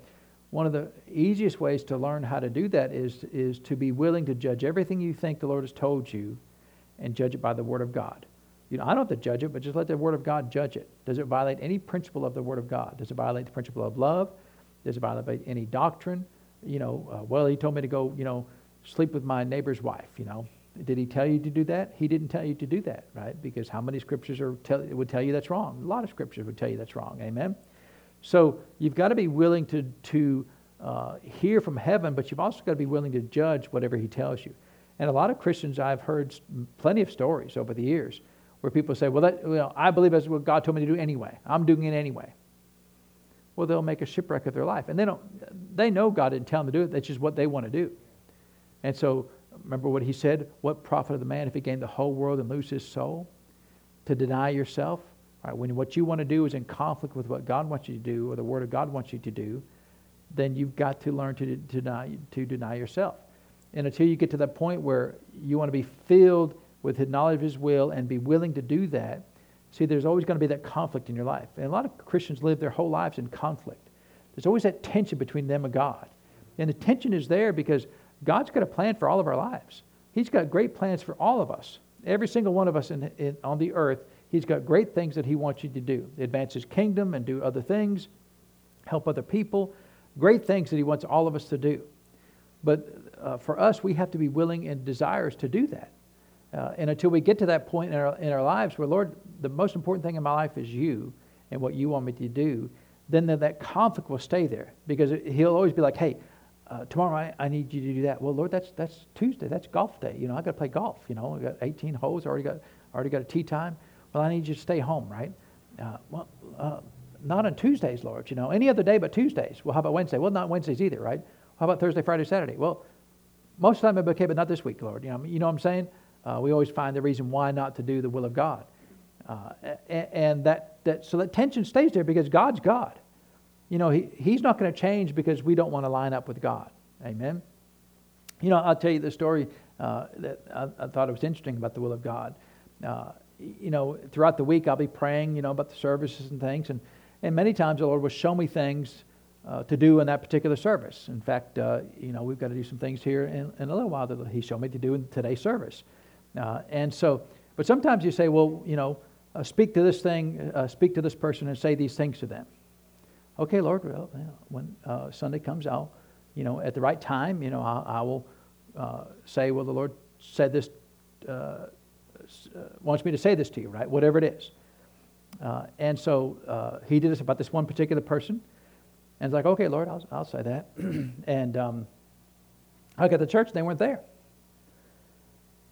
one 0.50 0.66
of 0.66 0.74
the 0.74 0.90
easiest 1.10 1.62
ways 1.62 1.84
to 1.86 1.98
learn 1.98 2.24
how 2.24 2.40
to 2.40 2.50
do 2.50 2.68
that 2.70 2.92
is, 2.92 3.24
is 3.32 3.60
to 3.60 3.76
be 3.76 3.92
willing 3.92 4.26
to 4.26 4.36
judge 4.36 4.64
everything 4.64 5.00
you 5.00 5.14
think 5.14 5.40
the 5.40 5.48
Lord 5.48 5.64
has 5.64 5.72
told 5.72 6.12
you 6.12 6.38
and 7.00 7.16
judge 7.16 7.36
it 7.36 7.42
by 7.42 7.54
the 7.54 7.64
Word 7.64 7.82
of 7.82 7.92
God. 7.92 8.26
You 8.70 8.78
know, 8.78 8.86
I 8.86 8.94
don't 8.94 9.10
have 9.10 9.10
to 9.10 9.16
judge 9.18 9.44
it, 9.44 9.50
but 9.52 9.62
just 9.62 9.76
let 9.76 9.88
the 9.88 9.98
Word 9.98 10.14
of 10.14 10.24
God 10.24 10.52
judge 10.52 10.78
it. 10.78 10.90
Does 11.06 11.20
it 11.20 11.26
violate 11.26 11.58
any 11.62 11.78
principle 11.78 12.26
of 12.26 12.34
the 12.34 12.42
Word 12.42 12.58
of 12.58 12.68
God? 12.68 12.98
Does 12.98 13.12
it 13.12 13.16
violate 13.16 13.46
the 13.46 13.52
principle 13.52 13.84
of 13.84 13.98
love? 13.98 14.32
Does 14.86 14.98
it 14.98 15.02
violate 15.02 15.42
any 15.46 15.66
doctrine? 15.66 16.26
You 16.66 16.80
know, 16.80 17.10
uh, 17.12 17.24
well, 17.24 17.46
he 17.46 17.56
told 17.56 17.76
me 17.76 17.82
to 17.82 17.88
go, 17.88 18.14
you 18.18 18.24
know, 18.24 18.46
sleep 18.84 19.14
with 19.14 19.24
my 19.24 19.44
neighbor's 19.44 19.82
wife, 19.82 20.10
you 20.18 20.26
know. 20.26 20.48
Did 20.86 20.98
he 20.98 21.06
tell 21.06 21.26
you 21.26 21.38
to 21.40 21.50
do 21.50 21.64
that? 21.66 21.94
He 21.98 22.08
didn't 22.08 22.30
tell 22.30 22.46
you 22.46 22.56
to 22.56 22.66
do 22.66 22.82
that, 22.82 23.06
right? 23.14 23.40
Because 23.42 23.68
how 23.68 23.82
many 23.82 24.00
scriptures 24.00 24.40
are 24.40 24.56
tell, 24.64 24.80
would 24.80 25.10
tell 25.10 25.22
you 25.22 25.34
that's 25.34 25.50
wrong? 25.50 25.82
A 25.84 25.88
lot 25.88 26.04
of 26.04 26.10
scriptures 26.10 26.46
would 26.46 26.58
tell 26.58 26.70
you 26.70 26.78
that's 26.78 26.96
wrong. 26.96 27.20
Amen? 27.22 27.56
So 28.22 28.60
you've 28.80 28.96
got 28.96 29.10
to 29.10 29.16
be 29.16 29.28
willing 29.28 29.66
to, 29.68 29.84
to 29.84 30.46
uh, 30.80 31.16
hear 31.22 31.60
from 31.60 31.76
heaven, 31.76 32.14
but 32.14 32.32
you've 32.32 32.40
also 32.40 32.60
got 32.66 32.72
to 32.72 32.78
be 32.78 32.86
willing 32.86 33.12
to 33.12 33.20
judge 33.20 33.66
whatever 33.68 33.98
he 33.98 34.08
tells 34.08 34.46
you. 34.46 34.54
And 35.00 35.10
a 35.10 35.14
lot 35.14 35.30
of 35.30 35.40
Christians, 35.40 35.80
I've 35.80 36.02
heard 36.02 36.40
plenty 36.78 37.02
of 37.02 37.12
stories 37.12 37.58
over 37.58 37.74
the 37.74 37.84
years 37.84 38.22
where 38.62 38.72
people 38.72 38.96
say, 38.96 39.10
well, 39.10 39.22
that, 39.24 39.44
well, 39.44 39.74
I 39.76 39.92
believe 39.92 40.12
that's 40.12 40.28
what 40.28 40.44
God 40.44 40.64
told 40.64 40.76
me 40.76 40.86
to 40.86 40.94
do 40.94 41.00
anyway. 41.00 41.38
I'm 41.46 41.66
doing 41.66 41.84
it 41.84 41.94
anyway. 41.94 42.34
Well, 43.56 43.68
they'll 43.68 43.82
make 43.82 44.02
a 44.02 44.06
shipwreck 44.06 44.46
of 44.46 44.54
their 44.54 44.66
life. 44.66 44.88
And 44.88 44.98
they, 44.98 45.06
don't, 45.06 45.76
they 45.76 45.90
know 45.90 46.10
God 46.10 46.30
didn't 46.30 46.48
tell 46.48 46.64
them 46.64 46.72
to 46.72 46.80
do 46.80 46.84
it. 46.84 46.92
That's 46.92 47.08
just 47.08 47.20
what 47.20 47.36
they 47.36 47.48
want 47.48 47.66
to 47.66 47.72
do. 47.72 47.92
And 48.84 48.96
so 48.96 49.30
remember 49.64 49.90
what 49.90 50.04
he 50.04 50.14
said? 50.14 50.50
What 50.62 50.84
profit 50.84 51.14
of 51.14 51.20
the 51.20 51.26
man 51.26 51.48
if 51.48 51.54
he 51.54 51.60
gained 51.60 51.82
the 51.82 51.88
whole 51.88 52.14
world 52.14 52.40
and 52.40 52.50
lose 52.50 52.70
his 52.70 52.88
soul? 52.88 53.30
To 54.06 54.16
deny 54.16 54.50
yourself. 54.50 55.02
Right? 55.44 55.56
When 55.56 55.76
what 55.76 55.96
you 55.96 56.06
want 56.06 56.20
to 56.20 56.26
do 56.26 56.46
is 56.46 56.54
in 56.54 56.66
conflict 56.66 57.16
with 57.16 57.28
what 57.28 57.46
God 57.46 57.70
wants 57.70 57.88
you 57.88 57.96
to 57.96 58.00
do 58.00 58.32
or 58.32 58.36
the 58.36 58.44
Word 58.44 58.64
of 58.64 58.70
God 58.70 58.92
wants 58.92 59.12
you 59.12 59.20
to 59.20 59.32
do, 59.32 59.62
then 60.36 60.56
you've 60.56 60.76
got 60.76 61.02
to 61.02 61.12
learn 61.12 61.36
to, 61.36 61.46
to, 61.46 61.56
deny, 61.56 62.18
to 62.32 62.46
deny 62.46 62.76
yourself. 62.76 63.16
And 63.74 63.88
until 63.88 64.08
you 64.08 64.16
get 64.16 64.30
to 64.32 64.38
that 64.38 64.56
point 64.56 64.82
where 64.82 65.16
you 65.34 65.58
want 65.58 65.70
to 65.70 65.74
be 65.74 65.86
filled 66.08 66.56
with 66.84 66.98
the 66.98 67.06
knowledge 67.06 67.36
of 67.36 67.42
His 67.42 67.58
will 67.58 67.92
and 67.92 68.08
be 68.08 68.18
willing 68.18 68.54
to 68.54 68.62
do 68.62 68.88
that, 68.88 69.24
see, 69.72 69.86
there's 69.86 70.06
always 70.06 70.26
going 70.26 70.36
to 70.36 70.40
be 70.40 70.48
that 70.48 70.64
conflict 70.64 71.10
in 71.10 71.16
your 71.16 71.26
life. 71.26 71.50
And 71.58 71.66
a 71.66 71.70
lot 71.70 71.86
of 71.86 71.98
Christians 71.98 72.44
live 72.44 72.60
their 72.60 72.70
whole 72.70 72.90
lives 72.90 73.18
in 73.18 73.28
conflict. 73.28 73.90
There's 74.36 74.46
always 74.46 74.64
that 74.64 74.84
tension 74.84 75.18
between 75.18 75.48
them 75.48 75.66
and 75.66 75.74
God. 75.74 76.08
And 76.58 76.70
the 76.70 76.74
tension 76.74 77.14
is 77.14 77.28
there 77.28 77.54
because 77.54 77.88
God's 78.24 78.52
got 78.52 78.64
a 78.64 78.68
plan 78.68 78.96
for 78.96 79.10
all 79.10 79.20
of 79.20 79.28
our 79.28 79.36
lives. 79.36 79.84
He's 80.12 80.30
got 80.30 80.50
great 80.50 80.76
plans 80.76 81.02
for 81.02 81.16
all 81.16 81.42
of 81.42 81.50
us. 81.50 81.80
Every 82.06 82.28
single 82.28 82.54
one 82.54 82.68
of 82.68 82.76
us 82.76 82.92
in, 82.92 83.12
in, 83.18 83.38
on 83.44 83.58
the 83.58 83.74
earth, 83.74 84.04
He's 84.30 84.46
got 84.46 84.66
great 84.66 84.96
things 84.96 85.16
that 85.16 85.26
He 85.26 85.36
wants 85.36 85.64
you 85.64 85.70
to 85.70 85.82
do. 85.82 86.10
Advance 86.18 86.54
His 86.54 86.66
kingdom 86.66 87.14
and 87.14 87.26
do 87.26 87.44
other 87.44 87.62
things, 87.62 88.08
help 88.86 89.08
other 89.08 89.22
people. 89.22 89.74
Great 90.18 90.46
things 90.46 90.70
that 90.70 90.78
He 90.78 90.84
wants 90.84 91.06
all 91.06 91.28
of 91.28 91.36
us 91.36 91.46
to 91.46 91.58
do. 91.58 91.82
But 92.64 92.96
uh, 93.22 93.38
for 93.38 93.60
us, 93.60 93.84
we 93.84 93.94
have 93.94 94.12
to 94.12 94.18
be 94.18 94.28
willing 94.28 94.68
and 94.68 94.86
desirous 94.86 95.36
to 95.38 95.48
do 95.48 95.68
that. 95.68 95.92
Uh, 96.54 96.74
and 96.78 96.90
until 96.90 97.10
we 97.10 97.22
get 97.22 97.38
to 97.40 97.46
that 97.46 97.68
point 97.68 97.94
in 97.94 98.00
our, 98.00 98.18
in 98.18 98.32
our 98.32 98.44
lives 98.44 98.78
where, 98.78 98.88
Lord, 98.88 99.16
the 99.42 99.50
most 99.50 99.76
important 99.76 100.04
thing 100.04 100.16
in 100.16 100.24
my 100.24 100.34
life 100.34 100.58
is 100.58 100.70
you 100.70 101.14
and 101.50 101.62
what 101.62 101.74
you 101.74 101.90
want 101.90 102.06
me 102.06 102.12
to 102.14 102.28
do, 102.28 102.70
then 103.10 103.26
that 103.26 103.60
conflict 103.60 104.10
will 104.10 104.20
stay 104.20 104.48
there 104.48 104.74
because 104.88 105.12
he'll 105.26 105.56
always 105.56 105.74
be 105.74 105.82
like, 105.82 105.98
hey, 105.98 106.18
uh, 106.68 106.86
tomorrow 106.86 107.16
I, 107.18 107.34
I, 107.38 107.48
need 107.50 107.74
you 107.74 107.82
to 107.82 107.94
do 107.94 108.02
that. 108.04 108.22
Well, 108.22 108.34
Lord, 108.34 108.50
that's 108.50 108.72
that's 108.72 109.06
Tuesday. 109.14 109.50
That's 109.50 109.68
golf 109.68 110.00
day. 110.00 110.16
You 110.18 110.30
know, 110.30 110.36
I 110.36 110.38
got 110.38 110.52
to 110.52 110.54
play 110.54 110.70
golf. 110.70 111.00
You 111.10 111.16
know, 111.16 111.36
I 111.36 111.40
got 111.40 111.58
18 111.62 111.94
holes. 111.94 112.26
I 112.26 112.30
Already 112.30 112.46
got 112.46 112.60
already 112.96 113.10
got 113.10 113.22
a 113.22 113.26
tee 113.26 113.44
time. 113.44 113.76
Well, 114.14 114.24
I 114.24 114.30
need 114.30 114.48
you 114.48 114.56
to 114.56 114.60
stay 114.60 114.80
home, 114.80 115.10
right? 115.10 115.34
Uh, 115.82 115.98
well, 116.10 116.30
uh, 116.58 116.80
not 117.24 117.46
on 117.46 117.56
Tuesdays, 117.56 118.06
Lord. 118.06 118.30
You 118.30 118.38
know, 118.38 118.52
any 118.52 118.70
other 118.70 118.84
day 118.84 118.98
but 118.98 119.12
Tuesdays. 119.12 119.62
Well, 119.66 119.74
how 119.74 119.82
about 119.82 119.92
Wednesday? 119.92 120.18
Well, 120.18 120.32
not 120.32 120.48
Wednesdays 120.48 120.82
either, 120.82 121.02
right? 121.02 121.20
How 121.60 121.66
about 121.66 121.82
Thursday, 121.82 122.02
Friday, 122.02 122.24
Saturday? 122.24 122.56
Well, 122.56 122.86
most 123.58 123.78
of 123.78 123.82
the 123.82 123.88
time 123.90 123.98
I'm 123.98 124.10
okay, 124.10 124.26
but 124.26 124.38
not 124.38 124.48
this 124.48 124.64
week, 124.64 124.82
Lord. 124.82 125.04
You 125.04 125.10
know, 125.10 125.24
you 125.26 125.40
know 125.40 125.48
what 125.48 125.54
I'm 125.54 125.60
saying? 125.60 125.88
Uh, 126.26 126.40
we 126.42 126.52
always 126.52 126.70
find 126.70 126.96
the 126.96 127.02
reason 127.02 127.32
why 127.32 127.52
not 127.52 127.76
to 127.76 127.84
do 127.84 128.02
the 128.02 128.10
will 128.10 128.26
of 128.26 128.34
God, 128.34 128.66
uh, 129.28 129.54
and, 129.90 130.44
that 130.44 130.78
that 130.84 131.06
so 131.06 131.18
that 131.18 131.34
tension 131.34 131.66
stays 131.66 131.92
there 131.92 132.04
because 132.04 132.30
God's 132.30 132.60
God. 132.60 133.00
You 133.70 133.78
know, 133.78 133.90
he, 133.90 134.10
He's 134.16 134.42
not 134.42 134.60
going 134.60 134.72
to 134.72 134.78
change 134.78 135.16
because 135.16 135.42
we 135.42 135.56
don't 135.56 135.72
want 135.72 135.86
to 135.86 135.90
line 135.90 136.14
up 136.14 136.28
with 136.28 136.42
God. 136.42 136.70
Amen. 137.06 137.42
You 138.42 138.50
know, 138.50 138.58
I'll 138.58 138.76
tell 138.76 138.92
you 138.92 139.00
the 139.00 139.12
story 139.12 139.48
uh, 139.80 140.08
that 140.18 140.40
I, 140.54 140.68
I, 140.84 140.88
thought 140.88 141.10
it 141.10 141.12
was 141.12 141.24
interesting 141.24 141.58
about 141.58 141.74
the 141.74 141.82
will 141.82 141.94
of 141.94 142.04
God. 142.04 142.36
Uh, 142.86 143.12
you 143.40 143.72
know, 143.72 143.98
throughout 144.12 144.38
the 144.38 144.44
week 144.44 144.68
I'll 144.68 144.76
be 144.76 144.88
praying, 144.88 145.36
you 145.36 145.42
know, 145.42 145.52
about 145.52 145.70
the 145.70 145.76
services 145.76 146.30
and 146.32 146.40
things, 146.40 146.70
and 146.70 146.80
and 147.24 147.36
many 147.36 147.54
times 147.54 147.80
the 147.80 147.88
Lord 147.88 148.02
will 148.02 148.10
show 148.10 148.34
me 148.34 148.48
things 148.48 149.04
uh, 149.48 149.64
to 149.64 149.78
do 149.78 150.00
in 150.00 150.08
that 150.08 150.22
particular 150.22 150.56
service. 150.56 151.08
In 151.08 151.22
fact, 151.22 151.60
uh, 151.60 151.82
you 152.00 152.12
know, 152.12 152.24
we've 152.24 152.40
got 152.40 152.50
to 152.50 152.56
do 152.56 152.64
some 152.64 152.78
things 152.78 153.04
here 153.04 153.26
in, 153.26 153.52
in, 153.60 153.70
a 153.70 153.76
little 153.76 153.90
while 153.90 154.08
that 154.08 154.28
He 154.28 154.42
showed 154.42 154.62
me 154.62 154.70
to 154.70 154.78
do 154.78 154.94
in 154.94 155.08
today's 155.10 155.42
service. 155.42 155.84
Uh, 156.38 156.62
and 156.70 156.94
so, 156.94 157.22
but 157.56 157.66
sometimes 157.66 158.04
you 158.06 158.12
say, 158.12 158.28
well, 158.30 158.64
you 158.66 158.76
know, 158.76 158.98
uh, 159.36 159.44
speak 159.44 159.74
to 159.74 159.82
this 159.82 160.02
thing, 160.02 160.52
speak 160.68 160.94
to 160.96 161.02
this 161.02 161.16
person, 161.16 161.48
and 161.48 161.58
say 161.58 161.76
these 161.76 161.96
things 161.96 162.20
to 162.20 162.26
them 162.26 162.46
okay, 163.42 163.60
Lord, 163.60 163.84
well, 163.84 164.10
when 164.50 164.76
uh, 164.86 165.12
Sunday 165.12 165.40
comes, 165.40 165.66
I'll, 165.68 165.92
you 166.36 166.44
know, 166.44 166.62
at 166.62 166.74
the 166.74 166.82
right 166.82 167.02
time, 167.02 167.42
you 167.42 167.50
know, 167.50 167.62
I, 167.62 168.00
I 168.00 168.02
will 168.02 168.26
uh, 168.78 169.06
say, 169.26 169.52
well, 169.52 169.66
the 169.66 169.74
Lord 169.74 169.92
said 170.20 170.54
this, 170.54 170.70
uh, 171.28 171.32
uh 171.32 171.68
wants 172.82 173.04
me 173.04 173.12
to 173.12 173.18
say 173.18 173.36
this 173.36 173.50
to 173.52 173.62
you, 173.62 173.70
right? 173.70 173.90
Whatever 173.90 174.20
it 174.20 174.24
is. 174.24 174.52
Uh, 175.42 175.66
and 175.80 175.98
so 175.98 176.38
uh, 176.48 176.86
he 176.88 177.00
did 177.00 177.12
this 177.12 177.20
about 177.20 177.38
this 177.38 177.52
one 177.52 177.66
particular 177.66 178.02
person. 178.02 178.42
And 179.20 179.30
it's 179.30 179.34
like, 179.34 179.46
okay, 179.46 179.68
Lord, 179.68 179.88
I'll, 179.88 180.06
I'll 180.12 180.26
say 180.26 180.42
that. 180.44 180.70
and 181.28 181.58
um, 181.58 181.88
I 182.98 183.08
got 183.08 183.18
to 183.18 183.26
church, 183.26 183.48
and 183.48 183.56
they 183.56 183.62
weren't 183.62 183.80
there. 183.80 184.02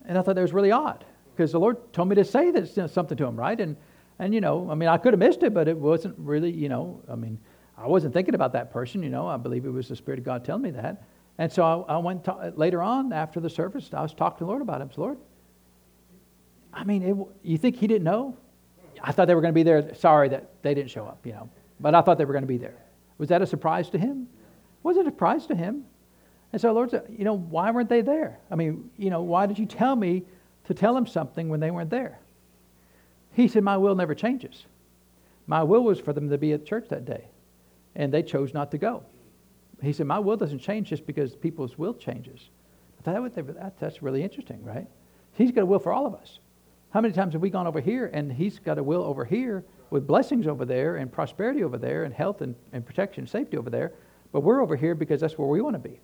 And 0.05 0.17
I 0.17 0.21
thought 0.21 0.35
that 0.35 0.41
was 0.41 0.53
really 0.53 0.71
odd 0.71 1.05
because 1.35 1.51
the 1.51 1.59
Lord 1.59 1.93
told 1.93 2.09
me 2.09 2.15
to 2.15 2.25
say 2.25 2.51
this, 2.51 2.77
something 2.91 3.17
to 3.17 3.25
him, 3.25 3.35
right? 3.35 3.59
And, 3.59 3.77
and, 4.19 4.33
you 4.33 4.41
know, 4.41 4.69
I 4.69 4.75
mean, 4.75 4.89
I 4.89 4.97
could 4.97 5.13
have 5.13 5.19
missed 5.19 5.43
it, 5.43 5.53
but 5.53 5.67
it 5.67 5.77
wasn't 5.77 6.15
really, 6.17 6.51
you 6.51 6.69
know, 6.69 7.01
I 7.09 7.15
mean, 7.15 7.39
I 7.77 7.87
wasn't 7.87 8.13
thinking 8.13 8.35
about 8.35 8.53
that 8.53 8.71
person, 8.71 9.01
you 9.03 9.09
know. 9.09 9.27
I 9.27 9.37
believe 9.37 9.65
it 9.65 9.69
was 9.69 9.87
the 9.87 9.95
Spirit 9.95 10.19
of 10.19 10.25
God 10.25 10.43
telling 10.43 10.63
me 10.63 10.71
that. 10.71 11.03
And 11.37 11.49
so 11.49 11.85
I, 11.87 11.93
I 11.93 11.97
went 11.97 12.25
to, 12.25 12.53
later 12.55 12.81
on 12.81 13.13
after 13.13 13.39
the 13.39 13.49
service. 13.49 13.89
I 13.93 14.01
was 14.01 14.13
talking 14.13 14.39
to 14.39 14.43
the 14.43 14.49
Lord 14.49 14.61
about 14.61 14.81
him. 14.81 14.89
Lord, 14.97 15.17
I 16.73 16.83
mean, 16.83 17.01
it, 17.01 17.15
you 17.47 17.57
think 17.57 17.77
he 17.77 17.87
didn't 17.87 18.03
know? 18.03 18.35
I 19.01 19.13
thought 19.13 19.27
they 19.27 19.35
were 19.35 19.41
going 19.41 19.53
to 19.53 19.55
be 19.55 19.63
there. 19.63 19.93
Sorry 19.95 20.27
that 20.29 20.61
they 20.61 20.73
didn't 20.73 20.89
show 20.89 21.05
up, 21.05 21.25
you 21.25 21.31
know. 21.31 21.49
But 21.79 21.95
I 21.95 22.01
thought 22.01 22.17
they 22.17 22.25
were 22.25 22.33
going 22.33 22.43
to 22.43 22.47
be 22.47 22.57
there. 22.57 22.75
Was 23.17 23.29
that 23.29 23.41
a 23.41 23.47
surprise 23.47 23.89
to 23.91 23.97
him? 23.97 24.27
Was 24.83 24.97
it 24.97 25.01
a 25.01 25.05
surprise 25.05 25.45
to 25.47 25.55
him? 25.55 25.85
And 26.51 26.61
so 26.61 26.71
Lord 26.73 26.91
said, 26.91 27.05
you 27.09 27.25
know, 27.25 27.37
why 27.37 27.71
weren't 27.71 27.89
they 27.89 28.01
there? 28.01 28.39
I 28.49 28.55
mean, 28.55 28.89
you 28.97 29.09
know, 29.09 29.21
why 29.21 29.45
did 29.45 29.59
you 29.59 29.65
tell 29.65 29.95
me 29.95 30.23
to 30.65 30.73
tell 30.73 30.93
them 30.93 31.05
something 31.05 31.49
when 31.49 31.59
they 31.59 31.71
weren't 31.71 31.89
there? 31.89 32.19
He 33.33 33.47
said, 33.47 33.63
my 33.63 33.77
will 33.77 33.95
never 33.95 34.15
changes. 34.15 34.65
My 35.45 35.63
will 35.63 35.83
was 35.83 35.99
for 35.99 36.13
them 36.13 36.29
to 36.29 36.37
be 36.37 36.53
at 36.53 36.65
church 36.65 36.89
that 36.89 37.05
day 37.05 37.25
and 37.95 38.13
they 38.13 38.23
chose 38.23 38.53
not 38.53 38.71
to 38.71 38.77
go. 38.77 39.03
He 39.81 39.93
said, 39.93 40.07
My 40.07 40.19
will 40.19 40.37
doesn't 40.37 40.59
change 40.59 40.89
just 40.89 41.05
because 41.05 41.35
people's 41.35 41.77
will 41.77 41.93
changes. 41.93 42.49
That, 43.03 43.35
that, 43.35 43.79
that's 43.79 44.01
really 44.01 44.23
interesting, 44.23 44.63
right? 44.63 44.87
He's 45.33 45.51
got 45.51 45.61
a 45.61 45.65
will 45.65 45.79
for 45.79 45.93
all 45.93 46.05
of 46.05 46.13
us. 46.13 46.39
How 46.91 47.01
many 47.01 47.13
times 47.13 47.33
have 47.33 47.41
we 47.41 47.49
gone 47.49 47.67
over 47.67 47.79
here 47.79 48.09
and 48.13 48.31
he's 48.31 48.59
got 48.59 48.77
a 48.77 48.83
will 48.83 49.03
over 49.03 49.23
here 49.23 49.63
with 49.89 50.05
blessings 50.05 50.47
over 50.47 50.65
there 50.65 50.97
and 50.97 51.11
prosperity 51.11 51.63
over 51.63 51.77
there 51.77 52.03
and 52.03 52.13
health 52.13 52.41
and, 52.41 52.55
and 52.73 52.85
protection 52.85 53.21
and 53.21 53.29
safety 53.29 53.57
over 53.57 53.69
there, 53.69 53.93
but 54.31 54.41
we're 54.41 54.61
over 54.61 54.75
here 54.75 54.95
because 54.95 55.21
that's 55.21 55.37
where 55.37 55.47
we 55.47 55.61
want 55.61 55.75
to 55.75 55.79
be. 55.79 55.99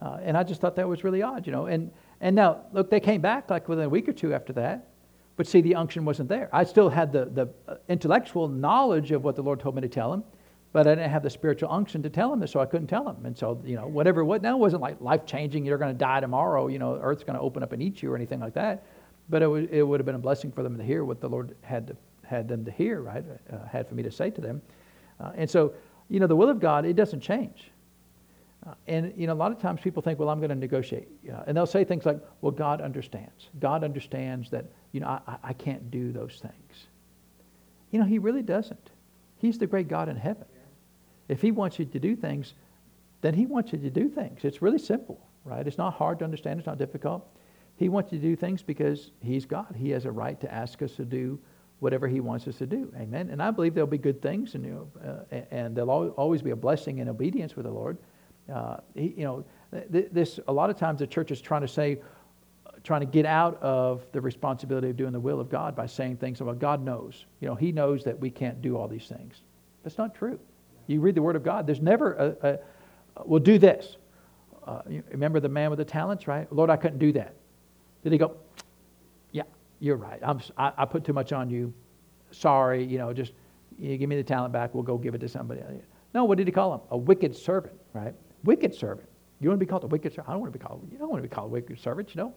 Uh, 0.00 0.18
and 0.22 0.36
I 0.36 0.42
just 0.42 0.60
thought 0.60 0.76
that 0.76 0.88
was 0.88 1.04
really 1.04 1.22
odd, 1.22 1.46
you 1.46 1.52
know. 1.52 1.66
And, 1.66 1.90
and 2.20 2.36
now, 2.36 2.62
look, 2.72 2.90
they 2.90 3.00
came 3.00 3.20
back 3.20 3.50
like 3.50 3.68
within 3.68 3.84
a 3.84 3.88
week 3.88 4.08
or 4.08 4.12
two 4.12 4.32
after 4.32 4.52
that, 4.54 4.88
but 5.36 5.46
see, 5.46 5.60
the 5.60 5.74
unction 5.74 6.04
wasn't 6.04 6.28
there. 6.28 6.48
I 6.52 6.64
still 6.64 6.88
had 6.88 7.12
the, 7.12 7.26
the 7.26 7.48
uh, 7.68 7.76
intellectual 7.88 8.48
knowledge 8.48 9.12
of 9.12 9.24
what 9.24 9.36
the 9.36 9.42
Lord 9.42 9.60
told 9.60 9.74
me 9.74 9.82
to 9.82 9.88
tell 9.88 10.12
him, 10.12 10.24
but 10.72 10.86
I 10.86 10.94
didn't 10.94 11.10
have 11.10 11.22
the 11.22 11.30
spiritual 11.30 11.72
unction 11.72 12.02
to 12.02 12.10
tell 12.10 12.32
him 12.32 12.40
this, 12.40 12.52
so 12.52 12.60
I 12.60 12.66
couldn't 12.66 12.88
tell 12.88 13.08
him. 13.08 13.24
And 13.24 13.36
so, 13.36 13.60
you 13.64 13.76
know, 13.76 13.86
whatever, 13.86 14.24
what 14.24 14.42
now 14.42 14.56
wasn't 14.56 14.82
like 14.82 15.00
life 15.00 15.26
changing, 15.26 15.64
you're 15.64 15.78
going 15.78 15.92
to 15.92 15.98
die 15.98 16.20
tomorrow, 16.20 16.68
you 16.68 16.78
know, 16.78 16.98
earth's 17.02 17.24
going 17.24 17.36
to 17.36 17.42
open 17.42 17.62
up 17.62 17.72
and 17.72 17.82
eat 17.82 18.02
you 18.02 18.12
or 18.12 18.16
anything 18.16 18.40
like 18.40 18.54
that. 18.54 18.84
But 19.30 19.42
it 19.42 19.46
would, 19.46 19.70
it 19.70 19.82
would 19.82 20.00
have 20.00 20.06
been 20.06 20.14
a 20.14 20.20
blessing 20.20 20.52
for 20.52 20.62
them 20.62 20.76
to 20.78 20.84
hear 20.84 21.04
what 21.04 21.20
the 21.20 21.28
Lord 21.28 21.54
had, 21.62 21.88
to, 21.88 21.96
had 22.24 22.48
them 22.48 22.64
to 22.64 22.70
hear, 22.70 23.00
right? 23.00 23.24
Uh, 23.52 23.66
had 23.66 23.88
for 23.88 23.94
me 23.94 24.02
to 24.02 24.10
say 24.10 24.30
to 24.30 24.40
them. 24.40 24.62
Uh, 25.20 25.32
and 25.34 25.50
so, 25.50 25.72
you 26.08 26.20
know, 26.20 26.26
the 26.26 26.36
will 26.36 26.48
of 26.48 26.60
God, 26.60 26.84
it 26.84 26.94
doesn't 26.94 27.20
change. 27.20 27.70
Uh, 28.68 28.74
and, 28.86 29.12
you 29.16 29.26
know, 29.26 29.32
a 29.32 29.34
lot 29.34 29.50
of 29.50 29.58
times 29.58 29.80
people 29.80 30.02
think, 30.02 30.18
well, 30.18 30.28
I'm 30.28 30.40
going 30.40 30.50
to 30.50 30.54
negotiate. 30.54 31.08
and 31.46 31.56
they'll 31.56 31.66
say 31.66 31.84
things 31.84 32.04
like, 32.04 32.20
well, 32.40 32.52
God 32.52 32.80
understands. 32.80 33.48
God 33.60 33.82
understands 33.82 34.50
that, 34.50 34.66
you 34.92 35.00
know, 35.00 35.06
I, 35.06 35.36
I 35.42 35.52
can't 35.54 35.90
do 35.90 36.12
those 36.12 36.38
things. 36.40 36.86
You 37.90 38.00
know, 38.00 38.04
He 38.04 38.18
really 38.18 38.42
doesn't. 38.42 38.90
He's 39.38 39.58
the 39.58 39.66
great 39.66 39.88
God 39.88 40.08
in 40.08 40.16
heaven. 40.16 40.44
If 41.28 41.40
He 41.40 41.50
wants 41.50 41.78
you 41.78 41.86
to 41.86 41.98
do 41.98 42.14
things, 42.14 42.54
then 43.22 43.32
He 43.32 43.46
wants 43.46 43.72
you 43.72 43.78
to 43.78 43.90
do 43.90 44.08
things. 44.08 44.40
It's 44.44 44.60
really 44.60 44.78
simple, 44.78 45.18
right? 45.44 45.66
It's 45.66 45.78
not 45.78 45.94
hard 45.94 46.18
to 46.18 46.24
understand, 46.24 46.58
it's 46.58 46.66
not 46.66 46.78
difficult. 46.78 47.26
He 47.76 47.88
wants 47.88 48.12
you 48.12 48.18
to 48.18 48.24
do 48.24 48.36
things 48.36 48.62
because 48.62 49.12
He's 49.20 49.46
God. 49.46 49.74
He 49.76 49.90
has 49.90 50.04
a 50.04 50.10
right 50.10 50.38
to 50.40 50.52
ask 50.52 50.82
us 50.82 50.92
to 50.96 51.04
do 51.04 51.38
whatever 51.78 52.06
He 52.08 52.20
wants 52.20 52.46
us 52.48 52.56
to 52.58 52.66
do. 52.66 52.92
Amen. 52.98 53.30
And 53.30 53.42
I 53.42 53.50
believe 53.50 53.72
there'll 53.72 53.86
be 53.86 53.98
good 53.98 54.20
things, 54.20 54.54
and, 54.54 54.64
you 54.64 54.90
know, 55.00 55.24
uh, 55.32 55.40
and 55.50 55.74
there'll 55.74 56.10
always 56.10 56.42
be 56.42 56.50
a 56.50 56.56
blessing 56.56 56.98
in 56.98 57.08
obedience 57.08 57.56
with 57.56 57.64
the 57.64 57.72
Lord. 57.72 57.96
Uh, 58.52 58.78
he, 58.94 59.14
you 59.16 59.24
know, 59.24 59.44
this 59.90 60.40
a 60.48 60.52
lot 60.52 60.70
of 60.70 60.76
times 60.76 61.00
the 61.00 61.06
church 61.06 61.30
is 61.30 61.40
trying 61.40 61.60
to 61.60 61.68
say, 61.68 61.98
trying 62.82 63.00
to 63.00 63.06
get 63.06 63.26
out 63.26 63.62
of 63.62 64.04
the 64.12 64.20
responsibility 64.20 64.88
of 64.88 64.96
doing 64.96 65.12
the 65.12 65.20
will 65.20 65.40
of 65.40 65.50
God 65.50 65.76
by 65.76 65.86
saying 65.86 66.16
things 66.16 66.40
about 66.40 66.58
God 66.58 66.82
knows. 66.82 67.26
You 67.40 67.48
know, 67.48 67.54
He 67.54 67.72
knows 67.72 68.04
that 68.04 68.18
we 68.18 68.30
can't 68.30 68.62
do 68.62 68.76
all 68.76 68.88
these 68.88 69.06
things. 69.06 69.42
That's 69.82 69.98
not 69.98 70.14
true. 70.14 70.38
You 70.86 71.00
read 71.00 71.14
the 71.14 71.22
Word 71.22 71.36
of 71.36 71.42
God, 71.42 71.66
there's 71.66 71.82
never 71.82 72.14
a, 72.14 72.48
a 72.48 72.58
well, 73.24 73.40
do 73.40 73.58
this. 73.58 73.96
Uh, 74.66 74.82
remember 75.10 75.40
the 75.40 75.48
man 75.48 75.70
with 75.70 75.78
the 75.78 75.84
talents, 75.84 76.26
right? 76.26 76.50
Lord, 76.52 76.70
I 76.70 76.76
couldn't 76.76 76.98
do 76.98 77.12
that. 77.12 77.34
Did 78.02 78.12
he 78.12 78.18
go, 78.18 78.36
yeah, 79.32 79.42
you're 79.80 79.96
right. 79.96 80.20
I'm, 80.22 80.40
I, 80.56 80.72
I 80.78 80.84
put 80.84 81.04
too 81.04 81.12
much 81.12 81.32
on 81.32 81.50
you. 81.50 81.72
Sorry, 82.30 82.84
you 82.84 82.98
know, 82.98 83.12
just 83.12 83.32
you 83.78 83.96
give 83.96 84.08
me 84.08 84.16
the 84.16 84.22
talent 84.22 84.52
back. 84.52 84.74
We'll 84.74 84.82
go 84.82 84.98
give 84.98 85.14
it 85.14 85.18
to 85.18 85.28
somebody. 85.28 85.62
No, 86.14 86.24
what 86.24 86.38
did 86.38 86.46
he 86.46 86.52
call 86.52 86.74
him? 86.74 86.80
A 86.90 86.96
wicked 86.96 87.36
servant, 87.36 87.74
right? 87.92 88.14
Wicked 88.44 88.74
servant. 88.74 89.08
You 89.40 89.48
want 89.48 89.60
to 89.60 89.64
be 89.64 89.68
called 89.68 89.84
a 89.84 89.88
wicked 89.88 90.12
servant? 90.12 90.28
I 90.28 90.32
don't 90.32 90.40
want 90.40 90.52
to 90.52 90.58
be 90.58 90.64
called. 90.64 90.88
You 90.90 90.98
don't 90.98 91.10
want 91.10 91.22
to 91.22 91.28
be 91.28 91.34
called 91.34 91.50
a 91.50 91.52
wicked 91.52 91.78
servant. 91.78 92.14
You 92.14 92.22
know, 92.22 92.34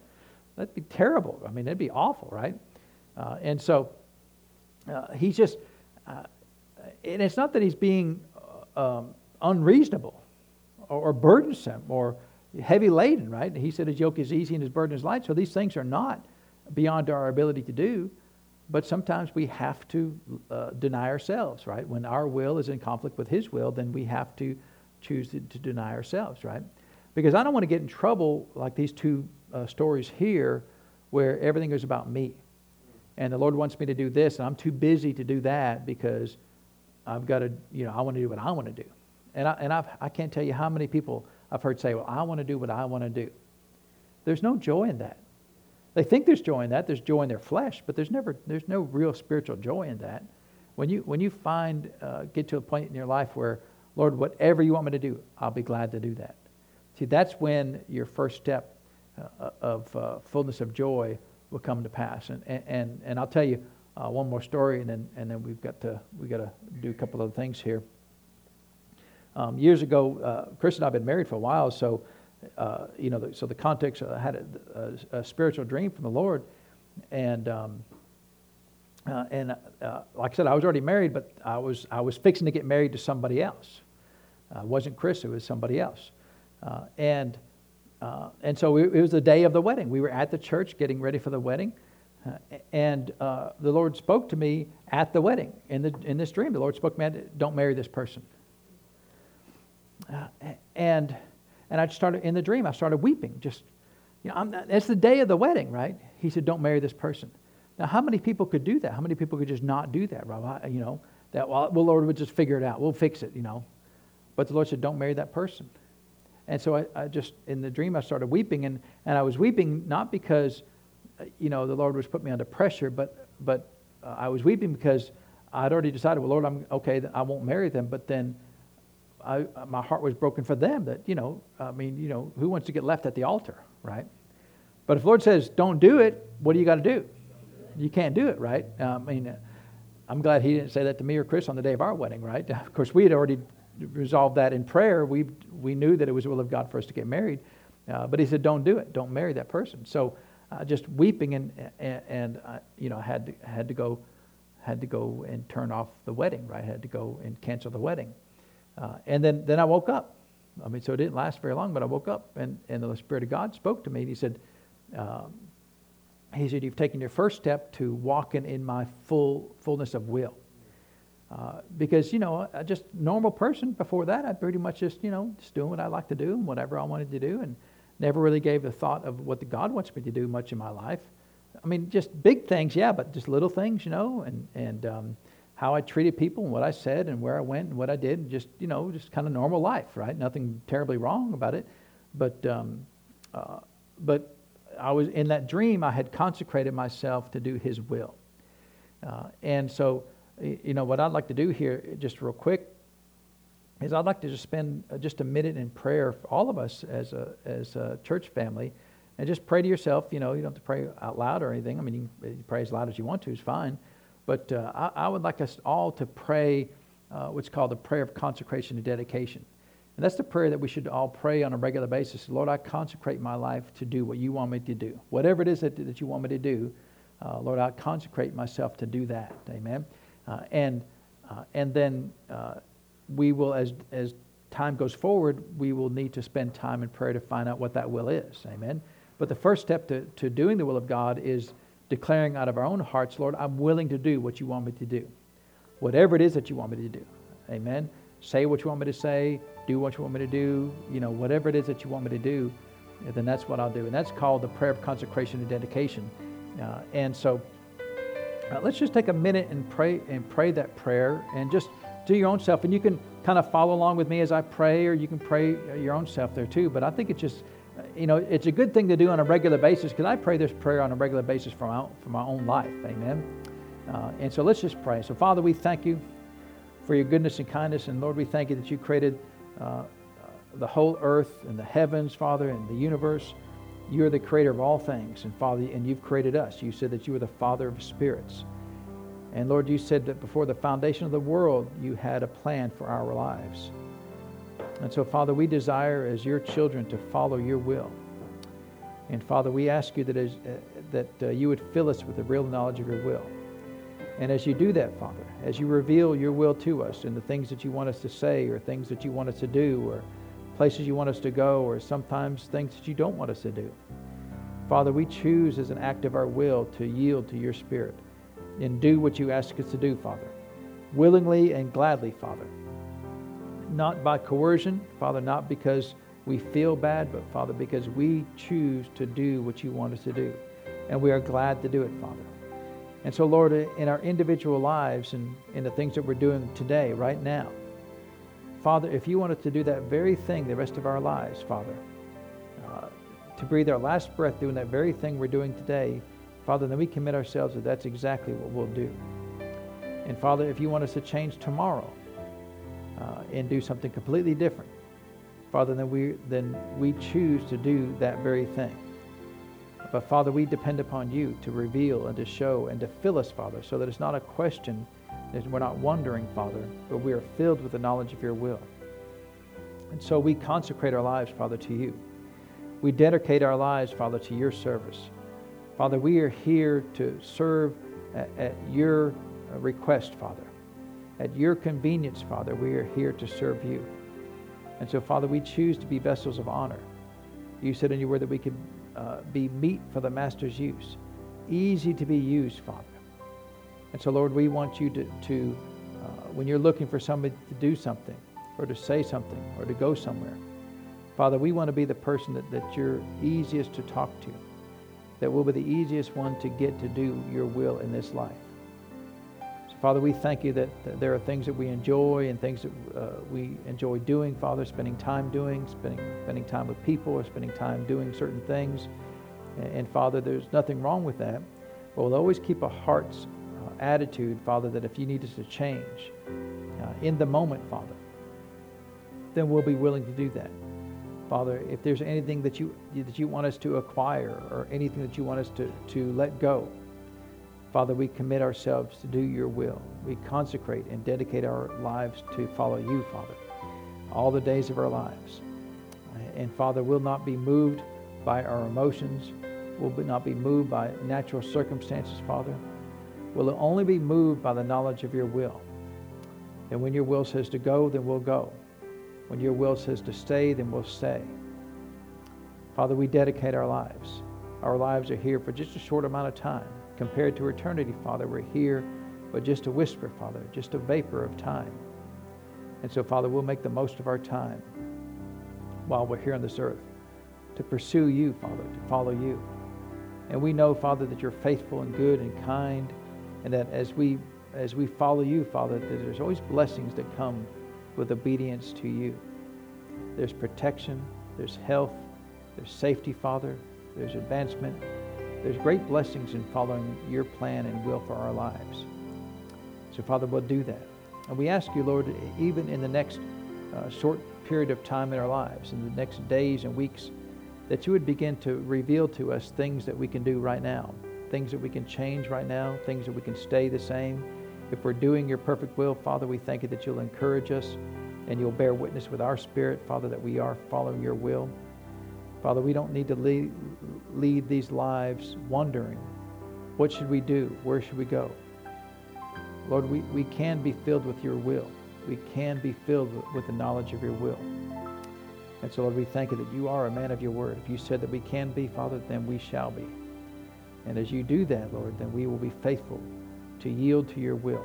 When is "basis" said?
221.86-222.28, 269.58-269.92, 271.22-271.52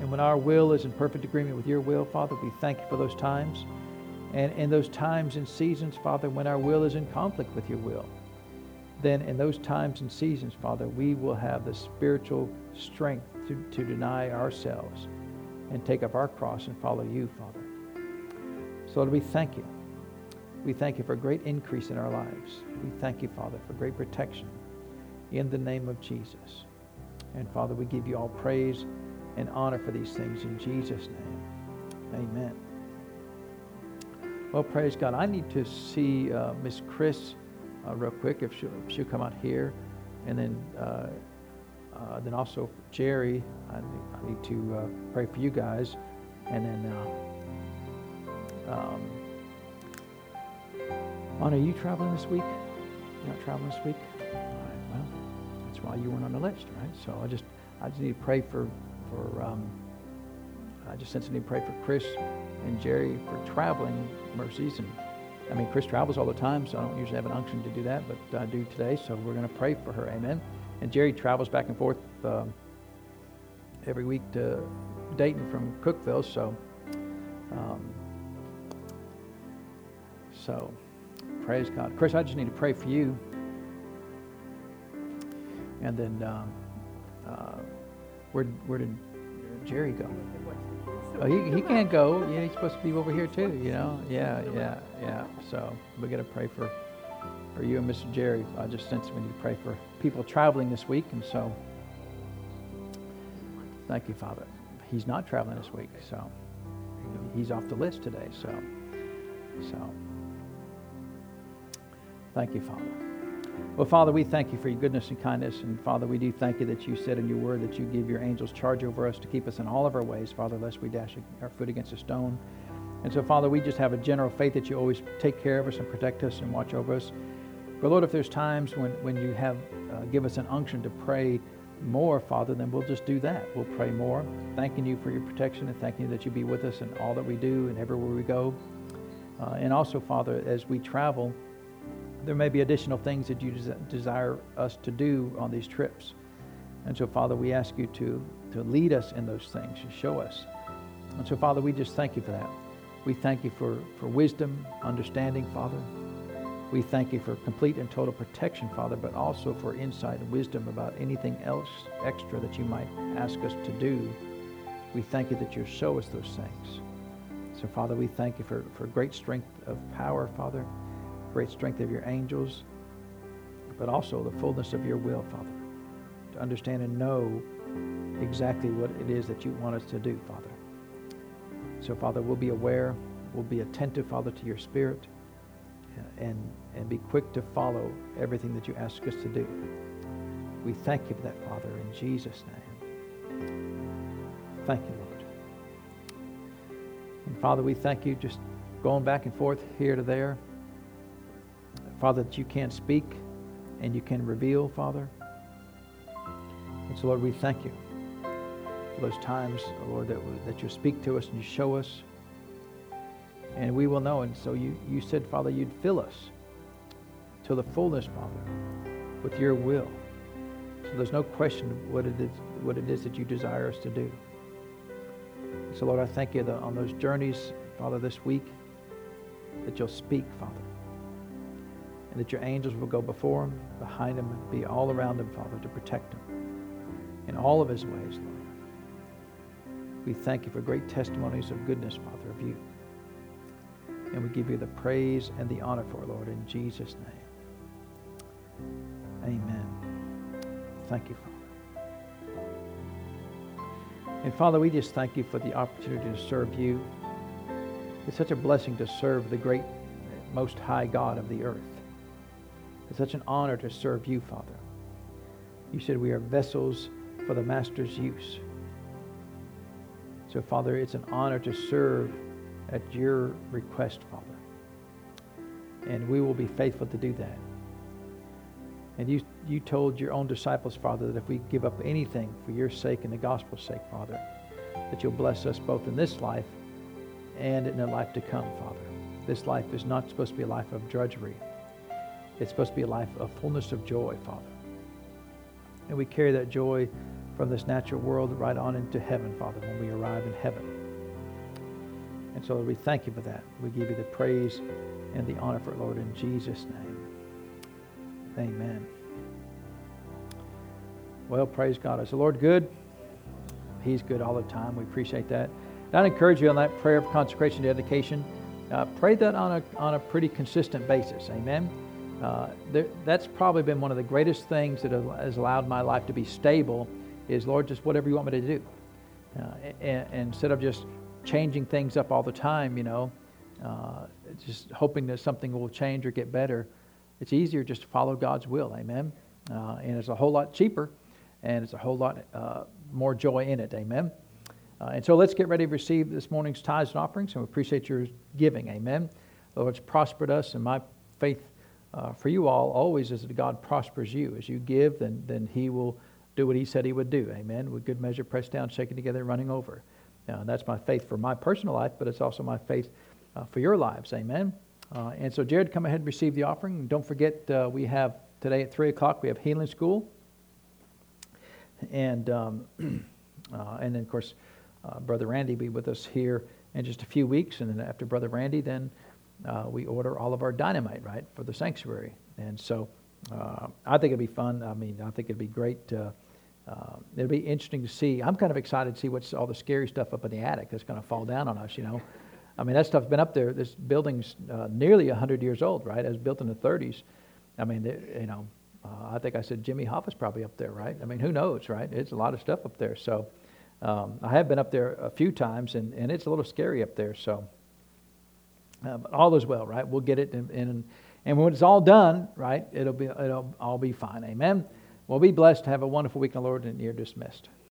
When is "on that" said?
316.48-316.76